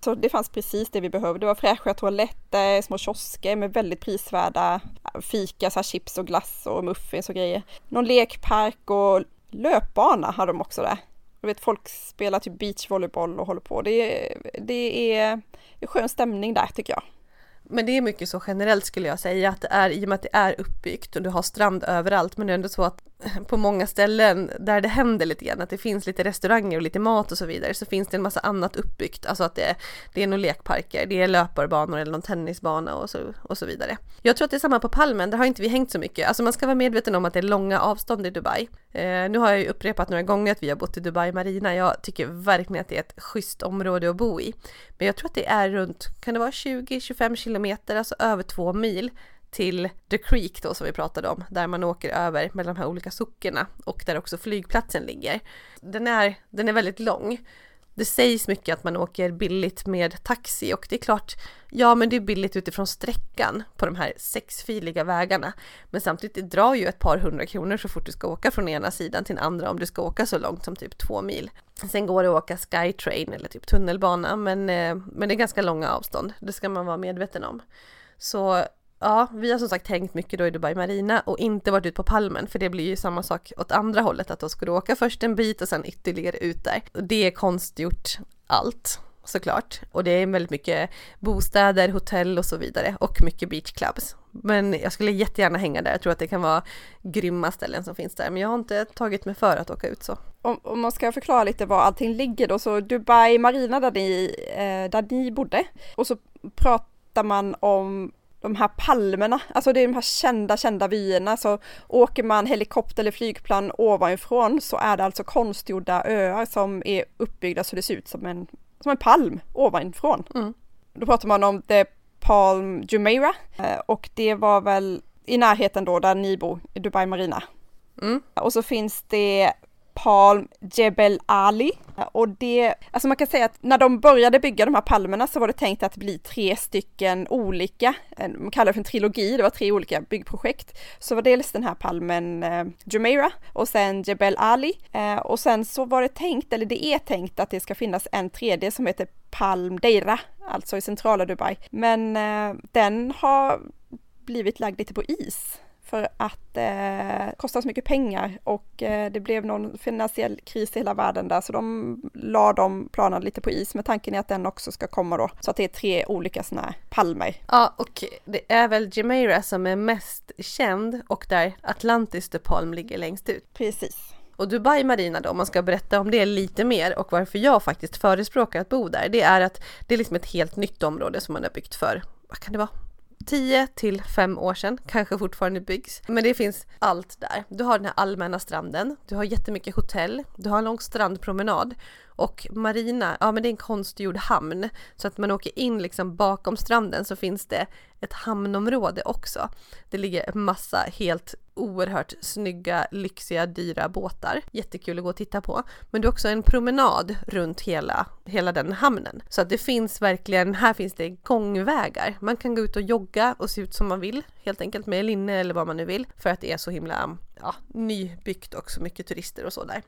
så 0.00 0.14
det 0.14 0.28
fanns 0.28 0.48
precis 0.48 0.90
det 0.90 1.00
vi 1.00 1.10
behövde. 1.10 1.40
Det 1.40 1.46
var 1.46 1.54
fräscha 1.54 1.94
toaletter, 1.94 2.82
små 2.82 2.98
kiosker 2.98 3.56
med 3.56 3.72
väldigt 3.72 4.00
prisvärda 4.00 4.80
fika, 5.20 5.70
så 5.70 5.78
här 5.78 5.84
chips 5.84 6.18
och 6.18 6.26
glass 6.26 6.66
och 6.66 6.84
muffins 6.84 7.28
och 7.28 7.34
grejer. 7.34 7.62
Någon 7.88 8.04
lekpark 8.04 8.90
och 8.90 9.22
löpbana 9.50 10.30
hade 10.30 10.52
de 10.52 10.60
också 10.60 10.82
där. 10.82 10.98
Jag 11.40 11.46
vet 11.46 11.60
folk 11.60 11.88
spelar 11.88 12.38
typ 12.38 12.58
beachvolleyboll 12.58 13.40
och 13.40 13.46
håller 13.46 13.60
på. 13.60 13.82
Det 13.82 14.34
det 14.58 15.12
är 15.16 15.40
skön 15.82 16.08
stämning 16.08 16.54
där 16.54 16.66
tycker 16.66 16.92
jag. 16.92 17.02
Men 17.62 17.86
det 17.86 17.96
är 17.96 18.00
mycket 18.00 18.28
så 18.28 18.42
generellt 18.46 18.84
skulle 18.84 19.08
jag 19.08 19.18
säga 19.18 19.48
att 19.48 19.60
det 19.60 19.68
är 19.70 19.90
i 19.90 20.04
och 20.04 20.08
med 20.08 20.16
att 20.16 20.22
det 20.22 20.28
är 20.32 20.60
uppbyggt 20.60 21.16
och 21.16 21.22
du 21.22 21.30
har 21.30 21.42
strand 21.42 21.84
överallt 21.84 22.36
men 22.36 22.46
det 22.46 22.52
är 22.52 22.54
ändå 22.54 22.68
så 22.68 22.82
att 22.82 23.02
på 23.46 23.56
många 23.56 23.86
ställen 23.86 24.50
där 24.58 24.80
det 24.80 24.88
händer 24.88 25.26
lite 25.26 25.44
grann, 25.44 25.60
att 25.60 25.70
det 25.70 25.78
finns 25.78 26.06
lite 26.06 26.24
restauranger 26.24 26.76
och 26.76 26.82
lite 26.82 26.98
mat 26.98 27.32
och 27.32 27.38
så 27.38 27.46
vidare, 27.46 27.74
så 27.74 27.86
finns 27.86 28.08
det 28.08 28.16
en 28.16 28.22
massa 28.22 28.40
annat 28.40 28.76
uppbyggt. 28.76 29.26
Alltså 29.26 29.44
att 29.44 29.54
det, 29.54 29.76
det 30.14 30.22
är 30.22 30.26
några 30.26 30.40
lekparker, 30.40 31.06
det 31.06 31.22
är 31.22 31.28
löparbanor 31.28 31.98
eller 31.98 32.12
någon 32.12 32.22
tennisbana 32.22 32.94
och 32.94 33.10
så, 33.10 33.18
och 33.42 33.58
så 33.58 33.66
vidare. 33.66 33.96
Jag 34.22 34.36
tror 34.36 34.44
att 34.44 34.50
det 34.50 34.56
är 34.56 34.58
samma 34.58 34.80
på 34.80 34.88
Palmen, 34.88 35.30
där 35.30 35.38
har 35.38 35.44
inte 35.44 35.62
vi 35.62 35.68
hängt 35.68 35.90
så 35.90 35.98
mycket. 35.98 36.28
Alltså 36.28 36.42
man 36.42 36.52
ska 36.52 36.66
vara 36.66 36.74
medveten 36.74 37.14
om 37.14 37.24
att 37.24 37.32
det 37.32 37.40
är 37.40 37.42
långa 37.42 37.80
avstånd 37.80 38.26
i 38.26 38.30
Dubai. 38.30 38.68
Eh, 38.92 39.30
nu 39.30 39.38
har 39.38 39.50
jag 39.50 39.60
ju 39.60 39.68
upprepat 39.68 40.08
några 40.08 40.22
gånger 40.22 40.52
att 40.52 40.62
vi 40.62 40.68
har 40.68 40.76
bott 40.76 40.96
i 40.96 41.00
Dubai 41.00 41.32
Marina. 41.32 41.74
Jag 41.74 42.02
tycker 42.02 42.26
verkligen 42.26 42.80
att 42.80 42.88
det 42.88 42.96
är 42.96 43.00
ett 43.00 43.22
schysst 43.22 43.62
område 43.62 44.10
att 44.10 44.16
bo 44.16 44.40
i. 44.40 44.54
Men 44.98 45.06
jag 45.06 45.16
tror 45.16 45.28
att 45.28 45.34
det 45.34 45.46
är 45.46 45.70
runt, 45.70 46.06
kan 46.20 46.34
det 46.34 46.40
vara 46.40 46.50
20-25 46.50 47.36
kilometer, 47.36 47.96
alltså 47.96 48.14
över 48.18 48.42
två 48.42 48.72
mil 48.72 49.10
till 49.50 49.88
The 50.08 50.18
Creek 50.18 50.62
då 50.62 50.74
som 50.74 50.86
vi 50.86 50.92
pratade 50.92 51.28
om, 51.28 51.44
där 51.50 51.66
man 51.66 51.84
åker 51.84 52.10
över 52.10 52.50
mellan 52.54 52.74
de 52.74 52.80
här 52.80 52.88
olika 52.88 53.10
sockerna 53.10 53.66
och 53.84 54.02
där 54.06 54.18
också 54.18 54.38
flygplatsen 54.38 55.02
ligger. 55.02 55.40
Den 55.80 56.06
är, 56.06 56.34
den 56.50 56.68
är 56.68 56.72
väldigt 56.72 57.00
lång. 57.00 57.38
Det 57.94 58.04
sägs 58.04 58.48
mycket 58.48 58.78
att 58.78 58.84
man 58.84 58.96
åker 58.96 59.30
billigt 59.30 59.86
med 59.86 60.24
taxi 60.24 60.74
och 60.74 60.86
det 60.90 60.96
är 60.96 61.00
klart, 61.00 61.34
ja 61.70 61.94
men 61.94 62.08
det 62.08 62.16
är 62.16 62.20
billigt 62.20 62.56
utifrån 62.56 62.86
sträckan 62.86 63.62
på 63.76 63.86
de 63.86 63.96
här 63.96 64.12
sexfiliga 64.16 65.04
vägarna. 65.04 65.52
Men 65.90 66.00
samtidigt, 66.00 66.34
det 66.34 66.42
drar 66.42 66.74
ju 66.74 66.86
ett 66.86 66.98
par 66.98 67.18
hundra 67.18 67.46
kronor 67.46 67.76
så 67.76 67.88
fort 67.88 68.06
du 68.06 68.12
ska 68.12 68.28
åka 68.28 68.50
från 68.50 68.68
ena 68.68 68.90
sidan 68.90 69.24
till 69.24 69.34
den 69.34 69.44
andra 69.44 69.70
om 69.70 69.78
du 69.78 69.86
ska 69.86 70.02
åka 70.02 70.26
så 70.26 70.38
långt 70.38 70.64
som 70.64 70.76
typ 70.76 70.98
två 70.98 71.22
mil. 71.22 71.50
Sen 71.90 72.06
går 72.06 72.22
det 72.22 72.28
att 72.28 72.44
åka 72.44 72.56
Skytrain 72.56 73.32
eller 73.32 73.48
typ 73.48 73.66
tunnelbana 73.66 74.36
men, 74.36 74.70
eh, 74.70 74.94
men 74.94 75.28
det 75.28 75.34
är 75.34 75.36
ganska 75.36 75.62
långa 75.62 75.90
avstånd, 75.90 76.32
det 76.40 76.52
ska 76.52 76.68
man 76.68 76.86
vara 76.86 76.96
medveten 76.96 77.44
om. 77.44 77.62
Så 78.18 78.64
Ja, 79.02 79.28
vi 79.32 79.52
har 79.52 79.58
som 79.58 79.68
sagt 79.68 79.88
hängt 79.88 80.14
mycket 80.14 80.38
då 80.38 80.46
i 80.46 80.50
Dubai 80.50 80.74
Marina 80.74 81.20
och 81.20 81.38
inte 81.38 81.70
varit 81.70 81.86
ut 81.86 81.94
på 81.94 82.02
Palmen 82.02 82.46
för 82.46 82.58
det 82.58 82.70
blir 82.70 82.84
ju 82.84 82.96
samma 82.96 83.22
sak 83.22 83.52
åt 83.56 83.72
andra 83.72 84.00
hållet 84.00 84.30
att 84.30 84.40
då 84.40 84.48
ska 84.48 84.66
du 84.66 84.72
åka 84.72 84.96
först 84.96 85.22
en 85.22 85.34
bit 85.34 85.62
och 85.62 85.68
sen 85.68 85.86
ytterligare 85.86 86.36
ut 86.36 86.64
där. 86.64 86.82
Och 86.92 87.04
det 87.04 87.26
är 87.26 87.30
konstgjort 87.30 88.18
allt 88.46 89.00
såklart 89.24 89.80
och 89.92 90.04
det 90.04 90.10
är 90.10 90.26
väldigt 90.26 90.50
mycket 90.50 90.90
bostäder, 91.18 91.88
hotell 91.88 92.38
och 92.38 92.44
så 92.44 92.56
vidare 92.56 92.96
och 93.00 93.22
mycket 93.22 93.48
beachclubs. 93.48 94.16
Men 94.30 94.72
jag 94.72 94.92
skulle 94.92 95.10
jättegärna 95.10 95.58
hänga 95.58 95.82
där, 95.82 95.90
jag 95.90 96.00
tror 96.02 96.12
att 96.12 96.18
det 96.18 96.26
kan 96.26 96.42
vara 96.42 96.62
grymma 97.02 97.52
ställen 97.52 97.84
som 97.84 97.94
finns 97.94 98.14
där 98.14 98.30
men 98.30 98.42
jag 98.42 98.48
har 98.48 98.54
inte 98.54 98.84
tagit 98.84 99.24
mig 99.24 99.34
för 99.34 99.56
att 99.56 99.70
åka 99.70 99.88
ut 99.88 100.02
så. 100.02 100.18
Om, 100.42 100.60
om 100.62 100.80
man 100.80 100.92
ska 100.92 101.12
förklara 101.12 101.44
lite 101.44 101.66
var 101.66 101.80
allting 101.80 102.14
ligger 102.14 102.48
då 102.48 102.58
så 102.58 102.80
Dubai 102.80 103.38
Marina 103.38 103.80
där 103.80 103.90
ni, 103.90 104.34
eh, 104.48 104.90
där 104.90 105.06
ni 105.10 105.30
bodde 105.30 105.64
och 105.96 106.06
så 106.06 106.16
pratar 106.54 107.24
man 107.24 107.56
om 107.60 108.12
de 108.40 108.56
här 108.56 108.68
palmerna, 108.68 109.40
alltså 109.54 109.72
det 109.72 109.80
är 109.80 109.86
de 109.86 109.94
här 109.94 110.00
kända, 110.00 110.56
kända 110.56 110.88
vyerna, 110.88 111.36
så 111.36 111.58
åker 111.88 112.22
man 112.22 112.46
helikopter 112.46 113.02
eller 113.02 113.10
flygplan 113.10 113.72
ovanifrån 113.78 114.60
så 114.60 114.76
är 114.76 114.96
det 114.96 115.04
alltså 115.04 115.24
konstgjorda 115.24 116.02
öar 116.04 116.44
som 116.44 116.82
är 116.84 117.04
uppbyggda 117.16 117.64
så 117.64 117.76
det 117.76 117.82
ser 117.82 117.94
ut 117.94 118.08
som 118.08 118.26
en, 118.26 118.46
som 118.80 118.90
en 118.90 118.96
palm 118.96 119.40
ovanifrån. 119.52 120.24
Mm. 120.34 120.54
Då 120.92 121.06
pratar 121.06 121.28
man 121.28 121.44
om 121.44 121.62
The 121.62 121.84
Palm 122.20 122.82
Jumeirah 122.88 123.34
eh, 123.58 123.78
och 123.86 124.10
det 124.14 124.34
var 124.34 124.60
väl 124.60 125.02
i 125.24 125.38
närheten 125.38 125.84
då 125.84 125.98
där 125.98 126.14
ni 126.14 126.36
bor, 126.36 126.60
i 126.74 126.80
Dubai 126.80 127.06
Marina. 127.06 127.42
Mm. 128.02 128.22
Och 128.34 128.52
så 128.52 128.62
finns 128.62 129.02
det 129.02 129.52
Palm 130.02 130.48
Jebel 130.60 131.20
Ali. 131.26 131.72
Och 132.12 132.28
det, 132.28 132.74
alltså 132.90 133.08
man 133.08 133.16
kan 133.16 133.26
säga 133.26 133.44
att 133.44 133.58
när 133.60 133.78
de 133.78 134.00
började 134.00 134.40
bygga 134.40 134.64
de 134.64 134.74
här 134.74 134.82
palmerna 134.82 135.26
så 135.26 135.40
var 135.40 135.46
det 135.46 135.52
tänkt 135.52 135.82
att 135.82 135.96
bli 135.96 136.18
tre 136.18 136.56
stycken 136.56 137.26
olika, 137.30 137.94
man 138.38 138.50
kallar 138.50 138.66
det 138.66 138.72
för 138.72 138.80
en 138.80 138.84
trilogi, 138.84 139.36
det 139.36 139.42
var 139.42 139.50
tre 139.50 139.72
olika 139.72 140.00
byggprojekt. 140.00 140.78
Så 140.98 141.14
var 141.14 141.22
dels 141.22 141.52
den 141.52 141.64
här 141.64 141.74
palmen 141.74 142.42
eh, 142.42 142.64
Jumeirah 142.84 143.32
och 143.52 143.68
sen 143.68 144.02
Jebel 144.02 144.36
Ali 144.38 144.72
eh, 144.92 145.16
och 145.16 145.40
sen 145.40 145.64
så 145.64 145.84
var 145.84 146.02
det 146.02 146.14
tänkt, 146.14 146.52
eller 146.52 146.66
det 146.66 146.84
är 146.84 146.98
tänkt 146.98 147.40
att 147.40 147.50
det 147.50 147.60
ska 147.60 147.74
finnas 147.74 148.08
en 148.12 148.30
tredje 148.30 148.70
som 148.70 148.86
heter 148.86 149.06
Palm 149.30 149.78
Deira, 149.80 150.18
alltså 150.48 150.76
i 150.76 150.80
centrala 150.80 151.26
Dubai. 151.26 151.56
Men 151.70 152.16
eh, 152.16 152.54
den 152.72 153.12
har 153.16 153.60
blivit 154.24 154.60
lagd 154.60 154.78
lite 154.78 154.94
på 154.94 155.02
is 155.02 155.60
för 155.90 156.08
att 156.16 156.56
eh, 156.56 157.36
kostar 157.36 157.60
så 157.60 157.68
mycket 157.68 157.84
pengar 157.84 158.38
och 158.44 158.82
eh, 158.82 159.12
det 159.12 159.20
blev 159.20 159.44
någon 159.44 159.78
finansiell 159.78 160.40
kris 160.44 160.76
i 160.76 160.78
hela 160.78 160.94
världen 160.94 161.28
där 161.28 161.40
så 161.40 161.52
de 161.52 162.10
la 162.14 162.52
de 162.52 162.88
planerna 162.92 163.18
lite 163.18 163.40
på 163.40 163.50
is 163.50 163.74
med 163.74 163.84
tanken 163.84 164.14
att 164.14 164.28
den 164.28 164.46
också 164.46 164.72
ska 164.72 164.86
komma 164.86 165.16
då 165.16 165.28
så 165.40 165.50
att 165.50 165.56
det 165.56 165.64
är 165.64 165.68
tre 165.68 166.04
olika 166.06 166.42
sådana 166.42 166.66
här 166.66 166.76
palmer. 166.88 167.36
Ja 167.46 167.74
och 167.76 168.04
det 168.24 168.40
är 168.48 168.68
väl 168.68 168.90
Jumeirah 168.92 169.42
som 169.42 169.66
är 169.66 169.76
mest 169.76 170.32
känd 170.38 171.02
och 171.08 171.26
där 171.28 171.52
Atlantis 171.60 172.28
de 172.28 172.38
Palm 172.38 172.74
ligger 172.74 172.98
längst 172.98 173.28
ut. 173.28 173.54
Precis. 173.54 174.14
Och 174.36 174.48
Dubai 174.48 174.84
Marina 174.84 175.20
då, 175.20 175.30
om 175.30 175.36
man 175.36 175.46
ska 175.46 175.62
berätta 175.62 176.00
om 176.00 176.10
det 176.10 176.26
lite 176.26 176.64
mer 176.64 176.98
och 176.98 177.12
varför 177.12 177.38
jag 177.38 177.62
faktiskt 177.62 177.96
förespråkar 177.96 178.60
att 178.60 178.68
bo 178.68 178.88
där, 178.88 179.08
det 179.08 179.20
är 179.20 179.40
att 179.40 179.60
det 179.86 179.94
är 179.94 179.98
liksom 179.98 180.16
ett 180.16 180.26
helt 180.26 180.56
nytt 180.56 180.82
område 180.82 181.20
som 181.20 181.32
man 181.32 181.42
har 181.42 181.50
byggt 181.50 181.74
för, 181.74 182.02
vad 182.28 182.38
kan 182.38 182.52
det 182.52 182.58
vara, 182.58 182.68
10 183.26 183.66
till 183.74 184.02
5 184.02 184.38
år 184.38 184.54
sedan, 184.54 184.78
kanske 184.86 185.18
fortfarande 185.18 185.60
byggs. 185.60 186.02
Men 186.06 186.24
det 186.24 186.34
finns 186.34 186.66
allt 186.78 187.20
där. 187.20 187.44
Du 187.48 187.64
har 187.64 187.78
den 187.78 187.84
här 187.84 187.94
allmänna 187.96 188.38
stranden, 188.38 188.96
du 189.08 189.16
har 189.16 189.24
jättemycket 189.24 189.76
hotell, 189.76 190.22
du 190.36 190.50
har 190.50 190.58
en 190.58 190.64
lång 190.64 190.80
strandpromenad 190.80 191.74
och 192.20 192.46
Marina, 192.50 193.16
ja 193.20 193.32
men 193.32 193.42
det 193.42 193.48
är 193.48 193.50
en 193.50 193.56
konstgjord 193.56 194.16
hamn. 194.16 194.68
Så 194.96 195.08
att 195.08 195.18
man 195.18 195.30
åker 195.30 195.58
in 195.58 195.82
liksom 195.82 196.16
bakom 196.16 196.56
stranden 196.56 197.04
så 197.04 197.16
finns 197.16 197.46
det 197.46 197.66
ett 198.00 198.12
hamnområde 198.12 199.02
också. 199.04 199.48
Det 199.90 199.98
ligger 199.98 200.30
en 200.30 200.40
massa 200.40 200.78
helt 200.78 201.34
oerhört 201.54 202.14
snygga, 202.20 202.86
lyxiga, 202.90 203.46
dyra 203.46 203.88
båtar. 203.88 204.40
Jättekul 204.50 204.98
att 204.98 205.04
gå 205.04 205.10
och 205.10 205.16
titta 205.16 205.40
på. 205.40 205.62
Men 205.90 206.00
det 206.00 206.06
är 206.06 206.10
också 206.10 206.28
en 206.28 206.42
promenad 206.42 207.16
runt 207.26 207.60
hela, 207.60 208.06
hela 208.24 208.52
den 208.52 208.72
hamnen. 208.72 209.22
Så 209.28 209.40
att 209.40 209.48
det 209.48 209.58
finns 209.58 210.02
verkligen, 210.02 210.54
här 210.54 210.74
finns 210.74 210.94
det 210.94 211.08
gångvägar. 211.08 212.16
Man 212.20 212.36
kan 212.36 212.54
gå 212.54 212.62
ut 212.62 212.76
och 212.76 212.82
jogga 212.82 213.34
och 213.38 213.50
se 213.50 213.60
ut 213.60 213.74
som 213.74 213.88
man 213.88 214.00
vill, 214.00 214.22
helt 214.44 214.60
enkelt 214.60 214.86
med 214.86 215.04
linne 215.04 215.32
eller 215.32 215.54
vad 215.54 215.66
man 215.66 215.76
nu 215.76 215.84
vill. 215.84 216.06
För 216.16 216.30
att 216.30 216.40
det 216.40 216.52
är 216.52 216.56
så 216.56 216.70
himla 216.70 217.16
ja, 217.40 217.54
nybyggt 217.68 218.54
och 218.54 218.70
så 218.70 218.82
mycket 218.82 219.06
turister 219.06 219.44
och 219.44 219.52
så 219.52 219.64
där. 219.64 219.82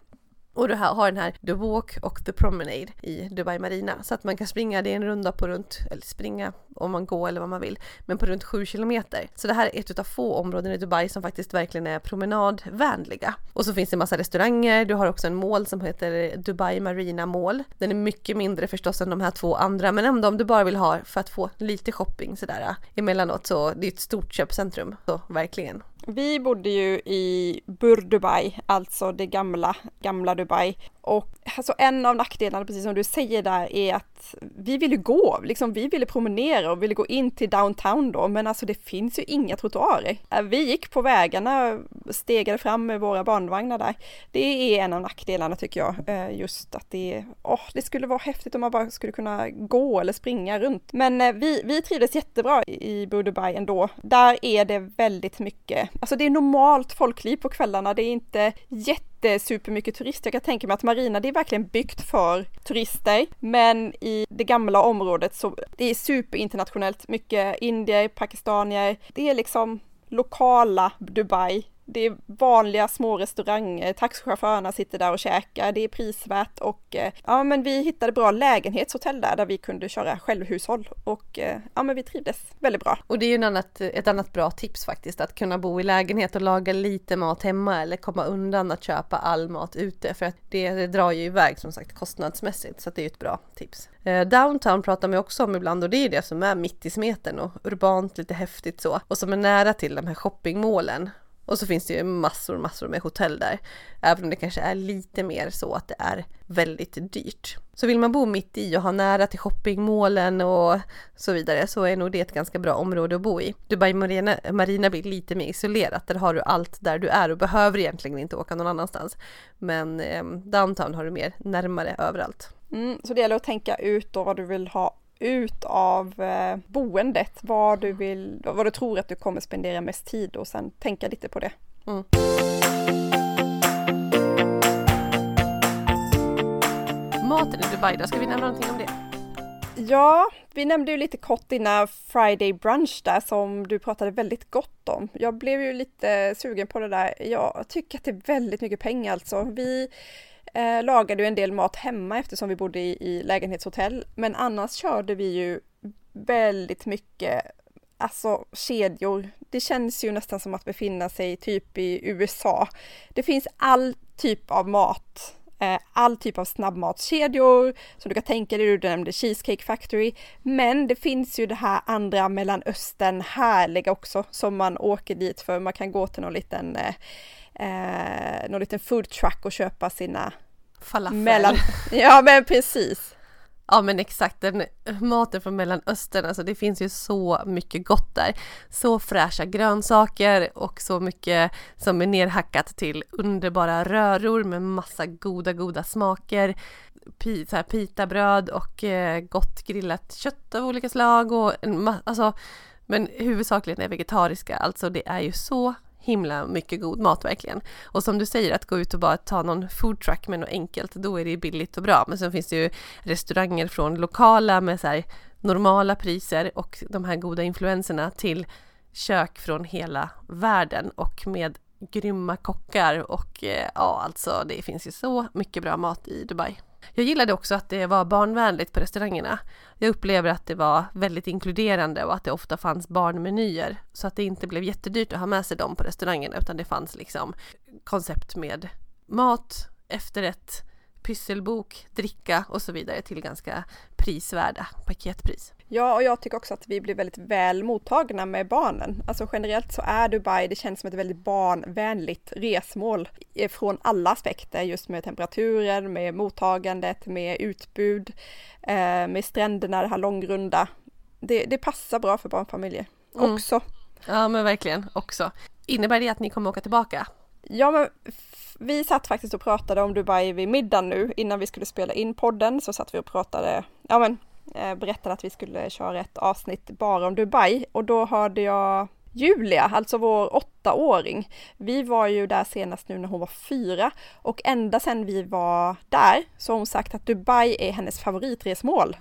Och 0.55 0.69
du 0.69 0.75
har 0.75 1.07
den 1.07 1.23
här 1.23 1.35
The 1.47 1.53
Walk 1.53 1.99
och 2.03 2.25
The 2.25 2.33
Promenade 2.33 2.87
i 3.03 3.29
Dubai 3.31 3.59
Marina 3.59 4.03
så 4.03 4.15
att 4.15 4.25
man 4.25 4.37
kan 4.37 4.47
springa, 4.47 4.83
det 4.83 4.93
är 4.93 4.97
en 4.97 5.05
runda 5.05 5.33
på 5.33 5.49
runt, 5.49 5.79
eller 5.91 6.03
springa 6.03 6.53
om 6.77 6.91
man 6.91 7.07
går 7.07 7.29
eller 7.29 7.41
vad 7.41 7.49
man 7.49 7.61
vill, 7.61 7.79
men 8.01 8.19
på 8.19 8.27
runt 8.27 8.45
7 8.45 8.67
kilometer. 8.67 9.29
Så 9.35 9.49
det 9.49 9.55
här 9.55 9.71
är 9.75 9.81
ett 9.81 9.99
av 9.99 10.05
få 10.05 10.35
områden 10.35 10.73
i 10.73 10.77
Dubai 10.77 11.09
som 11.09 11.23
faktiskt 11.23 11.55
verkligen 11.55 11.87
är 11.87 11.99
promenadvänliga. 11.99 13.35
Och 13.53 13.65
så 13.65 13.75
finns 13.75 13.91
det 13.91 13.95
en 13.95 13.99
massa 13.99 14.19
restauranger, 14.19 14.85
du 14.85 14.95
har 14.95 15.07
också 15.07 15.27
en 15.27 15.35
mål 15.35 15.67
som 15.67 15.81
heter 15.81 16.37
Dubai 16.37 16.81
Marina 16.81 17.27
Mall. 17.27 17.63
Den 17.79 17.91
är 17.91 17.95
mycket 17.95 18.37
mindre 18.37 18.67
förstås 18.67 19.01
än 19.01 19.11
de 19.11 19.21
här 19.21 19.31
två 19.31 19.57
andra, 19.57 19.93
men 19.93 20.05
ändå 20.05 20.29
om 20.29 20.37
du 20.37 20.45
bara 20.45 20.65
vill 20.65 20.77
ha 20.77 20.99
för 21.05 21.21
att 21.21 21.31
få 21.31 21.51
lite 21.57 21.93
shopping 21.93 22.37
sådär 22.37 22.61
äh, 22.61 22.75
emellanåt 22.95 23.47
så 23.47 23.73
det 23.77 23.87
är 23.87 23.93
ett 23.93 24.01
stort 24.01 24.35
köpcentrum, 24.35 24.97
så 25.07 25.21
verkligen. 25.29 25.83
Vi 26.07 26.41
bodde 26.41 26.71
ju 26.71 27.01
i 27.05 27.61
Bur 27.67 27.97
Dubai, 27.97 28.59
alltså 28.67 29.13
det 29.13 29.27
gamla, 29.27 29.77
gamla 30.01 30.35
Dubai. 30.35 30.77
Och 31.01 31.29
alltså 31.57 31.75
en 31.79 32.07
av 32.07 32.17
nackdelarna, 32.17 32.65
precis 32.65 32.83
som 32.83 32.95
du 32.95 33.05
säger 33.05 33.43
där, 33.43 33.73
är 33.73 33.95
att 33.95 34.35
vi 34.41 34.79
ville 34.79 34.97
gå, 34.97 35.41
liksom 35.45 35.73
vi 35.73 35.89
ville 35.89 36.07
promenera 36.07 36.73
och 36.73 36.83
ville 36.83 36.95
gå 36.95 37.07
in 37.07 37.31
till 37.31 37.51
downtown 37.51 38.13
då, 38.13 38.29
men 38.29 38.47
alltså 38.47 38.67
det 38.67 38.85
finns 38.85 39.19
ju 39.19 39.23
inga 39.23 39.57
trottoarer. 39.57 40.17
Äh, 40.31 40.43
vi 40.43 40.65
gick 40.65 40.91
på 40.91 41.03
vägarna, 41.03 41.79
stegade 42.11 42.59
fram 42.59 42.87
med 42.87 43.01
våra 43.01 43.25
barnvagnar 43.25 43.79
där. 43.79 43.95
Det 44.31 44.79
är 44.79 44.85
en 44.85 44.93
av 44.93 45.01
nackdelarna 45.01 45.57
tycker 45.57 45.81
jag, 45.81 45.95
eh, 46.07 46.39
just 46.39 46.75
att 46.75 46.91
det, 46.91 47.25
åh, 47.43 47.61
det 47.75 47.83
skulle 47.83 48.07
vara 48.07 48.19
häftigt 48.19 48.55
om 48.55 48.61
man 48.61 48.71
bara 48.71 48.91
skulle 48.91 49.13
kunna 49.13 49.51
gå 49.51 50.01
eller 50.01 50.13
springa 50.13 50.59
runt. 50.59 50.93
Men 50.93 51.21
eh, 51.21 51.33
vi, 51.33 51.63
vi 51.65 51.83
trivdes 51.83 52.15
jättebra 52.15 52.63
i 52.67 53.07
Bur 53.07 53.23
Dubai 53.23 53.55
ändå. 53.55 53.89
Där 54.03 54.39
är 54.43 54.65
det 54.65 54.79
väldigt 54.79 55.39
mycket, 55.39 55.89
alltså 56.01 56.17
det 56.17 56.27
är 56.27 56.31
normalt 56.31 56.93
folkliv 56.93 57.37
på 57.37 57.49
kvällarna, 57.49 57.95
det 57.95 58.03
är 58.03 58.13
inte 58.13 58.53
jättesupermycket 58.69 59.95
turister. 59.95 60.27
Jag 60.27 60.33
kan 60.33 60.41
tänka 60.41 60.67
mig 60.67 60.75
att 60.75 60.83
Marina, 60.83 61.21
det 61.21 61.29
är 61.29 61.33
verkligen 61.33 61.67
byggt 61.67 62.01
för 62.01 62.47
turister, 62.65 63.27
men 63.39 63.95
i 64.01 64.27
det 64.29 64.45
gamla 64.45 64.83
området 64.83 65.35
så 65.35 65.57
det 65.77 65.85
är 65.85 65.95
superinternationellt. 65.95 67.09
Mycket 67.09 67.59
indier, 67.61 68.09
pakistanier. 68.09 68.97
Det 69.13 69.31
är 69.31 69.35
liksom 69.35 69.81
lokala 70.09 70.93
Dubai 70.99 71.65
det 71.85 72.07
är 72.07 72.17
vanliga 72.27 72.89
små 72.89 73.19
restauranger, 73.19 73.93
taxichaufförerna 73.93 74.73
sitter 74.73 74.99
där 74.99 75.13
och 75.13 75.19
käkar, 75.19 75.73
det 75.73 75.81
är 75.81 75.89
prisvärt 75.89 76.59
och 76.59 76.97
eh, 76.97 77.13
ja 77.25 77.45
men 77.45 77.63
vi 77.63 77.83
hittade 77.83 78.13
bra 78.13 78.31
lägenhetshotell 78.31 79.21
där, 79.21 79.37
där 79.37 79.47
vi 79.47 79.59
kunde 79.59 79.89
köra 79.89 80.19
självhushåll 80.19 80.89
och 81.05 81.39
eh, 81.39 81.59
ja 81.75 81.83
men 81.83 81.97
vi 81.97 82.03
trivdes 82.03 82.39
väldigt 82.59 82.85
bra. 82.85 82.99
Och 83.07 83.19
det 83.19 83.27
är 83.27 83.39
ju 83.39 83.45
annat, 83.45 83.81
ett 83.81 84.09
annat 84.09 84.33
bra 84.33 84.51
tips 84.51 84.85
faktiskt, 84.85 85.21
att 85.21 85.35
kunna 85.35 85.59
bo 85.59 85.81
i 85.81 85.83
lägenhet 85.83 86.35
och 86.37 86.43
laga 86.43 86.73
lite 86.73 87.17
mat 87.17 87.43
hemma 87.43 87.83
eller 87.83 87.97
komma 87.97 88.25
undan 88.25 88.73
att 88.73 88.85
köpa 88.85 89.17
all 89.17 89.49
mat 89.49 89.77
ute 89.77 90.15
för 90.15 90.27
att 90.27 90.37
det, 90.49 90.71
det 90.71 90.87
drar 90.87 91.11
ju 91.11 91.25
iväg 91.25 91.59
som 91.59 91.73
sagt 91.73 91.95
kostnadsmässigt 91.95 92.81
så 92.81 92.91
det 92.91 93.01
är 93.01 93.03
ju 93.03 93.07
ett 93.07 93.19
bra 93.19 93.39
tips. 93.55 93.89
Eh, 94.05 94.29
downtown 94.29 94.83
pratar 94.83 95.09
man 95.09 95.19
också 95.19 95.45
om 95.45 95.57
ibland 95.57 95.85
och 95.85 95.91
det 95.91 95.97
är 95.97 96.09
det 96.09 96.23
som 96.23 96.43
är 96.43 96.55
mitt 96.55 96.87
i 96.87 96.91
smeten 96.91 97.39
och 97.39 97.51
urbant, 97.65 98.19
lite 98.19 98.35
häftigt 98.35 98.81
så 98.81 99.01
och 99.09 99.19
som 99.19 99.33
är 99.33 99.37
nära 99.37 99.75
till 99.75 99.95
de 99.95 100.07
här 100.07 100.15
shoppingmålen 100.15 101.11
och 101.47 101.59
så 101.59 101.67
finns 101.67 101.87
det 101.87 101.95
ju 101.95 102.05
massor, 102.05 102.59
massor 102.59 102.89
med 102.89 103.01
hotell 103.01 103.39
där. 103.39 103.59
Även 104.01 104.25
om 104.25 104.31
det 104.31 104.37
kanske 104.37 104.61
är 104.61 104.75
lite 104.75 105.23
mer 105.23 105.51
så 105.51 105.75
att 105.75 105.89
det 105.89 105.95
är 105.99 106.25
väldigt 106.47 107.13
dyrt. 107.13 107.57
Så 107.75 107.87
vill 107.87 107.99
man 107.99 108.13
bo 108.13 108.27
mitt 108.27 108.59
i 108.59 108.77
och 108.77 108.83
ha 108.83 108.93
nära 108.93 109.27
till 109.27 109.39
shoppingmålen 109.39 110.41
och 110.41 110.79
så 111.17 111.33
vidare 111.33 111.67
så 111.67 111.83
är 111.83 111.97
nog 111.97 112.13
det 112.13 112.21
ett 112.21 112.35
ganska 112.35 112.59
bra 112.59 112.75
område 112.75 113.17
att 113.17 113.23
bo 113.23 113.41
i. 113.41 113.55
Dubai 113.69 113.95
Marina, 113.95 114.37
Marina 114.53 114.91
blir 114.91 115.03
lite 115.03 115.35
mer 115.35 115.47
isolerat. 115.47 116.07
Där 116.07 116.15
har 116.15 116.35
du 116.35 116.41
allt 116.41 116.79
där 116.81 116.99
du 116.99 117.09
är 117.09 117.31
och 117.31 117.39
behöver 117.39 117.79
egentligen 117.79 118.19
inte 118.19 118.37
åka 118.37 118.55
någon 118.55 118.67
annanstans. 118.67 119.17
Men 119.59 120.01
eh, 120.01 120.25
downtown 120.25 120.95
har 120.95 121.05
du 121.05 121.11
mer 121.11 121.33
närmare 121.39 121.97
överallt. 121.99 122.55
Mm, 122.73 122.99
så 123.05 123.15
det 123.15 123.21
gäller 123.21 123.37
att 123.37 123.45
tänka 123.45 123.75
ut 123.75 124.13
då 124.13 124.25
vad 124.25 124.37
du 124.37 124.45
vill 124.45 124.69
ha 124.69 124.97
ut 125.23 125.65
av 125.65 126.21
eh, 126.21 126.57
boendet, 126.67 127.39
vad 127.41 127.81
du 127.81 127.93
vill, 127.93 128.41
vad 128.45 128.67
du 128.67 128.71
tror 128.71 128.99
att 128.99 129.09
du 129.09 129.15
kommer 129.15 129.41
spendera 129.41 129.81
mest 129.81 130.07
tid 130.07 130.37
och 130.37 130.47
sen 130.47 130.71
tänka 130.71 131.09
lite 131.09 131.29
på 131.29 131.39
det. 131.39 131.53
Mm. 131.87 132.05
Maten 137.29 137.61
i 137.61 137.77
Dubai 137.77 137.97
då, 137.97 138.07
ska 138.07 138.19
vi 138.19 138.27
nämna 138.27 138.47
någonting 138.47 138.71
om 138.71 138.79
det? 138.79 138.89
Ja, 139.77 140.31
vi 140.55 140.65
nämnde 140.65 140.93
ju 140.93 140.99
lite 140.99 141.17
kort 141.17 141.53
innan 141.53 141.89
Friday 141.89 142.53
brunch 142.53 143.01
där 143.05 143.21
som 143.21 143.67
du 143.67 143.79
pratade 143.79 144.11
väldigt 144.11 144.51
gott 144.51 144.89
om. 144.89 145.09
Jag 145.13 145.35
blev 145.35 145.63
ju 145.63 145.73
lite 145.73 146.35
sugen 146.39 146.67
på 146.67 146.79
det 146.79 146.89
där. 146.89 147.15
Jag 147.21 147.65
tycker 147.69 147.99
att 147.99 148.05
det 148.05 148.11
är 148.11 148.21
väldigt 148.27 148.61
mycket 148.61 148.81
pengar 148.81 149.13
alltså. 149.13 149.43
Vi 149.43 149.89
eh, 150.53 150.85
lagade 150.85 151.23
ju 151.23 151.27
en 151.27 151.35
del 151.35 151.53
mat 151.53 151.77
hemma 151.77 152.19
eftersom 152.19 152.49
vi 152.49 152.57
bodde 152.57 152.79
i, 152.79 152.97
i 153.01 153.23
lägenhetshotell. 153.23 154.05
Men 154.15 154.35
annars 154.35 154.73
körde 154.73 155.15
vi 155.15 155.33
ju 155.33 155.61
väldigt 156.13 156.87
mycket 156.87 157.43
alltså 157.99 158.45
kedjor. 158.53 159.31
Det 159.51 159.61
känns 159.61 160.05
ju 160.05 160.13
nästan 160.13 160.41
som 160.41 160.55
att 160.55 160.65
befinna 160.65 161.09
sig 161.09 161.37
typ 161.37 161.79
i 161.79 162.01
USA. 162.09 162.69
Det 163.09 163.23
finns 163.23 163.49
all 163.57 163.95
typ 164.17 164.51
av 164.51 164.69
mat, 164.69 165.35
eh, 165.59 165.79
all 165.93 166.17
typ 166.17 166.39
av 166.39 166.45
snabbmatskedjor 166.45 167.75
som 167.99 168.09
du 168.09 168.15
kan 168.15 168.23
tänka 168.23 168.57
dig, 168.57 168.79
du 168.79 168.89
nämnde 168.89 169.13
Cheesecake 169.13 169.63
Factory. 169.63 170.13
Men 170.43 170.87
det 170.87 170.97
finns 170.97 171.39
ju 171.39 171.47
det 171.47 171.55
här 171.55 171.81
andra 171.87 172.29
Mellanöstern 172.29 173.21
härliga 173.21 173.93
också 173.93 174.25
som 174.31 174.57
man 174.57 174.79
åker 174.79 175.15
dit 175.15 175.41
för. 175.41 175.61
Man 175.61 175.73
kan 175.73 175.93
gå 175.93 176.07
till 176.07 176.23
någon 176.23 176.33
liten 176.33 176.77
eh, 176.77 176.95
eh, 177.55 178.51
någon 178.51 178.61
liten 178.61 178.79
food 178.79 179.09
truck 179.09 179.45
och 179.45 179.53
köpa 179.53 179.91
sina 179.91 180.33
Falafel. 180.81 181.19
Mellan... 181.19 181.57
Ja 181.91 182.23
men 182.25 182.45
precis. 182.45 183.15
Ja 183.67 183.83
men 183.83 183.99
exakt, 183.99 184.41
den 184.41 184.65
maten 185.01 185.41
från 185.41 185.57
Mellanöstern, 185.57 186.25
alltså 186.25 186.43
det 186.43 186.55
finns 186.55 186.83
ju 186.83 186.89
så 186.89 187.43
mycket 187.47 187.87
gott 187.87 188.15
där. 188.15 188.35
Så 188.71 188.99
fräscha 188.99 189.45
grönsaker 189.45 190.59
och 190.59 190.81
så 190.81 191.01
mycket 191.01 191.53
som 191.77 192.03
är 192.03 192.07
nerhackat 192.07 192.77
till 192.77 193.05
underbara 193.11 193.85
röror 193.85 194.45
med 194.45 194.63
massa 194.63 195.07
goda, 195.07 195.53
goda 195.53 195.85
smaker. 195.85 196.55
Pita, 197.19 197.63
pitabröd 197.63 198.49
och 198.49 198.85
eh, 198.85 199.21
gott 199.21 199.63
grillat 199.63 200.15
kött 200.15 200.55
av 200.55 200.65
olika 200.65 200.89
slag 200.89 201.33
och 201.33 201.53
en 201.63 201.95
alltså, 202.05 202.33
men 202.87 203.09
huvudsakligen 203.19 203.81
är 203.81 203.89
vegetariska, 203.89 204.57
alltså 204.57 204.91
det 204.91 205.09
är 205.09 205.21
ju 205.21 205.33
så 205.33 205.75
himla 206.03 206.47
mycket 206.47 206.81
god 206.81 207.01
mat 207.01 207.25
verkligen. 207.25 207.61
Och 207.85 208.05
som 208.05 208.19
du 208.19 208.27
säger, 208.27 208.55
att 208.55 208.67
gå 208.67 208.79
ut 208.79 208.95
och 208.95 209.01
bara 209.01 209.17
ta 209.17 209.43
någon 209.43 209.69
foodtruck 209.69 210.29
med 210.29 210.41
något 210.41 210.49
enkelt, 210.49 210.95
då 210.95 211.21
är 211.21 211.25
det 211.25 211.37
billigt 211.37 211.77
och 211.77 211.83
bra. 211.83 212.05
Men 212.09 212.19
sen 212.19 212.33
finns 212.33 212.47
det 212.47 212.57
ju 212.57 212.71
restauranger 213.03 213.67
från 213.67 213.95
lokala 213.95 214.61
med 214.61 214.81
så 214.81 214.87
här 214.87 215.05
normala 215.41 215.95
priser 215.95 216.59
och 216.59 216.85
de 216.89 217.05
här 217.05 217.17
goda 217.17 217.43
influenserna 217.43 218.11
till 218.11 218.47
kök 218.93 219.39
från 219.39 219.65
hela 219.65 220.11
världen 220.29 220.91
och 220.95 221.27
med 221.27 221.59
grymma 221.91 222.37
kockar 222.37 223.11
och 223.11 223.45
eh, 223.45 223.69
ja, 223.75 224.03
alltså 224.05 224.45
det 224.49 224.63
finns 224.63 224.87
ju 224.87 224.93
så 224.93 225.27
mycket 225.33 225.63
bra 225.63 225.77
mat 225.77 226.09
i 226.09 226.25
Dubai. 226.25 226.57
Jag 226.95 227.07
gillade 227.07 227.33
också 227.33 227.55
att 227.55 227.69
det 227.69 227.87
var 227.87 228.05
barnvänligt 228.05 228.73
på 228.73 228.81
restaurangerna. 228.81 229.39
Jag 229.79 229.89
upplever 229.89 230.31
att 230.31 230.47
det 230.47 230.55
var 230.55 230.85
väldigt 230.95 231.27
inkluderande 231.27 232.05
och 232.05 232.15
att 232.15 232.25
det 232.25 232.33
ofta 232.33 232.57
fanns 232.57 232.89
barnmenyer 232.89 233.77
så 233.93 234.07
att 234.07 234.17
det 234.17 234.25
inte 234.25 234.47
blev 234.47 234.63
jättedyrt 234.63 235.13
att 235.13 235.19
ha 235.19 235.27
med 235.27 235.47
sig 235.47 235.57
dem 235.57 235.77
på 235.77 235.85
restaurangerna 235.85 236.37
utan 236.39 236.57
det 236.57 236.65
fanns 236.65 236.95
liksom 236.95 237.35
koncept 237.85 238.37
med 238.37 238.69
mat, 239.07 239.69
efterrätt, 239.89 240.63
pysselbok, 241.03 241.87
dricka 241.91 242.45
och 242.49 242.63
så 242.63 242.73
vidare 242.73 243.03
till 243.03 243.21
ganska 243.21 243.65
prisvärda 243.97 244.67
paketpris. 244.87 245.53
Ja, 245.75 245.95
och 245.95 246.03
jag 246.03 246.21
tycker 246.21 246.37
också 246.37 246.55
att 246.55 246.69
vi 246.69 246.81
blir 246.81 246.95
väldigt 246.95 247.19
väl 247.19 247.65
mottagna 247.65 248.27
med 248.27 248.49
barnen. 248.49 249.03
Alltså 249.07 249.29
generellt 249.33 249.73
så 249.73 249.83
är 249.85 250.09
Dubai, 250.09 250.49
det 250.49 250.55
känns 250.55 250.81
som 250.81 250.89
ett 250.89 250.95
väldigt 250.95 251.17
barnvänligt 251.17 252.33
resmål 252.37 253.09
från 253.51 253.79
alla 253.83 254.11
aspekter, 254.11 254.63
just 254.63 254.89
med 254.89 255.05
temperaturen, 255.05 255.93
med 255.93 256.15
mottagandet, 256.15 257.07
med 257.07 257.41
utbud, 257.41 258.13
eh, 258.63 259.09
med 259.09 259.25
stränderna, 259.25 259.83
det 259.83 259.89
här 259.89 259.99
långrunda. 259.99 260.69
Det, 261.21 261.45
det 261.45 261.59
passar 261.59 261.99
bra 261.99 262.19
för 262.19 262.29
barnfamiljer 262.29 262.87
mm. 263.15 263.35
också. 263.35 263.61
Ja, 264.07 264.29
men 264.29 264.45
verkligen 264.45 264.87
också. 264.93 265.31
Innebär 265.67 266.01
det 266.01 266.09
att 266.09 266.21
ni 266.21 266.31
kommer 266.31 266.51
åka 266.51 266.61
tillbaka? 266.61 267.07
Ja, 267.43 267.71
men 267.71 267.89
vi 268.59 268.85
satt 268.85 269.07
faktiskt 269.07 269.35
och 269.35 269.41
pratade 269.41 269.83
om 269.83 269.95
Dubai 269.95 270.33
vid 270.33 270.49
middagen 270.49 270.89
nu 270.89 271.13
innan 271.17 271.39
vi 271.39 271.47
skulle 271.47 271.67
spela 271.67 271.93
in 271.93 272.15
podden 272.15 272.61
så 272.61 272.73
satt 272.73 272.95
vi 272.95 272.99
och 272.99 273.07
pratade, 273.07 273.65
ja 273.89 273.99
men 273.99 274.13
eh, 274.13 274.19
Eh, 274.55 274.75
berättade 274.75 275.13
att 275.13 275.25
vi 275.25 275.31
skulle 275.31 275.71
köra 275.71 276.01
ett 276.01 276.19
avsnitt 276.19 276.71
bara 276.71 277.07
om 277.07 277.15
Dubai 277.15 277.65
och 277.73 277.85
då 277.85 278.07
hörde 278.07 278.41
jag 278.41 278.89
Julia, 279.15 279.71
alltså 279.75 279.99
vår 279.99 280.37
åttaåring. 280.37 281.29
Vi 281.57 281.83
var 281.83 282.07
ju 282.07 282.27
där 282.27 282.45
senast 282.45 282.89
nu 282.89 282.99
när 282.99 283.09
hon 283.09 283.21
var 283.21 283.27
fyra 283.27 283.91
och 284.15 284.41
ända 284.45 284.81
sedan 284.81 285.07
vi 285.07 285.23
var 285.23 285.77
där 285.89 286.25
så 286.39 286.53
har 286.53 286.57
hon 286.57 286.67
sagt 286.67 286.95
att 286.95 287.07
Dubai 287.07 287.57
är 287.59 287.73
hennes 287.73 288.01
favoritresmål. 288.01 288.97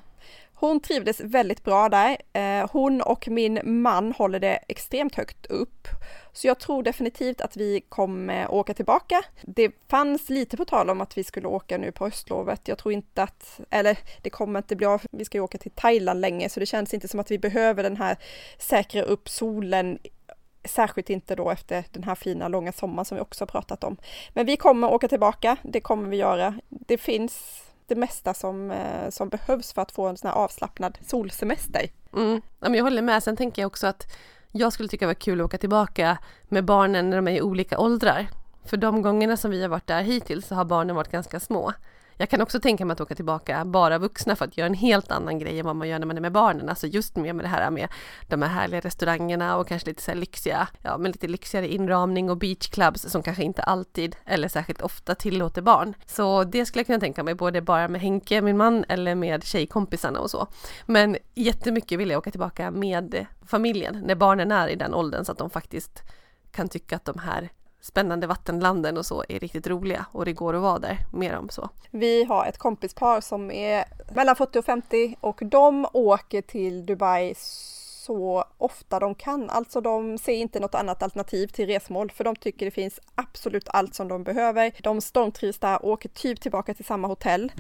Hon 0.54 0.80
trivdes 0.80 1.20
väldigt 1.20 1.64
bra 1.64 1.90
där. 1.90 2.18
Eh, 2.34 2.70
hon 2.72 3.02
och 3.02 3.28
min 3.28 3.60
man 3.64 4.12
håller 4.12 4.40
det 4.40 4.60
extremt 4.68 5.16
högt 5.16 5.46
upp. 5.46 5.88
Så 6.34 6.48
jag 6.48 6.60
tror 6.60 6.84
definitivt 6.84 7.42
att 7.42 7.58
vi 7.58 7.82
kommer 7.90 8.52
åka 8.52 8.74
tillbaka. 8.74 9.24
Det 9.42 9.72
fanns 9.88 10.30
lite 10.30 10.58
på 10.58 10.66
tal 10.66 10.90
om 10.90 11.02
att 11.02 11.18
vi 11.18 11.24
skulle 11.24 11.48
åka 11.48 11.78
nu 11.78 11.92
på 11.92 12.06
höstlovet. 12.06 12.68
Jag 12.68 12.78
tror 12.78 12.94
inte 12.94 13.24
att, 13.24 13.60
eller 13.70 13.98
det 14.22 14.30
kommer 14.30 14.60
inte 14.60 14.76
bli 14.76 14.86
av. 14.86 15.02
Vi 15.12 15.26
ska 15.26 15.38
ju 15.38 15.44
åka 15.44 15.58
till 15.58 15.72
Thailand 15.72 16.22
länge 16.22 16.50
så 16.50 16.60
det 16.60 16.66
känns 16.66 16.94
inte 16.94 17.08
som 17.08 17.20
att 17.20 17.32
vi 17.32 17.40
behöver 17.40 17.84
den 17.84 17.98
här 17.98 18.18
säkra 18.58 19.02
upp 19.02 19.30
solen 19.30 20.00
Särskilt 20.64 21.10
inte 21.10 21.36
då 21.36 21.50
efter 21.50 21.86
den 21.92 22.04
här 22.04 22.16
fina 22.16 22.48
långa 22.48 22.72
sommaren 22.72 23.06
som 23.06 23.16
vi 23.16 23.22
också 23.22 23.46
pratat 23.46 23.84
om. 23.84 23.98
Men 24.34 24.46
vi 24.46 24.58
kommer 24.58 24.92
åka 24.92 25.08
tillbaka, 25.08 25.58
det 25.64 25.82
kommer 25.82 26.10
vi 26.10 26.18
göra. 26.18 26.60
Det 26.70 26.98
finns 26.98 27.64
det 27.88 27.96
mesta 27.96 28.34
som, 28.34 28.72
eh, 28.72 29.10
som 29.10 29.30
behövs 29.30 29.74
för 29.74 29.82
att 29.82 29.92
få 29.92 30.08
en 30.08 30.18
sån 30.18 30.30
här 30.30 30.38
avslappnad 30.38 30.98
solsemester. 31.06 31.90
Mm. 32.14 32.42
jag 32.60 32.84
håller 32.84 33.02
med, 33.02 33.24
sen 33.24 33.38
tänker 33.38 33.62
jag 33.62 33.68
också 33.68 33.88
att 33.88 34.08
jag 34.52 34.74
skulle 34.74 34.90
tycka 34.90 35.06
det 35.06 35.08
var 35.08 35.14
kul 35.14 35.42
att 35.42 35.46
åka 35.46 35.58
tillbaka 35.58 36.18
med 36.50 36.66
barnen 36.66 37.10
när 37.10 37.18
de 37.18 37.28
är 37.28 37.32
i 37.32 37.42
olika 37.42 37.80
åldrar. 37.80 38.28
För 38.66 38.78
de 38.78 39.02
gångerna 39.02 39.38
som 39.38 39.52
vi 39.52 39.62
har 39.62 39.70
varit 39.70 39.88
där 39.88 40.02
hittills 40.02 40.48
så 40.48 40.56
har 40.56 40.66
barnen 40.66 40.96
varit 40.96 41.12
ganska 41.12 41.40
små. 41.40 41.74
Jag 42.22 42.30
kan 42.30 42.42
också 42.42 42.60
tänka 42.60 42.86
mig 42.86 42.94
att 42.94 43.02
åka 43.02 43.16
tillbaka 43.16 43.66
bara 43.66 43.98
vuxna 43.98 44.36
för 44.36 44.46
att 44.46 44.58
göra 44.58 44.68
en 44.68 44.74
helt 44.74 45.12
annan 45.12 45.40
grej 45.40 45.60
än 45.60 45.66
vad 45.66 45.76
man 45.76 45.90
gör 45.90 46.00
när 46.00 46.08
man 46.08 46.18
är 46.18 46.22
med 46.22 46.32
barnen. 46.32 46.70
Alltså 46.70 46.88
just 46.88 47.16
med, 47.16 47.36
med 47.36 47.46
det 47.46 47.50
här 47.50 47.72
med 47.72 47.88
de 48.28 48.42
här 48.42 48.50
härliga 48.50 48.80
restaurangerna 48.80 49.58
och 49.58 49.68
kanske 49.68 49.90
lite 49.90 50.02
så 50.02 50.12
här 50.12 50.18
lyxiga, 50.18 50.68
ja 50.82 50.98
men 50.98 51.12
lite 51.12 51.28
lyxigare 51.28 51.68
inramning 51.68 52.30
och 52.30 52.38
beachclubs 52.38 53.02
som 53.02 53.24
kanske 53.24 53.44
inte 53.44 53.64
alltid 53.64 54.16
eller 54.26 54.48
särskilt 54.48 54.82
ofta 54.82 55.16
tillåter 55.16 55.62
barn. 55.62 55.94
Så 56.06 56.44
det 56.44 56.66
skulle 56.66 56.80
jag 56.80 56.88
kunna 56.88 57.00
tänka 57.00 57.24
mig 57.24 57.36
både 57.36 57.62
bara 57.62 57.88
med 57.88 58.02
Henke, 58.02 58.42
min 58.42 58.58
man, 58.58 58.86
eller 58.90 59.16
med 59.16 59.44
tjejkompisarna 59.44 60.20
och 60.20 60.30
så. 60.30 60.48
Men 60.86 61.18
jättemycket 61.36 62.00
vill 62.00 62.10
jag 62.10 62.18
åka 62.18 62.32
tillbaka 62.32 62.72
med 62.72 63.26
familjen 63.46 64.02
när 64.06 64.16
barnen 64.16 64.52
är 64.52 64.68
i 64.68 64.76
den 64.76 64.94
åldern 64.94 65.26
så 65.26 65.32
att 65.32 65.38
de 65.38 65.50
faktiskt 65.50 66.04
kan 66.52 66.70
tycka 66.70 66.96
att 66.96 67.06
de 67.06 67.20
här 67.20 67.50
spännande 67.82 68.28
vattenlanden 68.28 68.98
och 68.98 69.06
så 69.06 69.24
är 69.30 69.40
riktigt 69.40 69.68
roliga 69.68 70.06
och 70.12 70.26
det 70.26 70.34
går 70.34 70.56
att 70.56 70.62
vara 70.62 70.80
där 70.80 70.98
mer 71.14 71.38
om 71.38 71.50
så. 71.50 71.70
Vi 71.92 72.24
har 72.24 72.46
ett 72.46 72.58
kompispar 72.58 73.22
som 73.22 73.52
är 73.52 73.86
mellan 74.14 74.36
40 74.36 74.60
och 74.60 74.66
50 74.66 75.16
och 75.22 75.40
de 75.42 75.88
åker 75.94 76.42
till 76.42 76.86
Dubai 76.86 77.34
så 78.06 78.46
ofta 78.58 79.00
de 79.00 79.16
kan. 79.16 79.50
Alltså 79.50 79.82
de 79.82 80.18
ser 80.18 80.34
inte 80.34 80.60
något 80.60 80.76
annat 80.76 81.04
alternativ 81.04 81.48
till 81.48 81.68
resmål 81.68 82.12
för 82.12 82.24
de 82.24 82.36
tycker 82.36 82.66
det 82.66 82.72
finns 82.72 83.00
absolut 83.16 83.70
allt 83.70 83.96
som 83.96 84.08
de 84.08 84.24
behöver. 84.24 84.72
De 84.84 85.02
stormtrivs 85.02 85.60
där 85.60 85.86
och 85.86 85.92
åker 85.92 86.10
typ 86.10 86.42
tillbaka 86.42 86.74
till 86.74 86.86
samma 86.86 87.08
hotell. 87.08 87.52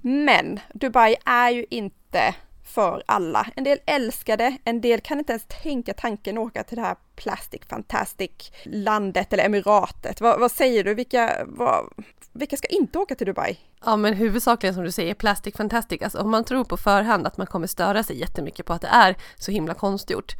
Men 0.00 0.60
Dubai 0.72 1.16
är 1.24 1.50
ju 1.50 1.66
inte 1.70 2.34
för 2.68 3.02
alla. 3.06 3.46
En 3.56 3.64
del 3.64 3.78
älskar 3.86 4.36
det, 4.36 4.56
en 4.64 4.80
del 4.80 5.00
kan 5.00 5.18
inte 5.18 5.32
ens 5.32 5.46
tänka 5.62 5.94
tanken 5.94 6.38
att 6.38 6.44
åka 6.44 6.64
till 6.64 6.76
det 6.76 6.82
här 6.82 6.96
Plastic 7.16 7.60
Fantastic 7.68 8.52
landet 8.64 9.32
eller 9.32 9.44
emiratet. 9.44 10.20
Vad, 10.20 10.40
vad 10.40 10.52
säger 10.52 10.84
du? 10.84 10.94
Vilka, 10.94 11.46
vad, 11.46 11.84
vilka 12.32 12.56
ska 12.56 12.68
inte 12.68 12.98
åka 12.98 13.14
till 13.14 13.26
Dubai? 13.26 13.58
Ja 13.84 13.96
men 13.96 14.14
huvudsakligen 14.14 14.74
som 14.74 14.84
du 14.84 14.92
säger, 14.92 15.14
Plastic 15.14 15.56
Fantastic, 15.56 16.02
alltså 16.02 16.18
om 16.18 16.30
man 16.30 16.44
tror 16.44 16.64
på 16.64 16.76
förhand 16.76 17.26
att 17.26 17.36
man 17.36 17.46
kommer 17.46 17.66
störa 17.66 18.02
sig 18.02 18.20
jättemycket 18.20 18.66
på 18.66 18.72
att 18.72 18.82
det 18.82 18.88
är 18.88 19.16
så 19.36 19.50
himla 19.50 19.74
konstgjort, 19.74 20.32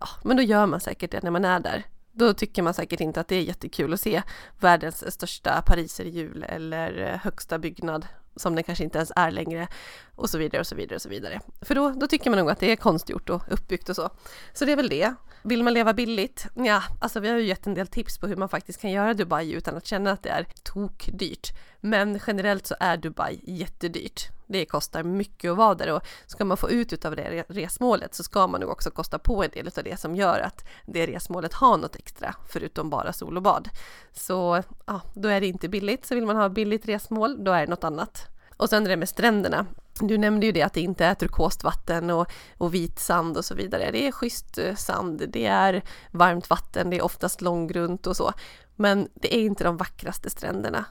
ja 0.00 0.08
men 0.24 0.36
då 0.36 0.42
gör 0.42 0.66
man 0.66 0.80
säkert 0.80 1.10
det 1.10 1.22
när 1.22 1.30
man 1.30 1.44
är 1.44 1.60
där. 1.60 1.84
Då 2.12 2.34
tycker 2.34 2.62
man 2.62 2.74
säkert 2.74 3.00
inte 3.00 3.20
att 3.20 3.28
det 3.28 3.36
är 3.36 3.42
jättekul 3.42 3.92
att 3.92 4.00
se 4.00 4.22
världens 4.60 5.12
största 5.14 5.62
pariserhjul 5.66 6.44
eller 6.48 7.20
högsta 7.22 7.58
byggnad 7.58 8.06
som 8.38 8.54
den 8.54 8.64
kanske 8.64 8.84
inte 8.84 8.98
ens 8.98 9.12
är 9.16 9.30
längre 9.30 9.68
och 10.14 10.30
så 10.30 10.38
vidare 10.38 10.60
och 10.60 10.66
så 10.66 10.74
vidare 10.74 10.94
och 10.94 11.02
så 11.02 11.08
vidare. 11.08 11.40
För 11.60 11.74
då, 11.74 11.90
då 11.90 12.06
tycker 12.06 12.30
man 12.30 12.38
nog 12.38 12.50
att 12.50 12.60
det 12.60 12.72
är 12.72 12.76
konstgjort 12.76 13.30
och 13.30 13.42
uppbyggt 13.48 13.88
och 13.88 13.96
så. 13.96 14.10
Så 14.52 14.64
det 14.64 14.72
är 14.72 14.76
väl 14.76 14.88
det. 14.88 15.14
Vill 15.42 15.62
man 15.62 15.74
leva 15.74 15.94
billigt? 15.94 16.46
Ja, 16.54 16.82
alltså 17.00 17.20
vi 17.20 17.28
har 17.28 17.36
ju 17.36 17.44
gett 17.46 17.66
en 17.66 17.74
del 17.74 17.86
tips 17.86 18.18
på 18.18 18.26
hur 18.26 18.36
man 18.36 18.48
faktiskt 18.48 18.80
kan 18.80 18.90
göra 18.90 19.14
Dubai 19.14 19.52
utan 19.52 19.76
att 19.76 19.86
känna 19.86 20.10
att 20.12 20.22
det 20.22 20.30
är 20.30 20.46
tokdyrt. 20.62 21.52
Men 21.80 22.20
generellt 22.26 22.66
så 22.66 22.74
är 22.80 22.96
Dubai 22.96 23.40
jättedyrt. 23.42 24.37
Det 24.48 24.64
kostar 24.64 25.02
mycket 25.02 25.50
att 25.50 25.56
vara 25.56 25.74
där 25.74 25.92
och 25.92 26.02
ska 26.26 26.44
man 26.44 26.56
få 26.56 26.70
ut 26.70 27.04
av 27.04 27.16
det 27.16 27.44
resmålet 27.48 28.14
så 28.14 28.22
ska 28.22 28.46
man 28.46 28.60
nog 28.60 28.70
också 28.70 28.90
kosta 28.90 29.18
på 29.18 29.44
en 29.44 29.50
del 29.50 29.70
av 29.76 29.84
det 29.84 30.00
som 30.00 30.16
gör 30.16 30.40
att 30.40 30.64
det 30.86 31.06
resmålet 31.06 31.52
har 31.52 31.76
något 31.76 31.96
extra 31.96 32.34
förutom 32.48 32.90
bara 32.90 33.12
sol 33.12 33.36
och 33.36 33.42
bad. 33.42 33.68
Så 34.12 34.62
ja, 34.86 35.00
då 35.14 35.28
är 35.28 35.40
det 35.40 35.46
inte 35.46 35.68
billigt. 35.68 36.06
Så 36.06 36.14
vill 36.14 36.26
man 36.26 36.36
ha 36.36 36.48
billigt 36.48 36.88
resmål, 36.88 37.44
då 37.44 37.52
är 37.52 37.60
det 37.60 37.70
något 37.70 37.84
annat. 37.84 38.26
Och 38.56 38.68
sen 38.68 38.84
det 38.84 38.96
med 38.96 39.08
stränderna. 39.08 39.66
Du 40.00 40.18
nämnde 40.18 40.46
ju 40.46 40.52
det 40.52 40.62
att 40.62 40.72
det 40.72 40.80
inte 40.80 41.04
är 41.04 41.14
turkost 41.14 41.64
vatten 41.64 42.10
och, 42.10 42.32
och 42.58 42.74
vit 42.74 42.98
sand 42.98 43.36
och 43.36 43.44
så 43.44 43.54
vidare. 43.54 43.90
Det 43.92 44.06
är 44.06 44.12
schysst 44.12 44.58
eh, 44.58 44.74
sand, 44.74 45.22
det 45.28 45.46
är 45.46 45.82
varmt 46.10 46.50
vatten, 46.50 46.90
det 46.90 46.96
är 46.96 47.04
oftast 47.04 47.40
långgrunt 47.40 48.06
och 48.06 48.16
så. 48.16 48.32
Men 48.76 49.08
det 49.14 49.36
är 49.36 49.40
inte 49.40 49.64
de 49.64 49.76
vackraste 49.76 50.30
stränderna. 50.30 50.84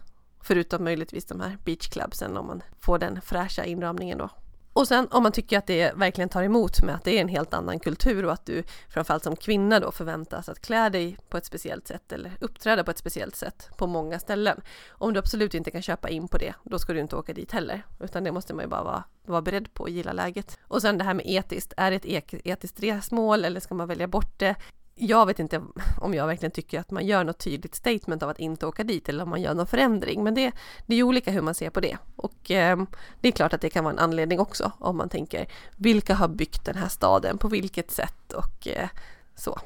Förutom 0.47 0.83
möjligtvis 0.83 1.25
de 1.25 1.39
här 1.39 1.57
beachclubsen 1.63 2.37
om 2.37 2.47
man 2.47 2.63
får 2.79 2.99
den 2.99 3.21
fräscha 3.21 3.65
inramningen 3.65 4.17
då. 4.17 4.29
Och 4.73 4.87
sen 4.87 5.07
om 5.11 5.23
man 5.23 5.31
tycker 5.31 5.57
att 5.57 5.67
det 5.67 5.93
verkligen 5.95 6.29
tar 6.29 6.43
emot 6.43 6.83
med 6.83 6.95
att 6.95 7.03
det 7.03 7.17
är 7.17 7.21
en 7.21 7.27
helt 7.27 7.53
annan 7.53 7.79
kultur 7.79 8.25
och 8.25 8.31
att 8.31 8.45
du 8.45 8.63
framförallt 8.89 9.23
som 9.23 9.35
kvinna 9.35 9.79
då 9.79 9.91
förväntas 9.91 10.49
att 10.49 10.61
klä 10.61 10.89
dig 10.89 11.17
på 11.29 11.37
ett 11.37 11.45
speciellt 11.45 11.87
sätt 11.87 12.11
eller 12.11 12.31
uppträda 12.41 12.83
på 12.83 12.91
ett 12.91 12.97
speciellt 12.97 13.35
sätt 13.35 13.69
på 13.77 13.87
många 13.87 14.19
ställen. 14.19 14.61
Om 14.89 15.13
du 15.13 15.19
absolut 15.19 15.53
inte 15.53 15.71
kan 15.71 15.81
köpa 15.81 16.09
in 16.09 16.27
på 16.27 16.37
det, 16.37 16.53
då 16.63 16.79
ska 16.79 16.93
du 16.93 16.99
inte 16.99 17.15
åka 17.15 17.33
dit 17.33 17.51
heller. 17.51 17.85
Utan 17.99 18.23
det 18.23 18.31
måste 18.31 18.53
man 18.53 18.65
ju 18.65 18.69
bara 18.69 18.83
vara, 18.83 19.03
vara 19.25 19.41
beredd 19.41 19.73
på 19.73 19.83
och 19.83 19.89
gilla 19.89 20.13
läget. 20.13 20.59
Och 20.61 20.81
sen 20.81 20.97
det 20.97 21.03
här 21.03 21.13
med 21.13 21.25
etiskt, 21.27 21.73
är 21.77 21.91
det 21.91 21.95
ett 21.95 22.33
etiskt 22.45 22.79
resmål 22.79 23.45
eller 23.45 23.59
ska 23.59 23.75
man 23.75 23.87
välja 23.87 24.07
bort 24.07 24.39
det? 24.39 24.55
Jag 24.97 25.25
vet 25.25 25.39
inte 25.39 25.61
om 26.01 26.13
jag 26.13 26.27
verkligen 26.27 26.51
tycker 26.51 26.79
att 26.79 26.91
man 26.91 27.05
gör 27.05 27.23
något 27.23 27.37
tydligt 27.37 27.75
statement 27.75 28.23
av 28.23 28.29
att 28.29 28.39
inte 28.39 28.65
åka 28.65 28.83
dit 28.83 29.09
eller 29.09 29.23
om 29.23 29.29
man 29.29 29.41
gör 29.41 29.53
någon 29.53 29.67
förändring. 29.67 30.23
Men 30.23 30.35
det, 30.35 30.51
det 30.85 30.95
är 30.95 31.03
olika 31.03 31.31
hur 31.31 31.41
man 31.41 31.55
ser 31.55 31.69
på 31.69 31.79
det. 31.79 31.97
Och 32.15 32.51
eh, 32.51 32.79
det 33.21 33.27
är 33.27 33.31
klart 33.31 33.53
att 33.53 33.61
det 33.61 33.69
kan 33.69 33.83
vara 33.83 33.93
en 33.93 33.99
anledning 33.99 34.39
också 34.39 34.71
om 34.79 34.97
man 34.97 35.09
tänker 35.09 35.47
vilka 35.75 36.13
har 36.13 36.27
byggt 36.27 36.65
den 36.65 36.75
här 36.75 36.89
staden, 36.89 37.37
på 37.37 37.47
vilket 37.47 37.91
sätt 37.91 38.33
och 38.33 38.67
eh, 38.67 38.89
så. 39.35 39.59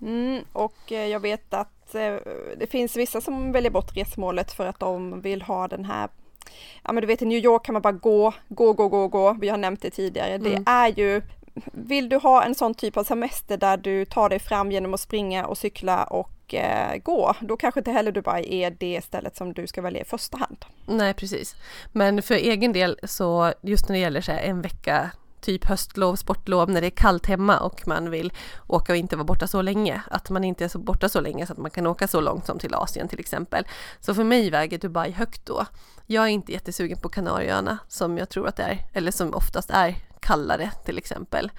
Mm, 0.00 0.44
och 0.52 0.92
eh, 0.92 1.06
jag 1.06 1.20
vet 1.20 1.54
att 1.54 1.94
eh, 1.94 2.14
det 2.56 2.70
finns 2.70 2.96
vissa 2.96 3.20
som 3.20 3.52
väljer 3.52 3.70
bort 3.70 3.96
resmålet 3.96 4.52
för 4.52 4.66
att 4.66 4.80
de 4.80 5.20
vill 5.20 5.42
ha 5.42 5.68
den 5.68 5.84
här 5.84 6.08
Ja 6.82 6.92
men 6.92 7.00
du 7.00 7.06
vet 7.06 7.22
i 7.22 7.26
New 7.26 7.44
York 7.44 7.64
kan 7.64 7.72
man 7.72 7.82
bara 7.82 7.92
gå, 7.92 8.34
gå, 8.48 8.72
gå, 8.72 8.88
gå, 8.88 9.08
gå. 9.08 9.36
Vi 9.40 9.48
har 9.48 9.56
nämnt 9.56 9.82
det 9.82 9.90
tidigare. 9.90 10.34
Mm. 10.34 10.64
Det 10.64 10.70
är 10.70 10.88
ju 10.88 11.22
vill 11.72 12.08
du 12.08 12.16
ha 12.16 12.44
en 12.44 12.54
sån 12.54 12.74
typ 12.74 12.96
av 12.96 13.04
semester 13.04 13.56
där 13.56 13.76
du 13.76 14.04
tar 14.04 14.28
dig 14.28 14.38
fram 14.38 14.72
genom 14.72 14.94
att 14.94 15.00
springa 15.00 15.46
och 15.46 15.58
cykla 15.58 16.04
och 16.04 16.54
eh, 16.54 16.96
gå, 16.96 17.34
då 17.40 17.56
kanske 17.56 17.80
inte 17.80 17.90
heller 17.90 18.12
Dubai 18.12 18.62
är 18.62 18.70
det 18.70 19.04
stället 19.04 19.36
som 19.36 19.52
du 19.52 19.66
ska 19.66 19.82
välja 19.82 20.00
i 20.00 20.04
första 20.04 20.36
hand. 20.36 20.64
Nej, 20.86 21.14
precis. 21.14 21.56
Men 21.92 22.22
för 22.22 22.34
egen 22.34 22.72
del 22.72 22.98
så 23.04 23.52
just 23.62 23.88
när 23.88 23.96
det 23.96 24.00
gäller 24.00 24.20
så 24.20 24.32
här 24.32 24.40
en 24.40 24.62
vecka 24.62 25.10
typ 25.40 25.64
höstlov, 25.64 26.16
sportlov, 26.16 26.70
när 26.70 26.80
det 26.80 26.86
är 26.86 26.90
kallt 26.90 27.26
hemma 27.26 27.58
och 27.58 27.88
man 27.88 28.10
vill 28.10 28.32
åka 28.66 28.92
och 28.92 28.96
inte 28.96 29.16
vara 29.16 29.24
borta 29.24 29.46
så 29.46 29.62
länge. 29.62 30.02
Att 30.10 30.30
man 30.30 30.44
inte 30.44 30.64
är 30.64 30.68
så 30.68 30.78
borta 30.78 31.08
så 31.08 31.20
länge 31.20 31.46
så 31.46 31.52
att 31.52 31.58
man 31.58 31.70
kan 31.70 31.86
åka 31.86 32.08
så 32.08 32.20
långt 32.20 32.46
som 32.46 32.58
till 32.58 32.74
Asien 32.74 33.08
till 33.08 33.20
exempel. 33.20 33.66
Så 34.00 34.14
för 34.14 34.24
mig 34.24 34.50
väger 34.50 34.78
Dubai 34.78 35.10
högt 35.10 35.46
då. 35.46 35.66
Jag 36.06 36.24
är 36.24 36.28
inte 36.28 36.52
jättesugen 36.52 36.98
på 36.98 37.08
Kanarieöarna 37.08 37.78
som 37.88 38.18
jag 38.18 38.28
tror 38.28 38.48
att 38.48 38.56
det 38.56 38.62
är, 38.62 38.78
eller 38.92 39.10
som 39.10 39.34
oftast 39.34 39.70
är 39.70 39.94
kallare 40.22 40.70
till 40.84 40.98
exempel. 40.98 41.50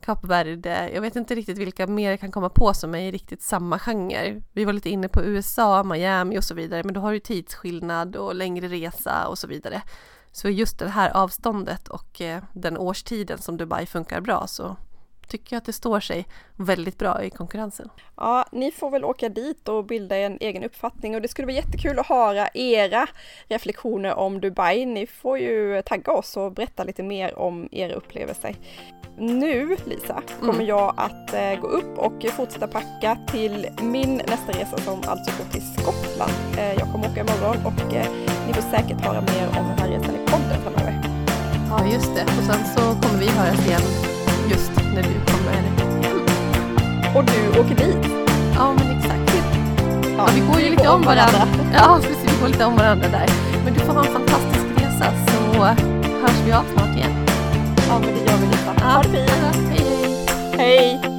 Kap 0.00 0.24
Verde, 0.24 0.90
jag 0.94 1.00
vet 1.00 1.16
inte 1.16 1.34
riktigt 1.34 1.58
vilka 1.58 1.86
mer 1.86 2.10
jag 2.10 2.20
kan 2.20 2.32
komma 2.32 2.48
på 2.48 2.74
som 2.74 2.94
är 2.94 2.98
i 2.98 3.10
riktigt 3.10 3.42
samma 3.42 3.78
genre. 3.78 4.42
Vi 4.52 4.64
var 4.64 4.72
lite 4.72 4.90
inne 4.90 5.08
på 5.08 5.22
USA, 5.22 5.82
Miami 5.82 6.38
och 6.38 6.44
så 6.44 6.54
vidare, 6.54 6.84
men 6.84 6.94
då 6.94 7.00
har 7.00 7.12
du 7.12 7.20
tidsskillnad 7.20 8.16
och 8.16 8.34
längre 8.34 8.68
resa 8.68 9.28
och 9.28 9.38
så 9.38 9.46
vidare. 9.46 9.82
Så 10.32 10.48
just 10.48 10.78
det 10.78 10.88
här 10.88 11.10
avståndet 11.10 11.88
och 11.88 12.20
eh, 12.20 12.42
den 12.52 12.78
årstiden 12.78 13.38
som 13.38 13.56
Dubai 13.56 13.86
funkar 13.86 14.20
bra 14.20 14.46
så, 14.46 14.76
tycker 15.28 15.56
att 15.56 15.64
det 15.64 15.72
står 15.72 16.00
sig 16.00 16.26
väldigt 16.56 16.98
bra 16.98 17.22
i 17.22 17.30
konkurrensen. 17.30 17.88
Ja, 18.16 18.46
ni 18.52 18.70
får 18.70 18.90
väl 18.90 19.04
åka 19.04 19.28
dit 19.28 19.68
och 19.68 19.84
bilda 19.84 20.16
en 20.16 20.38
egen 20.40 20.64
uppfattning 20.64 21.14
och 21.14 21.22
det 21.22 21.28
skulle 21.28 21.46
vara 21.46 21.56
jättekul 21.56 21.98
att 21.98 22.06
höra 22.06 22.48
era 22.54 23.06
reflektioner 23.48 24.14
om 24.14 24.40
Dubai. 24.40 24.86
Ni 24.86 25.06
får 25.06 25.38
ju 25.38 25.82
tagga 25.82 26.12
oss 26.12 26.36
och 26.36 26.52
berätta 26.52 26.84
lite 26.84 27.02
mer 27.02 27.38
om 27.38 27.68
era 27.72 27.94
upplevelser. 27.94 28.56
Nu, 29.18 29.76
Lisa, 29.84 30.22
kommer 30.40 30.54
mm. 30.54 30.66
jag 30.66 30.94
att 30.96 31.34
eh, 31.34 31.60
gå 31.60 31.66
upp 31.66 31.98
och 31.98 32.24
fortsätta 32.32 32.66
packa 32.66 33.18
till 33.30 33.68
min 33.82 34.16
nästa 34.16 34.52
resa 34.52 34.76
som 34.78 35.02
alltså 35.06 35.32
går 35.42 35.50
till 35.50 35.62
Skottland. 35.62 36.32
Eh, 36.58 36.74
jag 36.74 36.92
kommer 36.92 37.10
åka 37.10 37.20
imorgon 37.20 37.66
och 37.66 37.94
eh, 37.94 38.06
ni 38.46 38.54
får 38.54 38.62
säkert 38.62 39.00
höra 39.00 39.20
mer 39.20 39.48
om 39.48 39.68
den 39.68 39.78
här 39.78 39.88
resan 39.88 40.14
i 40.14 40.18
podden 40.26 40.62
framöver. 40.62 41.00
Ja, 41.70 41.86
just 41.92 42.14
det. 42.14 42.22
Och 42.22 42.44
sen 42.44 42.64
så 42.76 42.80
kommer 42.80 43.18
vi 43.18 43.28
höras 43.28 43.66
igen 43.66 43.82
när 44.94 45.02
du 45.02 45.32
kommer 45.32 45.52
hem. 45.52 47.16
Och 47.16 47.24
du 47.24 47.60
åker 47.60 47.74
dit? 47.74 48.12
Ja, 48.54 48.74
men 48.78 48.98
exakt. 48.98 49.34
Ja, 50.16 50.28
vi 50.34 50.40
går 50.40 50.60
ju 50.60 50.70
lite 50.70 50.88
om 50.88 51.02
varandra. 51.02 51.48
Ja, 51.72 51.98
precis. 52.02 52.34
Vi 52.34 52.40
går 52.40 52.48
lite 52.48 52.64
om 52.64 52.76
varandra 52.76 53.08
där. 53.08 53.26
Men 53.64 53.74
du 53.74 53.80
får 53.80 53.92
ha 53.92 54.04
en 54.04 54.12
fantastisk 54.12 54.66
resa 54.76 55.12
så 55.26 55.64
hörs 56.22 56.40
vi 56.46 56.52
av 56.52 56.64
snart 56.74 56.96
igen. 56.96 57.12
Ja, 57.88 57.98
men 57.98 58.08
det 58.14 58.20
gör 58.30 58.38
vi. 58.38 58.46
Ha 58.82 59.02
det 59.02 59.08
fint. 59.08 60.30
Hej. 60.58 61.00
Hej. 61.00 61.13